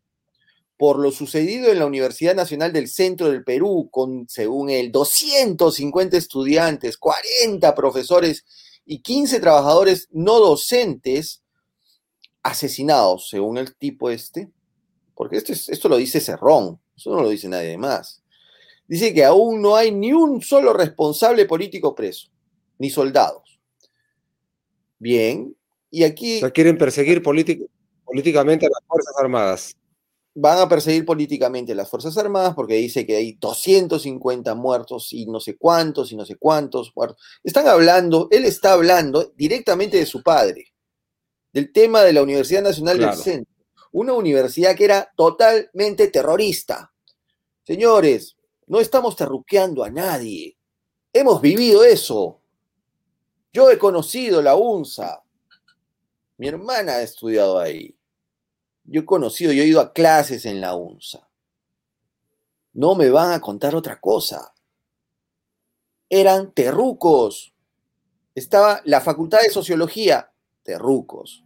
por 0.78 0.99
lo 0.99 1.11
sucedido 1.11 1.71
en 1.71 1.80
la 1.80 1.88
Universidad 1.88 2.36
Nacional 2.36 2.71
del 2.71 2.88
Centro 2.88 3.30
del 3.30 3.43
Perú, 3.43 3.89
con, 3.91 4.30
según 4.30 4.69
él, 4.69 4.91
250 4.91 6.15
estudiantes, 6.15 6.97
40 6.97 7.73
profesores 7.73 8.45
y 8.86 9.01
15 9.01 9.39
trabajadores 9.39 10.07
no 10.11 10.39
docentes 10.39 11.41
asesinados, 12.43 13.28
según 13.30 13.57
el 13.57 13.75
tipo 13.75 14.09
este, 14.11 14.49
porque 15.15 15.38
esto, 15.38 15.51
esto 15.51 15.89
lo 15.89 15.97
dice 15.97 16.21
Cerrón, 16.21 16.80
eso 16.95 17.09
no 17.09 17.21
lo 17.21 17.30
dice 17.30 17.49
nadie 17.49 17.78
más. 17.78 18.23
Dice 18.88 19.13
que 19.13 19.25
aún 19.25 19.61
no 19.61 19.75
hay 19.75 19.91
ni 19.91 20.13
un 20.13 20.41
solo 20.41 20.71
responsable 20.73 21.45
político 21.45 21.93
preso, 21.93 22.30
ni 22.78 22.89
soldados. 22.89 23.59
Bien, 24.99 25.55
y 25.89 26.03
aquí... 26.03 26.43
O 26.43 26.53
quieren 26.53 26.78
perseguir 26.78 27.21
políticamente 27.21 28.65
a 28.65 28.69
las 28.69 28.88
Fuerzas 28.88 29.13
Armadas. 29.19 29.78
Van 30.39 30.59
a 30.59 30.69
perseguir 30.69 31.05
políticamente 31.05 31.73
las 31.73 31.89
Fuerzas 31.89 32.15
Armadas 32.17 32.53
porque 32.53 32.75
dice 32.75 33.05
que 33.05 33.15
hay 33.15 33.33
250 33.33 34.53
muertos 34.55 35.11
y 35.11 35.25
no 35.25 35.39
sé 35.39 35.57
cuántos 35.57 36.11
y 36.11 36.15
no 36.15 36.25
sé 36.25 36.35
cuántos 36.35 36.91
muertos. 36.95 37.21
Están 37.43 37.67
hablando, 37.67 38.27
él 38.29 38.45
está 38.45 38.73
hablando 38.73 39.33
directamente 39.35 39.97
de 39.97 40.05
su 40.05 40.21
padre, 40.21 40.73
del 41.51 41.71
tema 41.71 42.03
de 42.03 42.13
la 42.13 42.21
Universidad 42.21 42.61
Nacional 42.61 42.99
del 42.99 43.13
Centro 43.15 43.57
una 43.91 44.13
universidad 44.13 44.75
que 44.75 44.85
era 44.85 45.11
totalmente 45.15 46.09
terrorista. 46.09 46.93
Señores, 47.63 48.35
no 48.67 48.79
estamos 48.79 49.15
terruqueando 49.15 49.83
a 49.83 49.89
nadie. 49.89 50.55
Hemos 51.11 51.41
vivido 51.41 51.83
eso. 51.83 52.41
Yo 53.51 53.71
he 53.71 53.79
conocido 53.79 54.41
la 54.41 54.55
UNSA. 54.55 55.23
Mi 56.38 56.47
hermana 56.47 56.97
ha 56.97 57.01
estudiado 57.01 57.57
ahí. 57.57 57.96
Yo 58.88 59.01
he 59.01 59.05
conocido, 59.05 59.51
yo 59.51 59.63
he 59.63 59.67
ido 59.67 59.81
a 59.81 59.91
clases 59.91 60.45
en 60.45 60.61
la 60.61 60.73
UNSA. 60.75 61.27
No 62.73 62.95
me 62.95 63.09
van 63.09 63.33
a 63.33 63.41
contar 63.41 63.75
otra 63.75 63.99
cosa. 63.99 64.53
Eran 66.09 66.53
terrucos. 66.53 67.53
Estaba 68.33 68.81
la 68.85 69.01
Facultad 69.01 69.41
de 69.41 69.49
Sociología, 69.49 70.31
terrucos. 70.63 71.43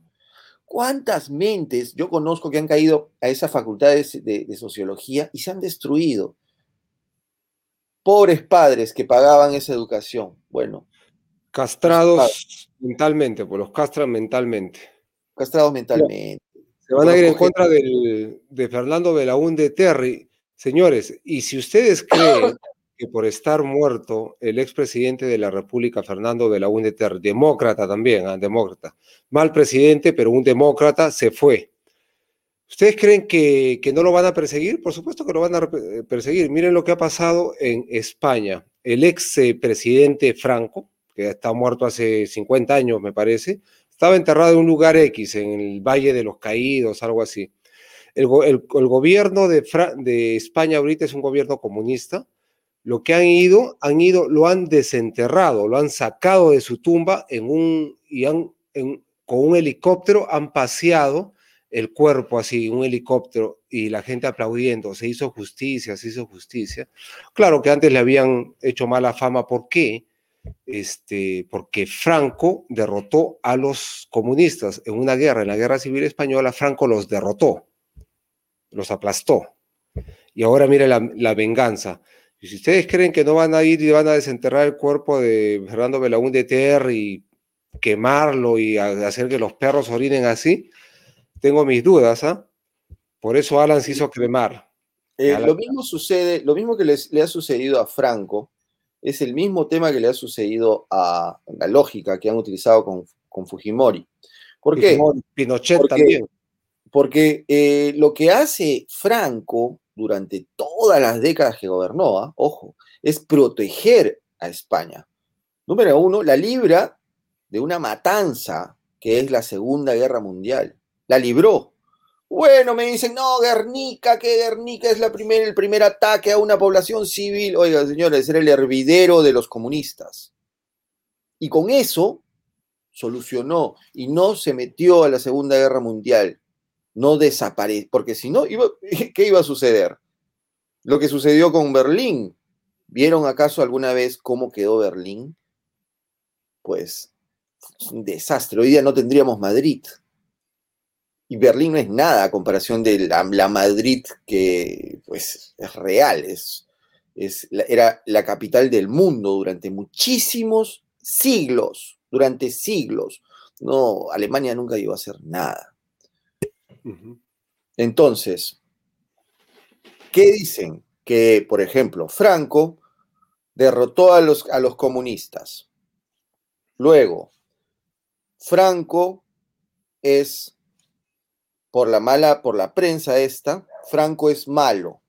¿Cuántas 0.65 1.29
mentes 1.29 1.95
yo 1.95 2.09
conozco 2.09 2.49
que 2.51 2.59
han 2.59 2.67
caído 2.67 3.11
a 3.19 3.27
esas 3.27 3.49
facultades 3.49 4.23
de, 4.23 4.55
sociología 4.55 5.29
y 5.33 5.39
se 5.39 5.51
han 5.51 5.59
destruido? 5.59 6.35
Pobres 8.03 8.43
padres 8.43 8.93
que 8.93 9.03
pagaban 9.03 9.53
esa 9.55 9.73
educación. 9.73 10.35
Bueno. 10.49 10.85
Castrados 11.49 12.69
mentalmente, 12.79 13.45
pues 13.45 13.59
los 13.59 13.71
castran 13.71 14.11
mentalmente. 14.11 14.79
Castrados 15.35 15.73
mentalmente. 15.73 16.41
Se 16.91 16.95
van 16.95 17.07
a 17.07 17.15
ir 17.15 17.23
en 17.23 17.35
contra 17.35 17.69
de 17.69 18.67
Fernando 18.69 19.13
Belaúnde 19.13 19.69
Terry. 19.69 20.27
Señores, 20.57 21.21
y 21.23 21.39
si 21.39 21.57
ustedes 21.57 22.03
creen 22.09 22.57
que 22.97 23.07
por 23.07 23.25
estar 23.25 23.63
muerto 23.63 24.35
el 24.41 24.59
expresidente 24.59 25.25
de 25.25 25.37
la 25.37 25.49
República, 25.49 26.03
Fernando 26.03 26.49
Belaúnde 26.49 26.91
Terry, 26.91 27.21
demócrata 27.21 27.87
también, 27.87 28.27
¿ah? 28.27 28.35
demócrata, 28.37 28.93
mal 29.29 29.53
presidente, 29.53 30.11
pero 30.11 30.31
un 30.31 30.43
demócrata, 30.43 31.11
se 31.11 31.31
fue. 31.31 31.71
¿Ustedes 32.69 32.97
creen 32.97 33.25
que, 33.25 33.79
que, 33.81 33.93
no 33.93 34.03
lo 34.03 34.11
van 34.11 34.25
a 34.25 34.33
perseguir? 34.33 34.81
Por 34.81 34.91
supuesto 34.91 35.25
que 35.25 35.31
lo 35.31 35.39
van 35.39 35.55
a 35.55 35.59
eh, 35.59 36.03
perseguir. 36.03 36.49
Miren 36.49 36.73
lo 36.73 36.83
que 36.83 36.91
ha 36.91 36.97
pasado 36.97 37.53
en 37.57 37.85
España. 37.87 38.65
El 38.83 39.05
ex 39.05 39.39
presidente 39.61 40.33
Franco, 40.33 40.89
que 41.15 41.29
está 41.29 41.53
muerto 41.53 41.85
hace 41.85 42.27
50 42.27 42.75
años, 42.75 42.99
me 42.99 43.13
parece, 43.13 43.61
estaba 44.01 44.15
enterrado 44.15 44.53
en 44.53 44.57
un 44.57 44.65
lugar 44.65 44.97
X, 44.97 45.35
en 45.35 45.59
el 45.59 45.79
Valle 45.79 46.11
de 46.11 46.23
los 46.23 46.39
Caídos, 46.39 47.03
algo 47.03 47.21
así. 47.21 47.51
El, 48.15 48.25
gobierno 48.25 49.47
de, 49.47 49.63
de 49.97 50.35
España 50.35 50.79
ahorita 50.79 51.05
es 51.05 51.13
un 51.13 51.21
gobierno 51.21 51.59
comunista, 51.59 52.27
lo 52.81 53.03
que 53.03 53.13
han 53.13 53.25
ido, 53.25 53.77
han 53.79 54.01
ido, 54.01 54.27
lo 54.27 54.47
han 54.47 54.65
desenterrado, 54.65 55.67
lo 55.67 55.77
han 55.77 55.91
sacado 55.91 56.49
de 56.49 56.61
su 56.61 56.79
tumba 56.79 57.27
en 57.29 57.47
un, 57.47 57.95
y 58.09 58.25
han, 58.25 58.51
con 59.23 59.47
un 59.47 59.55
helicóptero 59.55 60.27
han 60.33 60.51
paseado 60.51 61.35
el 61.69 61.93
cuerpo 61.93 62.39
así, 62.39 62.69
un 62.69 62.83
helicóptero, 62.83 63.59
y 63.69 63.89
la 63.89 64.01
gente 64.01 64.25
aplaudiendo, 64.25 64.95
se 64.95 65.09
hizo 65.09 65.29
justicia, 65.29 65.95
se 65.95 66.07
hizo 66.07 66.25
justicia. 66.25 66.89
Claro 67.33 67.61
que 67.61 67.69
antes 67.69 67.93
le 67.93 67.99
habían 67.99 68.55
hecho 68.63 68.87
mala 68.87 69.13
fama, 69.13 69.45
¿por 69.45 69.67
qué? 69.69 70.05
Este, 70.65 71.47
porque 71.49 71.85
Franco 71.85 72.65
derrotó 72.69 73.39
a 73.43 73.55
los 73.57 74.07
comunistas 74.09 74.81
en 74.85 74.95
una 74.95 75.15
guerra, 75.15 75.41
en 75.41 75.47
la 75.47 75.57
guerra 75.57 75.79
civil 75.79 76.03
española, 76.03 76.51
Franco 76.51 76.87
los 76.87 77.07
derrotó, 77.07 77.67
los 78.71 78.89
aplastó. 78.89 79.55
Y 80.33 80.43
ahora 80.43 80.67
mire 80.67 80.87
la, 80.87 81.07
la 81.15 81.35
venganza. 81.35 82.01
Y 82.39 82.47
si 82.47 82.55
ustedes 82.55 82.87
creen 82.87 83.11
que 83.11 83.23
no 83.23 83.35
van 83.35 83.53
a 83.53 83.63
ir 83.63 83.81
y 83.81 83.91
van 83.91 84.07
a 84.07 84.13
desenterrar 84.13 84.65
el 84.65 84.77
cuerpo 84.77 85.19
de 85.19 85.63
Fernando 85.67 85.99
Belaúnde 85.99 86.43
Ter 86.43 86.89
y 86.89 87.23
quemarlo 87.79 88.57
y 88.57 88.77
hacer 88.77 89.29
que 89.29 89.37
los 89.37 89.53
perros 89.53 89.89
orinen 89.89 90.25
así, 90.25 90.71
tengo 91.39 91.65
mis 91.65 91.83
dudas, 91.83 92.23
¿ah? 92.23 92.47
Por 93.19 93.37
eso 93.37 93.61
Alan 93.61 93.81
se 93.81 93.91
hizo 93.91 94.09
cremar. 94.09 94.71
Eh, 95.17 95.37
lo 95.39 95.53
mismo 95.53 95.83
sucede, 95.83 96.41
lo 96.43 96.55
mismo 96.55 96.75
que 96.75 96.85
le 96.85 97.21
ha 97.21 97.27
sucedido 97.27 97.79
a 97.79 97.85
Franco, 97.85 98.51
es 99.01 99.21
el 99.21 99.33
mismo 99.33 99.67
tema 99.67 99.91
que 99.91 99.99
le 99.99 100.07
ha 100.07 100.13
sucedido 100.13 100.87
a 100.89 101.39
la 101.57 101.67
lógica 101.67 102.19
que 102.19 102.29
han 102.29 102.37
utilizado 102.37 102.85
con, 102.85 103.47
Fujimori. 103.47 104.05
¿Por 104.61 104.79
qué? 104.79 104.99
Pinochet 105.33 105.81
también. 105.87 106.27
Porque 106.91 107.45
eh, 107.47 107.93
lo 107.95 108.13
que 108.13 108.29
hace 108.29 108.85
Franco 108.89 109.79
durante 109.95 110.45
todas 110.55 110.99
las 110.99 111.21
décadas 111.21 111.57
que 111.57 111.67
gobernó, 111.67 112.19
¿ah? 112.19 112.33
ojo, 112.35 112.75
es 113.01 113.19
proteger 113.19 114.19
a 114.39 114.49
España. 114.49 115.07
Número 115.65 115.97
uno, 115.99 116.21
la 116.21 116.35
libra 116.35 116.97
de 117.49 117.59
una 117.59 117.79
matanza 117.79 118.75
que 118.99 119.19
es 119.19 119.31
la 119.31 119.41
Segunda 119.41 119.93
Guerra 119.95 120.19
Mundial. 120.19 120.75
La 121.07 121.17
libró. 121.17 121.70
Bueno, 122.31 122.73
me 122.75 122.85
dicen, 122.85 123.13
no, 123.13 123.41
Guernica, 123.41 124.17
que 124.17 124.37
Guernica 124.37 124.89
es 124.89 125.01
el 125.01 125.53
primer 125.53 125.83
ataque 125.83 126.31
a 126.31 126.37
una 126.37 126.57
población 126.57 127.05
civil. 127.05 127.57
Oiga, 127.57 127.85
señores, 127.85 128.29
era 128.29 128.39
el 128.39 128.47
hervidero 128.47 129.21
de 129.21 129.33
los 129.33 129.49
comunistas. 129.49 130.31
Y 131.39 131.49
con 131.49 131.69
eso 131.69 132.23
solucionó 132.89 133.75
y 133.91 134.07
no 134.07 134.37
se 134.37 134.53
metió 134.53 135.03
a 135.03 135.09
la 135.09 135.19
Segunda 135.19 135.57
Guerra 135.57 135.81
Mundial. 135.81 136.39
No 136.93 137.17
desapareció, 137.17 137.89
porque 137.91 138.15
si 138.15 138.29
no, 138.29 138.45
¿qué 139.13 139.27
iba 139.27 139.41
a 139.41 139.43
suceder? 139.43 139.97
Lo 140.83 140.99
que 140.99 141.09
sucedió 141.09 141.51
con 141.51 141.73
Berlín. 141.73 142.33
¿Vieron 142.87 143.25
acaso 143.25 143.61
alguna 143.61 143.91
vez 143.91 144.17
cómo 144.17 144.53
quedó 144.53 144.77
Berlín? 144.77 145.35
Pues 146.61 147.11
un 147.91 148.05
desastre. 148.05 148.61
Hoy 148.61 148.69
día 148.69 148.81
no 148.81 148.93
tendríamos 148.93 149.37
Madrid. 149.37 149.83
Y 151.31 151.37
Berlín 151.37 151.71
no 151.71 151.77
es 151.77 151.87
nada 151.87 152.25
a 152.25 152.29
comparación 152.29 152.83
de 152.83 153.07
la, 153.07 153.47
Madrid 153.47 154.03
que 154.27 154.99
pues, 155.05 155.55
es 155.57 155.75
real, 155.75 156.25
es, 156.25 156.67
es, 157.15 157.47
era 157.69 158.01
la 158.05 158.25
capital 158.25 158.69
del 158.69 158.89
mundo 158.89 159.31
durante 159.31 159.71
muchísimos 159.71 160.83
siglos, 161.01 161.97
durante 162.11 162.51
siglos. 162.51 163.21
No, 163.61 164.11
Alemania 164.11 164.53
nunca 164.53 164.77
iba 164.77 164.91
a 164.91 164.95
hacer 164.95 165.23
nada. 165.23 165.73
Entonces, 167.77 168.59
¿qué 170.11 170.33
dicen? 170.33 170.83
Que, 171.05 171.45
por 171.47 171.61
ejemplo, 171.61 172.09
Franco 172.09 172.77
derrotó 173.55 174.11
a 174.11 174.19
los, 174.19 174.49
a 174.49 174.59
los 174.59 174.75
comunistas. 174.75 175.69
Luego, 176.77 177.31
Franco 178.37 179.23
es, 180.01 180.57
por 181.71 181.87
la 181.87 181.99
mala, 181.99 182.41
por 182.41 182.55
la 182.55 182.73
prensa 182.73 183.19
esta, 183.19 183.65
Franco 183.89 184.29
es 184.29 184.47
malo. 184.47 185.01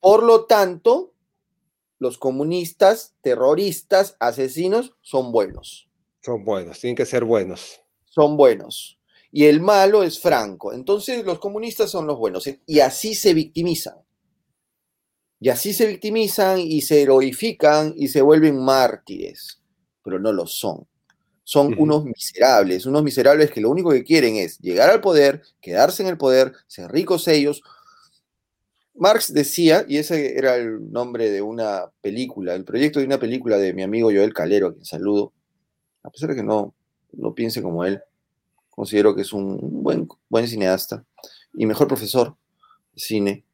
Por 0.00 0.22
lo 0.22 0.46
tanto, 0.46 1.14
los 1.98 2.18
comunistas, 2.18 3.14
terroristas, 3.20 4.16
asesinos, 4.18 4.96
son 5.02 5.30
buenos. 5.30 5.88
Son 6.22 6.44
buenos, 6.44 6.80
tienen 6.80 6.96
que 6.96 7.06
ser 7.06 7.24
buenos. 7.24 7.80
Son 8.06 8.36
buenos. 8.36 8.98
Y 9.30 9.44
el 9.44 9.60
malo 9.60 10.02
es 10.02 10.20
Franco. 10.20 10.72
Entonces 10.72 11.24
los 11.24 11.38
comunistas 11.38 11.90
son 11.90 12.06
los 12.06 12.18
buenos. 12.18 12.48
Y 12.66 12.80
así 12.80 13.14
se 13.14 13.34
victimizan. 13.34 13.96
Y 15.40 15.48
así 15.50 15.74
se 15.74 15.86
victimizan 15.86 16.60
y 16.60 16.82
se 16.82 17.02
heroifican 17.02 17.92
y 17.96 18.08
se 18.08 18.22
vuelven 18.22 18.58
mártires. 18.58 19.60
Pero 20.02 20.18
no 20.18 20.32
lo 20.32 20.46
son 20.46 20.86
son 21.44 21.74
unos 21.78 22.04
miserables, 22.04 22.86
unos 22.86 23.02
miserables 23.02 23.50
que 23.50 23.60
lo 23.60 23.70
único 23.70 23.90
que 23.90 24.02
quieren 24.02 24.36
es 24.36 24.58
llegar 24.58 24.90
al 24.90 25.02
poder, 25.02 25.42
quedarse 25.60 26.02
en 26.02 26.08
el 26.08 26.16
poder, 26.16 26.54
ser 26.66 26.90
ricos 26.90 27.28
ellos. 27.28 27.62
Marx 28.94 29.32
decía, 29.32 29.84
y 29.86 29.98
ese 29.98 30.38
era 30.38 30.56
el 30.56 30.90
nombre 30.90 31.30
de 31.30 31.42
una 31.42 31.90
película, 32.00 32.54
el 32.54 32.64
proyecto 32.64 32.98
de 32.98 33.06
una 33.06 33.18
película 33.18 33.58
de 33.58 33.74
mi 33.74 33.82
amigo 33.82 34.10
Joel 34.10 34.32
Calero, 34.32 34.68
a 34.68 34.72
quien 34.72 34.84
saludo, 34.84 35.32
a 36.02 36.10
pesar 36.10 36.30
de 36.30 36.36
que 36.36 36.42
no, 36.42 36.74
no 37.12 37.34
piense 37.34 37.60
como 37.60 37.84
él, 37.84 38.00
considero 38.70 39.14
que 39.14 39.22
es 39.22 39.32
un 39.32 39.58
buen, 39.82 40.08
buen 40.28 40.48
cineasta 40.48 41.04
y 41.52 41.66
mejor 41.66 41.88
profesor 41.88 42.36
de 42.94 43.00
cine. 43.00 43.44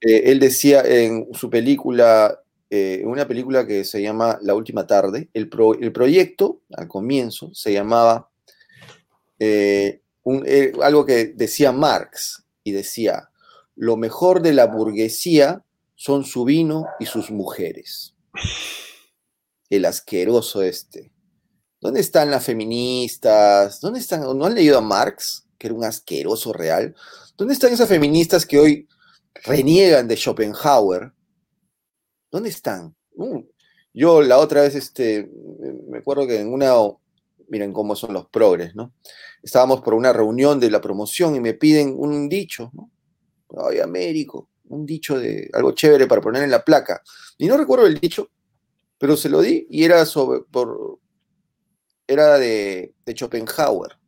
Eh, 0.00 0.30
él 0.30 0.40
decía 0.40 0.82
en 0.84 1.26
su 1.34 1.50
película 1.50 2.40
eh, 2.70 3.02
una 3.06 3.26
película 3.26 3.66
que 3.66 3.84
se 3.84 4.02
llama 4.02 4.38
La 4.42 4.54
Última 4.54 4.86
Tarde. 4.86 5.30
El, 5.32 5.48
proyecto, 5.48 6.60
al 6.74 6.86
comienzo, 6.86 7.50
se 7.54 7.72
llamaba 7.72 8.30
eh, 9.38 10.02
eh, 10.44 10.72
algo 10.82 11.06
que 11.06 11.26
decía 11.26 11.72
Marx 11.72 12.44
y 12.62 12.72
decía, 12.72 13.30
lo 13.74 13.96
mejor 13.96 14.42
de 14.42 14.52
la 14.52 14.66
burguesía 14.66 15.64
son 15.94 16.24
su 16.24 16.44
vino 16.44 16.86
y 17.00 17.06
sus 17.06 17.30
mujeres. 17.30 18.14
El 19.70 19.86
asqueroso 19.86 20.62
este. 20.62 21.10
¿Dónde 21.80 22.00
están 22.00 22.30
las 22.30 22.44
feministas? 22.44 23.80
¿Dónde 23.80 24.00
están? 24.00 24.20
¿No 24.20 24.44
han 24.44 24.54
leído 24.54 24.78
a 24.78 24.82
Marx, 24.82 25.46
que 25.56 25.68
era 25.68 25.74
un 25.74 25.84
asqueroso 25.84 26.52
real? 26.52 26.94
¿Dónde 27.36 27.54
están 27.54 27.72
esas 27.72 27.88
feministas 27.88 28.44
que 28.44 28.58
hoy 28.58 28.88
reniegan 29.44 30.08
de 30.08 30.16
Schopenhauer 30.16 31.12
¿Dónde 32.30 32.50
están? 32.50 32.94
Uh, 33.14 33.42
yo 33.92 34.22
la 34.22 34.38
otra 34.38 34.62
vez, 34.62 34.74
este, 34.74 35.30
me 35.88 35.98
acuerdo 35.98 36.26
que 36.26 36.40
en 36.40 36.52
una, 36.52 36.72
miren 37.48 37.72
cómo 37.72 37.96
son 37.96 38.12
los 38.14 38.26
progres, 38.28 38.74
¿no? 38.74 38.92
Estábamos 39.42 39.80
por 39.80 39.94
una 39.94 40.12
reunión 40.12 40.60
de 40.60 40.70
la 40.70 40.80
promoción 40.80 41.34
y 41.36 41.40
me 41.40 41.54
piden 41.54 41.94
un 41.96 42.28
dicho, 42.28 42.70
¿no? 42.74 42.90
Ay, 43.66 43.80
Américo, 43.80 44.50
un 44.68 44.84
dicho 44.84 45.18
de 45.18 45.48
algo 45.52 45.72
chévere 45.72 46.06
para 46.06 46.20
poner 46.20 46.42
en 46.42 46.50
la 46.50 46.64
placa. 46.64 47.02
Y 47.38 47.46
no 47.46 47.56
recuerdo 47.56 47.86
el 47.86 47.98
dicho, 47.98 48.30
pero 48.98 49.16
se 49.16 49.28
lo 49.28 49.40
di 49.40 49.66
y 49.70 49.84
era 49.84 50.04
sobre, 50.04 50.40
por, 50.42 50.98
era 52.06 52.38
de, 52.38 52.94
de 53.04 53.14
Schopenhauer. 53.14 53.98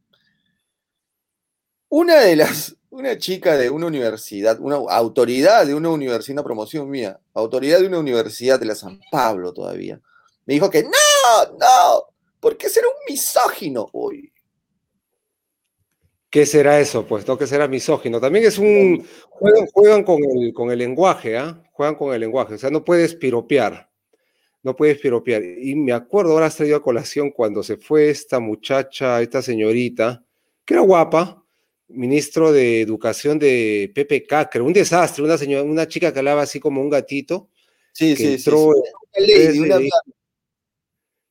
Una 1.88 2.20
de 2.20 2.36
las, 2.36 2.76
una 2.90 3.16
chica 3.18 3.56
de 3.56 3.70
una 3.70 3.86
universidad, 3.86 4.58
una 4.60 4.76
autoridad 4.76 5.66
de 5.66 5.74
una 5.74 5.90
universidad, 5.90 6.36
una 6.38 6.44
promoción 6.44 6.90
mía, 6.90 7.18
autoridad 7.34 7.78
de 7.78 7.86
una 7.86 7.98
universidad 7.98 8.58
de 8.58 8.66
la 8.66 8.74
San 8.74 9.00
Pablo 9.10 9.52
todavía, 9.52 10.00
me 10.44 10.54
dijo 10.54 10.68
que 10.68 10.82
no, 10.82 10.90
no, 11.58 12.04
porque 12.40 12.68
será 12.68 12.88
un 12.88 13.12
misógino 13.12 13.88
hoy. 13.92 14.32
¿Qué 16.30 16.46
será 16.46 16.78
eso? 16.78 17.06
Pues 17.06 17.26
no 17.26 17.36
que 17.36 17.46
será 17.46 17.66
misógino. 17.66 18.20
También 18.20 18.44
es 18.44 18.56
un. 18.56 19.04
Juegan, 19.72 20.04
con, 20.04 20.20
el, 20.22 20.52
con 20.54 20.70
el 20.70 20.78
lenguaje, 20.78 21.36
¿ah? 21.36 21.60
Juegan 21.72 21.96
con 21.96 22.14
el 22.14 22.20
lenguaje. 22.20 22.54
O 22.54 22.58
sea, 22.58 22.70
no 22.70 22.84
puedes 22.84 23.16
piropear. 23.16 23.90
No 24.62 24.76
puedes 24.76 24.98
piropear. 24.98 25.42
Y 25.42 25.74
me 25.74 25.92
acuerdo, 25.92 26.32
ahora 26.32 26.46
has 26.46 26.54
traído 26.54 26.76
a 26.76 26.82
colación 26.82 27.30
cuando 27.30 27.64
se 27.64 27.76
fue 27.76 28.10
esta 28.10 28.38
muchacha, 28.38 29.20
esta 29.20 29.42
señorita, 29.42 30.22
que 30.64 30.74
era 30.74 30.84
guapa, 30.84 31.39
ministro 31.90 32.52
de 32.52 32.80
Educación 32.80 33.38
de 33.38 33.92
PPK, 33.94 34.50
creo, 34.50 34.64
un 34.64 34.72
desastre, 34.72 35.24
una 35.24 35.38
señora, 35.38 35.64
una 35.64 35.88
chica 35.88 36.12
que 36.12 36.18
hablaba 36.18 36.42
así 36.42 36.60
como 36.60 36.80
un 36.80 36.90
gatito. 36.90 37.48
Sí, 37.92 38.16
sí, 38.16 38.34
entró 38.34 38.72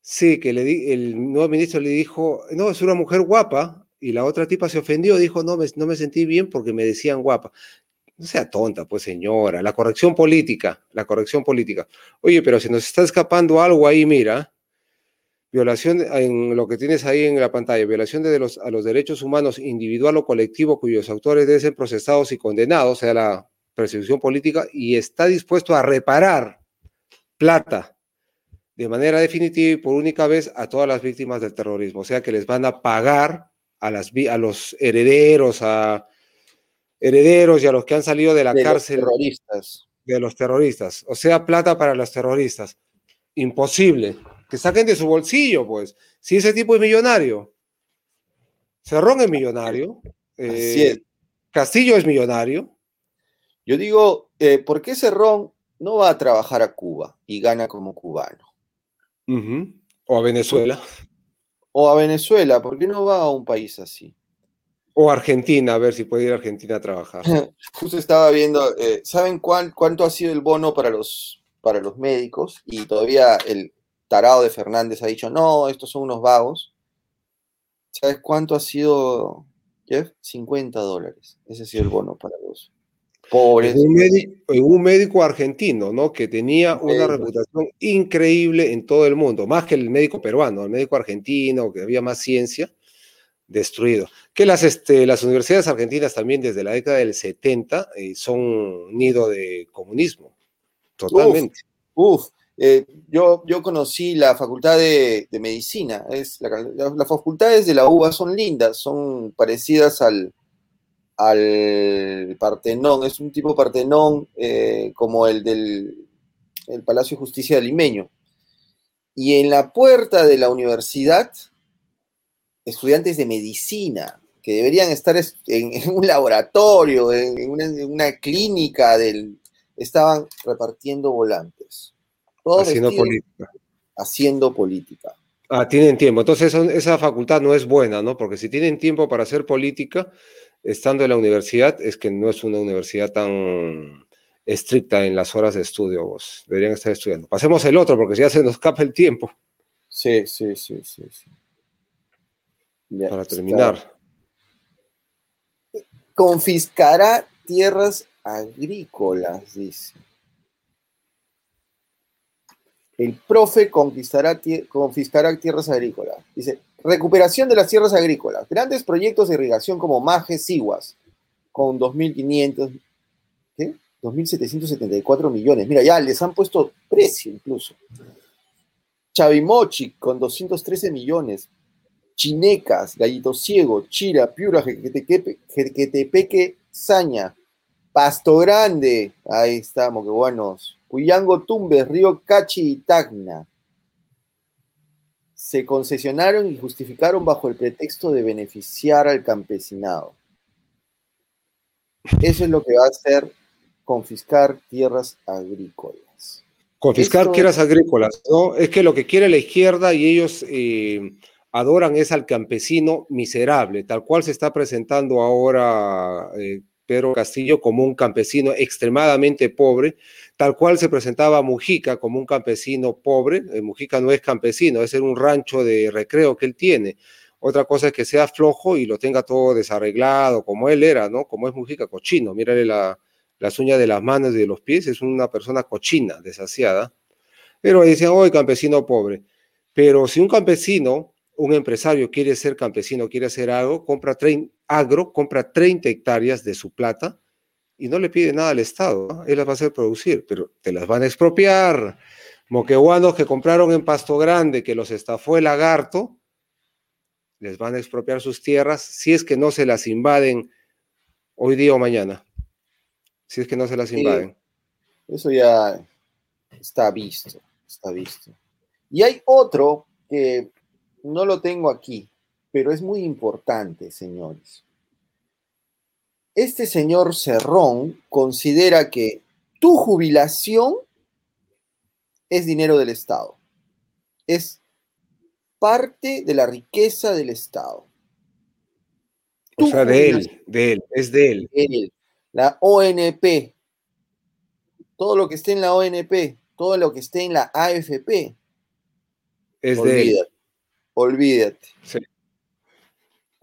sí, 0.01 0.39
que 0.39 0.53
le 0.53 0.63
di, 0.63 0.91
el 0.91 1.31
nuevo 1.31 1.47
ministro 1.49 1.79
le 1.79 1.89
dijo, 1.89 2.43
no, 2.51 2.69
es 2.71 2.81
una 2.81 2.95
mujer 2.95 3.21
guapa, 3.21 3.87
y 3.99 4.11
la 4.11 4.25
otra 4.25 4.47
tipa 4.47 4.69
se 4.69 4.79
ofendió, 4.79 5.17
dijo, 5.17 5.43
no 5.43 5.57
me, 5.57 5.67
no 5.75 5.85
me 5.85 5.95
sentí 5.95 6.25
bien 6.25 6.49
porque 6.49 6.73
me 6.73 6.85
decían 6.85 7.21
guapa. 7.21 7.51
No 8.17 8.25
sea 8.25 8.49
tonta, 8.49 8.85
pues 8.85 9.03
señora, 9.03 9.61
la 9.61 9.73
corrección 9.73 10.13
política, 10.13 10.85
la 10.91 11.05
corrección 11.05 11.43
política. 11.43 11.87
Oye, 12.21 12.41
pero 12.41 12.59
si 12.59 12.69
nos 12.69 12.85
está 12.85 13.03
escapando 13.03 13.61
algo 13.61 13.87
ahí, 13.87 14.05
mira, 14.05 14.51
violación 15.51 16.01
en 16.01 16.55
lo 16.55 16.67
que 16.67 16.77
tienes 16.77 17.05
ahí 17.05 17.25
en 17.25 17.39
la 17.39 17.51
pantalla, 17.51 17.85
violación 17.85 18.23
de 18.23 18.37
los, 18.37 18.57
a 18.59 18.69
los 18.69 18.85
derechos 18.85 19.21
humanos 19.21 19.57
individual 19.57 20.17
o 20.17 20.25
colectivo 20.25 20.79
cuyos 20.79 21.09
autores 21.09 21.47
deben 21.47 21.61
ser 21.61 21.75
procesados 21.75 22.31
y 22.31 22.37
condenados, 22.37 22.97
o 22.97 22.99
sea, 22.99 23.13
la 23.13 23.49
persecución 23.73 24.19
política, 24.19 24.67
y 24.71 24.95
está 24.95 25.25
dispuesto 25.25 25.75
a 25.75 25.81
reparar 25.81 26.59
plata 27.37 27.95
de 28.75 28.87
manera 28.87 29.19
definitiva 29.19 29.71
y 29.71 29.77
por 29.77 29.93
única 29.93 30.27
vez 30.27 30.51
a 30.55 30.67
todas 30.67 30.87
las 30.87 31.01
víctimas 31.01 31.41
del 31.41 31.53
terrorismo, 31.53 32.01
o 32.01 32.05
sea, 32.05 32.21
que 32.21 32.31
les 32.31 32.45
van 32.45 32.65
a 32.65 32.81
pagar 32.81 33.49
a, 33.79 33.91
las, 33.91 34.11
a 34.29 34.37
los 34.37 34.75
herederos, 34.79 35.61
a 35.61 36.07
herederos 36.99 37.63
y 37.63 37.67
a 37.67 37.71
los 37.71 37.85
que 37.85 37.95
han 37.95 38.03
salido 38.03 38.33
de 38.33 38.43
la 38.43 38.53
cárcel. 38.53 38.99
terroristas. 38.99 39.85
De 40.05 40.19
los 40.19 40.35
terroristas, 40.35 41.05
o 41.07 41.13
sea, 41.13 41.45
plata 41.45 41.77
para 41.77 41.93
los 41.93 42.11
terroristas. 42.11 42.77
Imposible 43.35 44.15
que 44.49 44.57
saquen 44.57 44.87
de 44.87 44.95
su 44.95 45.05
bolsillo, 45.05 45.65
pues. 45.65 45.95
Si 46.19 46.37
ese 46.37 46.53
tipo 46.53 46.75
es 46.75 46.81
millonario, 46.81 47.53
Cerrón 48.81 49.21
es 49.21 49.29
millonario, 49.29 50.01
eh, 50.37 51.01
Castillo 51.51 51.95
es 51.95 52.05
millonario. 52.05 52.75
Yo 53.65 53.77
digo, 53.77 54.31
eh, 54.39 54.57
¿por 54.57 54.81
qué 54.81 54.95
Cerrón 54.95 55.53
no 55.77 55.95
va 55.97 56.09
a 56.09 56.17
trabajar 56.17 56.63
a 56.63 56.73
Cuba 56.73 57.17
y 57.27 57.39
gana 57.39 57.67
como 57.67 57.93
cubano? 57.93 58.45
O 60.07 60.17
a 60.17 60.21
Venezuela. 60.21 60.81
O 61.71 61.87
a 61.87 61.95
Venezuela, 61.95 62.59
¿por 62.61 62.79
qué 62.79 62.87
no 62.87 63.05
va 63.05 63.17
a 63.17 63.29
un 63.29 63.45
país 63.45 63.77
así? 63.77 64.15
O 64.95 65.11
a 65.11 65.13
Argentina, 65.13 65.75
a 65.75 65.77
ver 65.77 65.93
si 65.93 66.05
puede 66.05 66.23
ir 66.23 66.31
a 66.31 66.35
Argentina 66.35 66.77
a 66.77 66.81
trabajar. 66.81 67.23
Justo 67.73 67.99
estaba 67.99 68.31
viendo, 68.31 68.75
eh, 68.77 69.01
¿saben 69.03 69.37
cuánto 69.37 70.03
ha 70.03 70.09
sido 70.09 70.33
el 70.33 70.41
bono 70.41 70.73
para 70.73 70.89
los 70.89 71.39
para 71.61 71.81
los 71.81 71.97
médicos 71.97 72.61
y 72.65 72.85
todavía 72.85 73.35
el 73.45 73.73
tarado 74.09 74.41
de 74.41 74.49
Fernández 74.49 75.01
ha 75.01 75.07
dicho, 75.07 75.29
no, 75.29 75.69
estos 75.69 75.91
son 75.91 76.03
unos 76.03 76.21
vagos. 76.21 76.73
¿Sabes 77.91 78.19
cuánto 78.21 78.55
ha 78.55 78.59
sido, 78.59 79.45
Jeff? 79.87 80.11
50 80.19 80.79
dólares. 80.81 81.37
Ese 81.45 81.63
ha 81.63 81.65
sido 81.65 81.83
el 81.83 81.89
bono 81.89 82.15
para 82.15 82.35
los 82.45 82.71
pobres. 83.29 83.75
Un, 83.75 83.93
médico, 83.93 84.53
un 84.53 84.81
médico 84.81 85.23
argentino, 85.23 85.93
¿no? 85.93 86.11
Que 86.11 86.27
tenía 86.27 86.75
una 86.75 87.07
reputación 87.07 87.69
increíble 87.79 88.73
en 88.73 88.85
todo 88.85 89.05
el 89.05 89.15
mundo, 89.15 89.47
más 89.47 89.65
que 89.65 89.75
el 89.75 89.89
médico 89.89 90.19
peruano, 90.19 90.63
el 90.63 90.69
médico 90.69 90.95
argentino, 90.95 91.71
que 91.71 91.83
había 91.83 92.01
más 92.01 92.19
ciencia, 92.19 92.73
destruido. 93.47 94.07
Que 94.33 94.45
las, 94.45 94.63
este, 94.63 95.05
las 95.05 95.23
universidades 95.23 95.67
argentinas 95.67 96.15
también 96.15 96.41
desde 96.41 96.63
la 96.63 96.71
década 96.71 96.97
del 96.97 97.13
70 97.13 97.89
eh, 97.95 98.15
son 98.15 98.95
nido 98.97 99.29
de 99.29 99.67
comunismo, 99.71 100.35
totalmente. 100.95 101.61
Uf, 101.93 102.29
eh, 102.59 102.85
yo, 103.07 103.43
conocí 103.63 104.15
la 104.15 104.35
facultad 104.35 104.77
de, 104.77 105.27
medicina, 105.39 106.05
las 106.09 107.07
facultades 107.07 107.65
de 107.65 107.73
la 107.73 107.87
UBA 107.87 108.11
son 108.11 108.35
lindas, 108.35 108.77
son 108.77 109.31
parecidas 109.31 110.01
al, 110.01 110.33
Partenón, 112.37 113.03
es 113.05 113.19
un 113.19 113.31
tipo 113.31 113.55
Partenón 113.55 114.27
eh, 114.37 114.93
como 114.95 115.27
el 115.27 115.43
del 115.43 116.09
el 116.69 116.83
Palacio 116.83 117.15
de 117.15 117.19
Justicia 117.19 117.57
de 117.57 117.63
Limeño. 117.63 118.09
Y 119.15 119.35
en 119.35 119.49
la 119.49 119.73
puerta 119.73 120.25
de 120.25 120.37
la 120.37 120.49
universidad, 120.49 121.31
estudiantes 122.63 123.17
de 123.17 123.25
medicina, 123.25 124.21
que 124.41 124.53
deberían 124.53 124.89
estar 124.89 125.15
en, 125.47 125.91
un 125.91 126.07
laboratorio, 126.07 127.11
en 127.11 127.49
una, 127.89 128.11
clínica, 128.19 128.97
estaban 129.75 130.27
repartiendo 130.45 131.11
volantes. 131.11 131.58
Haciendo 132.57 132.91
política. 132.91 133.51
Haciendo 133.95 134.53
política. 134.53 135.13
Ah, 135.49 135.67
tienen 135.67 135.97
tiempo. 135.97 136.21
Entonces 136.21 136.53
esa 136.53 136.97
facultad 136.97 137.41
no 137.41 137.55
es 137.55 137.65
buena, 137.65 138.01
¿no? 138.01 138.15
Porque 138.15 138.37
si 138.37 138.49
tienen 138.49 138.77
tiempo 138.77 139.09
para 139.09 139.23
hacer 139.23 139.45
política, 139.45 140.11
estando 140.63 141.03
en 141.03 141.09
la 141.09 141.17
universidad, 141.17 141.81
es 141.81 141.97
que 141.97 142.11
no 142.11 142.29
es 142.29 142.43
una 142.43 142.59
universidad 142.59 143.11
tan 143.11 144.05
estricta 144.45 145.05
en 145.05 145.15
las 145.15 145.35
horas 145.35 145.55
de 145.55 145.61
estudio. 145.61 146.05
Vos. 146.05 146.43
Deberían 146.47 146.73
estar 146.73 146.91
estudiando. 146.91 147.27
Pasemos 147.27 147.63
el 147.65 147.77
otro, 147.77 147.97
porque 147.97 148.15
si 148.15 148.21
ya 148.21 148.29
se 148.29 148.43
nos 148.43 148.53
escapa 148.53 148.83
el 148.83 148.93
tiempo. 148.93 149.31
Sí, 149.87 150.27
sí, 150.27 150.55
sí, 150.55 150.81
sí. 150.83 151.03
para 153.09 153.25
terminar. 153.25 153.95
Confiscará 156.13 157.27
tierras 157.45 158.07
agrícolas, 158.23 159.55
dice. 159.55 159.95
El 162.99 163.13
profe 163.13 163.69
confiscará 163.69 164.37
tierras 165.39 165.69
agrícolas. 165.69 166.17
Dice, 166.35 166.59
recuperación 166.83 167.47
de 167.47 167.55
las 167.55 167.69
tierras 167.69 167.93
agrícolas. 167.93 168.45
Grandes 168.49 168.83
proyectos 168.83 169.29
de 169.29 169.35
irrigación 169.35 169.79
como 169.79 170.01
Majes 170.01 170.43
Siguas, 170.43 170.97
con 171.53 171.79
2.500, 171.79 172.77
¿qué? 173.55 173.73
2.774 174.03 175.31
millones. 175.31 175.65
Mira, 175.69 175.81
ya 175.81 175.97
les 176.01 176.21
han 176.21 176.33
puesto 176.33 176.73
precio 176.89 177.31
incluso. 177.31 177.73
Chavimochi, 179.13 179.91
con 179.91 180.19
213 180.19 180.91
millones. 180.91 181.47
Chinecas, 182.15 182.97
Gallito 182.97 183.33
Ciego, 183.33 183.87
Chira, 183.87 184.27
Piura, 184.27 184.61
Jequetepeque, 184.61 186.57
Saña, 186.69 187.33
Pasto 187.93 188.35
Grande, 188.39 189.13
ahí 189.25 189.55
estamos, 189.55 190.03
qué 190.03 190.09
buenos. 190.09 190.78
Cuyango 190.89 191.43
Tumbes, 191.43 191.87
Río 191.87 192.23
Cachi 192.25 192.71
y 192.71 192.75
Tacna. 192.77 193.47
Se 195.35 195.63
concesionaron 195.63 196.47
y 196.47 196.57
justificaron 196.57 197.23
bajo 197.23 197.47
el 197.47 197.55
pretexto 197.55 198.11
de 198.11 198.23
beneficiar 198.23 199.07
al 199.07 199.23
campesinado. 199.23 200.15
Eso 202.21 202.43
es 202.43 202.49
lo 202.49 202.63
que 202.63 202.73
va 202.75 202.85
a 202.85 202.89
hacer 202.89 203.31
confiscar 203.85 204.59
tierras 204.67 205.17
agrícolas. 205.27 206.43
Confiscar 206.79 207.31
tierras 207.31 207.59
agrícolas, 207.59 208.23
¿no? 208.27 208.55
Es 208.55 208.69
que 208.69 208.81
lo 208.81 208.95
que 208.95 209.05
quiere 209.05 209.29
la 209.29 209.37
izquierda 209.37 209.93
y 209.93 210.05
ellos 210.07 210.43
eh, 210.49 211.13
adoran 211.51 211.95
es 211.97 212.11
al 212.11 212.25
campesino 212.25 213.05
miserable, 213.09 213.83
tal 213.83 214.03
cual 214.03 214.23
se 214.23 214.31
está 214.31 214.51
presentando 214.51 215.21
ahora 215.21 216.31
eh, 216.39 216.61
Pedro 216.89 217.13
Castillo 217.13 217.61
como 217.61 217.83
un 217.83 217.93
campesino 217.93 218.51
extremadamente 218.51 219.51
pobre, 219.51 219.97
tal 220.35 220.57
cual 220.57 220.79
se 220.79 220.89
presentaba 220.89 221.43
Mujica 221.43 221.97
como 221.97 222.17
un 222.17 222.25
campesino 222.25 222.97
pobre. 222.97 223.43
Eh, 223.53 223.61
Mujica 223.61 224.01
no 224.01 224.11
es 224.11 224.21
campesino, 224.21 224.81
es 224.81 224.95
un 224.95 225.15
rancho 225.15 225.63
de 225.63 225.91
recreo 225.91 226.35
que 226.35 226.47
él 226.47 226.55
tiene. 226.55 226.97
Otra 227.37 227.65
cosa 227.65 227.87
es 227.87 227.93
que 227.93 228.05
sea 228.05 228.27
flojo 228.27 228.75
y 228.75 228.87
lo 228.87 228.97
tenga 228.97 229.21
todo 229.21 229.53
desarreglado, 229.53 230.43
como 230.43 230.67
él 230.67 230.81
era, 230.81 231.09
¿no? 231.11 231.25
Como 231.27 231.47
es 231.47 231.53
Mujica, 231.53 231.85
cochino. 231.85 232.33
Mírale 232.33 232.65
la, 232.65 232.97
las 233.37 233.59
uñas 233.59 233.77
de 233.77 233.85
las 233.85 234.01
manos 234.01 234.33
y 234.33 234.39
de 234.39 234.47
los 234.47 234.61
pies, 234.61 234.87
es 234.87 234.99
una 235.03 235.29
persona 235.29 235.61
cochina, 235.61 236.19
desasiada. 236.21 236.91
Pero 237.61 237.81
decían, 237.81 238.13
hoy 238.15 238.31
campesino 238.31 238.83
pobre. 238.83 239.21
Pero 239.73 240.07
si 240.07 240.21
un 240.21 240.27
campesino 240.27 241.13
un 241.39 241.53
empresario 241.53 242.11
quiere 242.11 242.35
ser 242.35 242.57
campesino, 242.57 243.07
quiere 243.07 243.27
hacer 243.27 243.49
algo, 243.49 243.85
compra 243.85 244.17
agro, 244.67 245.13
compra 245.13 245.53
30 245.53 245.87
hectáreas 245.87 246.43
de 246.43 246.53
su 246.53 246.69
plata 246.71 247.17
y 247.77 247.87
no 247.87 247.97
le 247.97 248.09
pide 248.09 248.33
nada 248.33 248.49
al 248.49 248.59
Estado. 248.59 249.23
Él 249.25 249.37
las 249.37 249.47
va 249.47 249.51
a 249.51 249.53
hacer 249.53 249.71
producir, 249.71 250.25
pero 250.27 250.51
te 250.61 250.73
las 250.73 250.85
van 250.85 251.03
a 251.03 251.05
expropiar. 251.05 251.97
Moquehuanos 252.49 253.15
que 253.15 253.25
compraron 253.25 253.71
en 253.71 253.85
Pasto 253.85 254.17
Grande, 254.17 254.63
que 254.63 254.75
los 254.75 254.91
estafó 254.91 255.37
el 255.37 255.45
lagarto, 255.45 256.17
les 257.39 257.57
van 257.57 257.75
a 257.75 257.77
expropiar 257.77 258.19
sus 258.19 258.41
tierras 258.41 258.81
si 258.81 259.13
es 259.13 259.23
que 259.23 259.37
no 259.37 259.49
se 259.49 259.65
las 259.65 259.87
invaden 259.87 260.51
hoy 261.35 261.55
día 261.55 261.73
o 261.73 261.79
mañana. 261.79 262.25
Si 263.27 263.39
es 263.39 263.47
que 263.47 263.55
no 263.55 263.65
se 263.65 263.77
las 263.77 263.93
invaden. 263.93 264.35
eso 265.07 265.31
ya 265.31 265.79
está 266.51 266.91
visto, 266.91 267.39
está 267.65 267.91
visto. 267.91 268.33
Y 268.89 269.03
hay 269.03 269.21
otro 269.23 269.87
que 270.09 270.51
no 271.03 271.25
lo 271.25 271.41
tengo 271.41 271.69
aquí, 271.69 272.09
pero 272.51 272.71
es 272.71 272.81
muy 272.81 273.03
importante, 273.03 273.91
señores. 273.91 274.63
Este 276.35 276.65
señor 276.65 277.15
Cerrón 277.15 278.01
considera 278.09 278.89
que 278.89 279.21
tu 279.59 279.75
jubilación 279.75 280.75
es 282.29 282.45
dinero 282.45 282.77
del 282.77 282.89
Estado. 282.89 283.37
Es 284.27 284.61
parte 285.57 286.23
de 286.25 286.33
la 286.33 286.45
riqueza 286.45 287.13
del 287.13 287.29
Estado. 287.29 287.87
o 289.57 289.67
sea, 289.67 289.83
de 289.83 290.09
él, 290.09 290.43
de 290.47 290.73
él, 290.73 290.83
es 290.91 291.11
de 291.11 291.31
él. 291.31 291.49
él. 291.51 291.93
La 292.31 292.57
ONP, 292.61 293.53
todo 294.95 295.17
lo 295.17 295.27
que 295.27 295.35
esté 295.35 295.51
en 295.51 295.61
la 295.61 295.73
ONP, 295.73 296.37
todo 296.55 296.77
lo 296.77 296.93
que 296.93 296.99
esté 296.99 297.23
en 297.23 297.33
la 297.33 297.51
AFP, 297.53 298.35
es 299.61 299.83
de 299.83 300.01
él. 300.01 300.27
Olvídate. 301.01 301.69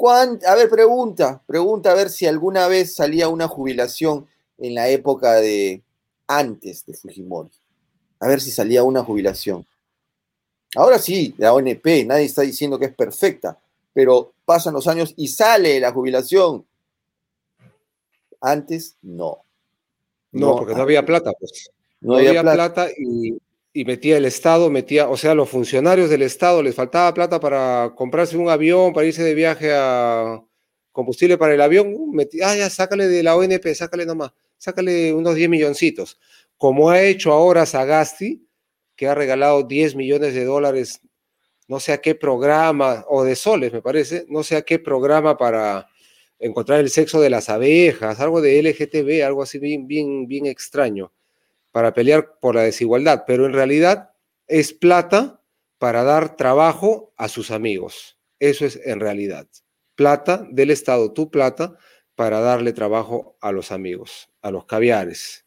A 0.05 0.55
ver, 0.55 0.69
pregunta, 0.69 1.43
pregunta 1.47 1.91
a 1.91 1.95
ver 1.95 2.11
si 2.11 2.27
alguna 2.27 2.69
vez 2.69 2.95
salía 2.95 3.29
una 3.29 3.49
jubilación 3.49 4.27
en 4.59 4.75
la 4.75 4.91
época 4.91 5.37
de 5.37 5.83
antes 6.27 6.85
de 6.85 6.93
Fujimori. 6.93 7.51
A 8.21 8.29
ver 8.29 8.43
si 8.43 8.51
salía 8.51 8.83
una 8.83 9.03
jubilación. 9.03 9.67
Ahora 10.75 10.99
sí, 10.99 11.35
la 11.39 11.55
ONP, 11.55 12.05
nadie 12.05 12.27
está 12.27 12.43
diciendo 12.43 12.79
que 12.79 12.85
es 12.87 12.95
perfecta, 12.95 13.59
pero 13.95 14.35
pasan 14.45 14.75
los 14.75 14.87
años 14.87 15.15
y 15.17 15.29
sale 15.29 15.81
la 15.81 15.93
jubilación. 15.93 16.67
Antes 18.39 18.97
no. 19.01 19.39
No, 20.31 20.57
porque 20.57 20.75
no 20.75 20.83
había 20.83 21.07
plata, 21.07 21.33
pues. 21.41 21.71
No, 22.03 22.17
había, 22.17 22.43
plata 22.43 22.91
y 22.99 23.39
y 23.77 23.85
metía 23.85 24.17
el 24.17 24.25
Estado, 24.25 24.71
metía, 24.71 25.07
o 25.07 25.19
sea, 25.19 25.35
los 25.35 25.51
funcionarios 25.51 26.09
del 26.09 26.23
Estado 26.23 26.63
les 26.63 26.75
faltaba 26.75 27.13
plata 27.13 27.39
para 27.39 27.93
comprarse 27.95 28.39
un 28.39 28.49
avión, 28.49 28.95
para 28.95 29.07
irse 29.07 29.23
de 29.23 29.35
viaje 29.35 29.71
a 29.75 30.43
combustible 30.93 31.37
para 31.37 31.53
el 31.53 31.61
avión, 31.61 31.93
uh, 31.95 32.11
metía, 32.11 32.49
ah, 32.49 32.57
ya, 32.57 32.71
sácale 32.71 33.07
de 33.07 33.23
la 33.23 33.37
ONP, 33.37 33.75
sácale 33.75 34.07
nomás, 34.07 34.33
sácale 34.57 35.13
unos 35.13 35.35
10 35.35 35.51
milloncitos, 35.51 36.19
como 36.57 36.89
ha 36.89 37.03
hecho 37.03 37.33
ahora 37.33 37.67
Sagasti, 37.67 38.49
que 38.97 39.09
ha 39.09 39.15
regalado 39.15 39.63
10 39.63 39.95
millones 39.95 40.33
de 40.33 40.47
dólares, 40.47 41.03
no 41.69 41.79
sé 41.79 41.93
a 41.93 41.99
qué 42.01 42.15
programa, 42.15 43.05
o 43.11 43.25
de 43.25 43.37
soles, 43.37 43.75
me 43.75 43.83
parece, 43.83 44.25
no 44.31 44.43
sé 44.43 44.57
a 44.57 44.63
qué 44.63 44.79
programa 44.79 45.37
para 45.37 45.87
encontrar 46.39 46.81
el 46.81 46.89
sexo 46.89 47.21
de 47.21 47.29
las 47.29 47.51
abejas, 47.51 48.21
algo 48.21 48.41
de 48.41 48.59
LGTB, 48.63 49.23
algo 49.23 49.43
así 49.43 49.59
bien, 49.59 49.87
bien, 49.87 50.27
bien 50.27 50.47
extraño 50.47 51.13
para 51.77 51.93
pelear 51.93 52.39
por 52.41 52.55
la 52.55 52.63
desigualdad, 52.63 53.25
pero 53.27 53.45
en 53.45 53.53
realidad 53.53 54.15
es 54.47 54.73
plata 54.73 55.43
para 55.77 56.05
dar 56.05 56.35
trabajo 56.35 57.13
a 57.19 57.29
sus 57.29 57.51
amigos. 57.51 58.17
Eso 58.39 58.65
es 58.65 58.81
en 58.83 58.99
realidad. 58.99 59.47
Plata 59.95 60.47
del 60.51 60.71
Estado, 60.71 61.13
tu 61.13 61.31
plata, 61.31 61.77
para 62.15 62.41
darle 62.41 62.73
trabajo 62.73 63.37
a 63.43 63.53
los 63.53 63.73
amigos, 63.73 64.31
a 64.41 64.51
los 64.51 64.65
caviares. 64.65 65.45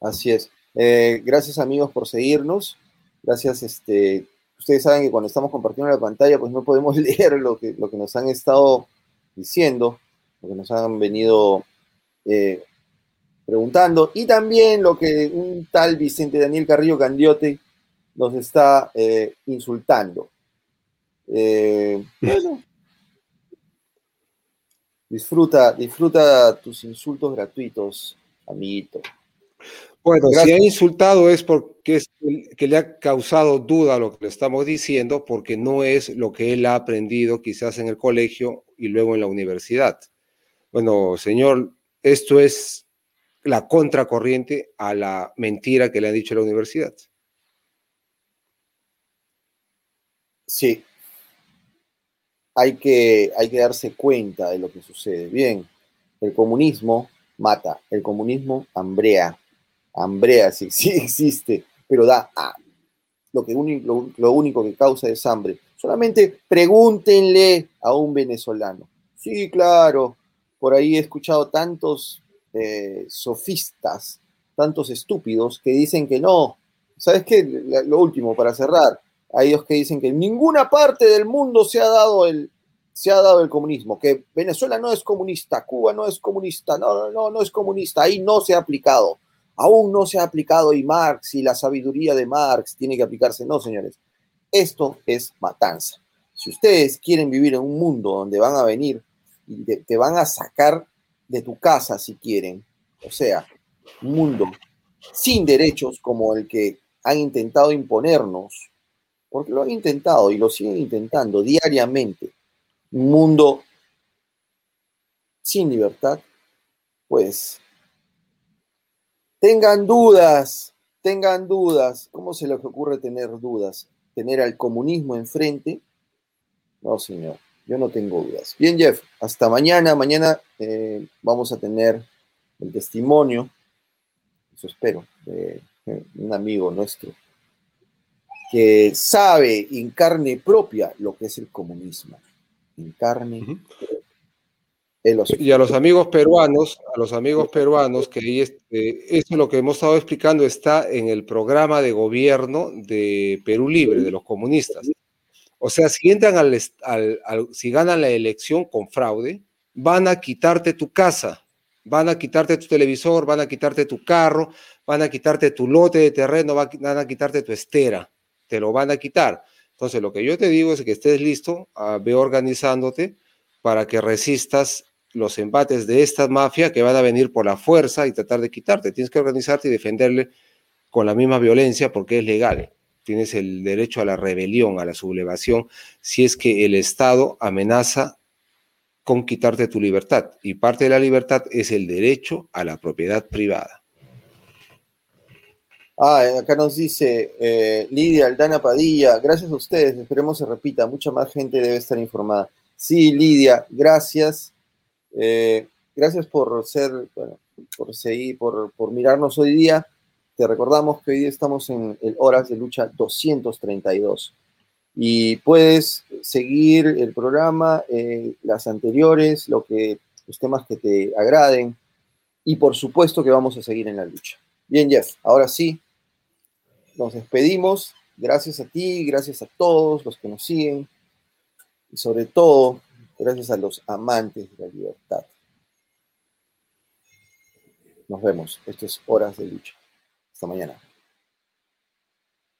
Así 0.00 0.32
es. 0.32 0.50
Eh, 0.74 1.22
gracias 1.24 1.60
amigos 1.60 1.92
por 1.92 2.08
seguirnos. 2.08 2.76
Gracias, 3.22 3.62
este, 3.62 4.26
ustedes 4.58 4.82
saben 4.82 5.02
que 5.02 5.10
cuando 5.12 5.28
estamos 5.28 5.52
compartiendo 5.52 5.92
la 5.92 6.00
pantalla, 6.00 6.36
pues 6.36 6.50
no 6.50 6.64
podemos 6.64 6.96
leer 6.96 7.34
lo 7.34 7.58
que, 7.58 7.76
lo 7.78 7.88
que 7.88 7.96
nos 7.96 8.16
han 8.16 8.26
estado 8.26 8.88
diciendo, 9.36 10.00
lo 10.42 10.48
que 10.48 10.54
nos 10.56 10.72
han 10.72 10.98
venido 10.98 11.62
eh, 12.24 12.64
preguntando, 13.46 14.10
y 14.14 14.26
también 14.26 14.82
lo 14.82 14.98
que 14.98 15.30
un 15.32 15.68
tal 15.70 15.96
Vicente 15.96 16.38
Daniel 16.38 16.66
Carrillo 16.66 16.98
Candiote 16.98 17.58
nos 18.16 18.34
está 18.34 18.90
eh, 18.92 19.34
insultando. 19.46 20.28
bueno, 21.26 22.62
disfruta, 25.08 25.72
disfruta 25.72 26.60
tus 26.60 26.84
insultos 26.84 27.34
gratuitos, 27.34 28.16
amiguito. 28.46 29.00
Bueno, 30.06 30.28
si 30.30 30.52
ha 30.52 30.58
insultado 30.62 31.28
es 31.28 31.42
porque 31.42 31.96
es 31.96 32.08
que 32.56 32.68
le 32.68 32.76
ha 32.76 32.98
causado 33.00 33.58
duda 33.58 33.98
lo 33.98 34.16
que 34.16 34.26
le 34.26 34.28
estamos 34.28 34.64
diciendo, 34.64 35.24
porque 35.24 35.56
no 35.56 35.82
es 35.82 36.10
lo 36.10 36.30
que 36.30 36.52
él 36.52 36.64
ha 36.64 36.76
aprendido 36.76 37.42
quizás 37.42 37.78
en 37.78 37.88
el 37.88 37.96
colegio 37.96 38.64
y 38.76 38.86
luego 38.86 39.14
en 39.14 39.22
la 39.22 39.26
universidad. 39.26 39.98
Bueno, 40.70 41.16
señor, 41.16 41.72
esto 42.04 42.38
es 42.38 42.85
la 43.46 43.66
contracorriente 43.66 44.72
a 44.78 44.94
la 44.94 45.32
mentira 45.36 45.90
que 45.90 46.00
le 46.00 46.08
han 46.08 46.14
dicho 46.14 46.34
la 46.34 46.42
universidad. 46.42 46.94
Sí. 50.46 50.84
Hay 52.54 52.76
que, 52.76 53.32
hay 53.36 53.50
que 53.50 53.58
darse 53.58 53.94
cuenta 53.94 54.50
de 54.50 54.58
lo 54.58 54.70
que 54.70 54.82
sucede. 54.82 55.26
Bien, 55.26 55.66
el 56.20 56.34
comunismo 56.34 57.10
mata, 57.38 57.80
el 57.90 58.02
comunismo 58.02 58.66
hambrea 58.74 59.38
hambrea, 59.96 60.52
sí, 60.52 60.68
sí 60.70 60.90
existe, 60.90 61.64
pero 61.88 62.06
da 62.06 62.30
Lo, 63.32 63.44
que 63.44 63.52
lo, 63.52 64.32
único 64.32 64.62
que 64.62 64.74
causa 64.74 65.08
es 65.08 65.24
hambre. 65.26 65.58
Solamente 65.76 66.40
pregúntenle 66.48 67.68
a 67.82 67.94
un 67.94 68.14
venezolano. 68.14 68.88
Sí, 69.16 69.50
claro, 69.50 70.16
por 70.58 70.74
ahí 70.74 70.96
he 70.96 71.00
escuchado 71.00 71.48
tantos 71.48 72.22
eh, 72.56 73.06
sofistas, 73.08 74.20
tantos 74.54 74.90
estúpidos 74.90 75.60
que 75.62 75.70
dicen 75.70 76.06
que 76.06 76.20
no. 76.20 76.58
¿Sabes 76.96 77.24
qué? 77.24 77.42
Lo 77.86 78.00
último, 78.00 78.34
para 78.34 78.54
cerrar, 78.54 79.00
hay 79.34 79.48
ellos 79.48 79.64
que 79.64 79.74
dicen 79.74 80.00
que 80.00 80.08
en 80.08 80.18
ninguna 80.18 80.70
parte 80.70 81.06
del 81.06 81.26
mundo 81.26 81.64
se 81.64 81.80
ha 81.80 81.88
dado 81.88 82.26
el, 82.26 82.50
se 82.92 83.10
ha 83.10 83.20
dado 83.20 83.42
el 83.42 83.50
comunismo, 83.50 83.98
que 83.98 84.24
Venezuela 84.34 84.78
no 84.78 84.90
es 84.90 85.02
comunista, 85.02 85.64
Cuba 85.66 85.92
no 85.92 86.06
es 86.06 86.18
comunista, 86.18 86.78
no, 86.78 86.94
no, 86.94 87.10
no, 87.10 87.30
no 87.30 87.42
es 87.42 87.50
comunista, 87.50 88.02
ahí 88.02 88.20
no 88.20 88.40
se 88.40 88.54
ha 88.54 88.58
aplicado 88.58 89.18
aún 89.56 89.90
no 89.90 90.06
se 90.06 90.18
ha 90.18 90.22
aplicado 90.22 90.72
y 90.72 90.84
Marx 90.84 91.34
y 91.34 91.42
la 91.42 91.54
sabiduría 91.54 92.14
de 92.14 92.26
Marx 92.26 92.76
tiene 92.76 92.96
que 92.96 93.02
aplicarse. 93.02 93.44
No, 93.46 93.60
señores, 93.60 93.98
esto 94.52 94.98
es 95.06 95.32
matanza. 95.40 95.96
Si 96.34 96.50
ustedes 96.50 96.98
quieren 96.98 97.30
vivir 97.30 97.54
en 97.54 97.60
un 97.60 97.78
mundo 97.78 98.12
donde 98.12 98.38
van 98.38 98.54
a 98.54 98.62
venir 98.62 99.02
y 99.46 99.64
te, 99.64 99.96
van 99.96 100.18
a 100.18 100.26
sacar 100.26 100.86
de 101.28 101.42
tu 101.42 101.58
casa 101.58 101.98
si 101.98 102.14
quieren, 102.14 102.64
o 103.04 103.10
sea, 103.10 103.46
un 104.02 104.14
mundo 104.14 104.46
sin 105.12 105.44
derechos 105.44 106.00
como 106.00 106.36
el 106.36 106.48
que 106.48 106.78
han 107.04 107.18
intentado 107.18 107.72
imponernos, 107.72 108.70
porque 109.28 109.52
lo 109.52 109.62
han 109.62 109.70
intentado 109.70 110.30
y 110.30 110.38
lo 110.38 110.48
siguen 110.48 110.76
intentando 110.76 111.42
diariamente, 111.42 112.32
un 112.92 113.10
mundo 113.10 113.62
sin 115.42 115.70
libertad, 115.70 116.18
pues 117.08 117.60
Tengan 119.38 119.86
dudas, 119.86 120.74
tengan 121.02 121.46
dudas. 121.46 122.08
¿Cómo 122.10 122.32
se 122.32 122.48
les 122.48 122.64
ocurre 122.64 122.98
tener 122.98 123.28
dudas? 123.38 123.88
¿Tener 124.14 124.40
al 124.40 124.56
comunismo 124.56 125.14
enfrente? 125.14 125.80
No, 126.80 126.98
señor, 126.98 127.36
yo 127.66 127.78
no 127.78 127.88
tengo 127.88 128.22
dudas. 128.22 128.54
Bien, 128.58 128.78
Jeff, 128.78 129.02
hasta 129.20 129.48
mañana. 129.48 129.94
Mañana 129.94 130.40
eh, 130.58 131.06
vamos 131.22 131.52
a 131.52 131.58
tener 131.58 132.02
el 132.60 132.72
testimonio, 132.72 133.48
eso 134.54 134.68
espero, 134.68 135.04
de 135.24 135.60
un 136.14 136.32
amigo 136.32 136.70
nuestro, 136.70 137.12
que 138.50 138.92
sabe 138.94 139.66
en 139.70 139.90
carne 139.90 140.40
propia 140.42 140.92
lo 140.98 141.16
que 141.16 141.26
es 141.26 141.38
el 141.38 141.48
comunismo. 141.48 142.18
En 142.78 142.92
carne 142.92 143.58
y 145.38 145.52
a 145.52 145.58
los 145.58 145.70
amigos 145.70 146.08
peruanos, 146.08 146.80
a 146.92 146.98
los 146.98 147.12
amigos 147.12 147.48
peruanos, 147.48 148.08
que 148.08 148.42
este, 148.42 149.16
esto 149.16 149.36
lo 149.36 149.48
que 149.48 149.58
hemos 149.58 149.76
estado 149.76 149.96
explicando 149.96 150.44
está 150.44 150.90
en 150.90 151.08
el 151.08 151.24
programa 151.24 151.80
de 151.80 151.92
gobierno 151.92 152.72
de 152.74 153.40
Perú 153.44 153.68
Libre, 153.68 154.00
de 154.00 154.10
los 154.10 154.24
comunistas. 154.24 154.88
O 155.58 155.70
sea, 155.70 155.88
si 155.88 156.10
entran 156.10 156.36
al, 156.36 156.60
si 157.52 157.70
ganan 157.70 158.00
la 158.00 158.08
elección 158.08 158.64
con 158.64 158.88
fraude, 158.90 159.42
van 159.74 160.08
a 160.08 160.20
quitarte 160.20 160.74
tu 160.74 160.92
casa, 160.92 161.46
van 161.84 162.08
a 162.08 162.18
quitarte 162.18 162.56
tu 162.58 162.66
televisor, 162.66 163.26
van 163.26 163.40
a 163.40 163.46
quitarte 163.46 163.86
tu 163.86 164.04
carro, 164.04 164.50
van 164.86 165.02
a 165.02 165.08
quitarte 165.08 165.50
tu 165.52 165.66
lote 165.66 165.98
de 165.98 166.10
terreno, 166.10 166.54
van 166.54 166.98
a 166.98 167.06
quitarte 167.06 167.42
tu 167.42 167.52
estera, 167.52 168.10
te 168.46 168.60
lo 168.60 168.72
van 168.72 168.90
a 168.90 168.96
quitar. 168.96 169.42
Entonces, 169.70 170.00
lo 170.00 170.12
que 170.12 170.24
yo 170.24 170.38
te 170.38 170.48
digo 170.48 170.72
es 170.72 170.82
que 170.82 170.92
estés 170.92 171.20
listo, 171.20 171.68
uh, 171.76 172.02
ve 172.02 172.14
organizándote 172.14 173.16
para 173.60 173.86
que 173.86 174.00
resistas 174.00 174.84
los 175.12 175.38
embates 175.38 175.86
de 175.86 176.02
esta 176.02 176.28
mafia 176.28 176.72
que 176.72 176.82
van 176.82 176.96
a 176.96 177.02
venir 177.02 177.32
por 177.32 177.44
la 177.44 177.56
fuerza 177.56 178.06
y 178.06 178.12
tratar 178.12 178.40
de 178.40 178.50
quitarte. 178.50 178.92
Tienes 178.92 179.10
que 179.10 179.18
organizarte 179.18 179.68
y 179.68 179.70
defenderle 179.70 180.30
con 180.90 181.04
la 181.04 181.14
misma 181.14 181.38
violencia 181.38 181.92
porque 181.92 182.18
es 182.18 182.24
legal. 182.24 182.72
Tienes 183.06 183.34
el 183.34 183.62
derecho 183.62 184.00
a 184.00 184.04
la 184.04 184.16
rebelión, 184.16 184.80
a 184.80 184.84
la 184.84 184.92
sublevación, 184.92 185.68
si 186.00 186.24
es 186.24 186.36
que 186.36 186.64
el 186.64 186.74
Estado 186.74 187.36
amenaza 187.38 188.18
con 189.04 189.24
quitarte 189.24 189.68
tu 189.68 189.80
libertad. 189.80 190.32
Y 190.42 190.54
parte 190.54 190.82
de 190.82 190.90
la 190.90 190.98
libertad 190.98 191.44
es 191.52 191.70
el 191.70 191.86
derecho 191.86 192.48
a 192.52 192.64
la 192.64 192.78
propiedad 192.78 193.24
privada. 193.24 193.84
Ah, 195.96 196.24
acá 196.40 196.56
nos 196.56 196.74
dice 196.74 197.36
eh, 197.38 197.86
Lidia 197.92 198.26
Aldana 198.26 198.60
Padilla, 198.60 199.20
gracias 199.20 199.52
a 199.52 199.54
ustedes, 199.54 199.96
esperemos 199.96 200.38
se 200.38 200.44
repita, 200.44 200.86
mucha 200.88 201.12
más 201.12 201.32
gente 201.32 201.60
debe 201.60 201.76
estar 201.76 201.96
informada. 201.98 202.48
Sí, 202.74 203.12
Lidia, 203.12 203.64
gracias. 203.70 204.52
Eh, 205.16 205.68
gracias 205.94 206.26
por 206.26 206.66
ser, 206.66 206.90
bueno, 207.14 207.38
por 207.78 207.94
seguir, 207.94 208.36
por, 208.36 208.72
por, 208.72 208.90
mirarnos 208.90 209.38
hoy 209.38 209.54
día. 209.54 209.86
Te 210.36 210.46
recordamos 210.46 211.02
que 211.02 211.12
hoy 211.12 211.24
estamos 211.24 211.70
en 211.70 211.96
el 212.02 212.14
Horas 212.18 212.50
de 212.50 212.56
Lucha 212.56 212.90
232 212.94 214.34
y 214.94 215.36
puedes 215.36 216.04
seguir 216.20 216.86
el 216.86 217.14
programa, 217.14 217.82
eh, 217.88 218.34
las 218.42 218.66
anteriores, 218.66 219.48
los 219.48 219.64
temas 220.38 220.66
que 220.66 220.76
te 220.76 221.14
agraden 221.16 221.74
y 222.44 222.56
por 222.56 222.76
supuesto 222.76 223.24
que 223.24 223.30
vamos 223.30 223.56
a 223.56 223.62
seguir 223.62 223.88
en 223.88 223.96
la 223.96 224.04
lucha. 224.04 224.36
Bien, 224.68 224.90
Jeff, 224.90 225.14
ahora 225.22 225.48
sí, 225.48 225.80
nos 226.96 227.14
despedimos. 227.14 227.94
Gracias 228.14 228.60
a 228.60 228.66
ti, 228.66 229.06
gracias 229.06 229.40
a 229.40 229.48
todos 229.56 230.04
los 230.04 230.18
que 230.18 230.28
nos 230.28 230.44
siguen 230.44 230.86
y 231.90 231.96
sobre 231.96 232.26
todo 232.26 232.82
gracias 233.18 233.50
a 233.50 233.56
los 233.56 233.82
amantes 233.86 234.54
de 234.54 234.66
la 234.66 234.72
libertad. 234.72 235.24
Nos 238.06 238.20
vemos. 238.22 238.60
Esto 238.66 238.84
es 238.84 239.00
Horas 239.06 239.38
de 239.38 239.46
Lucha. 239.46 239.74
Hasta 240.36 240.46
mañana. 240.46 240.85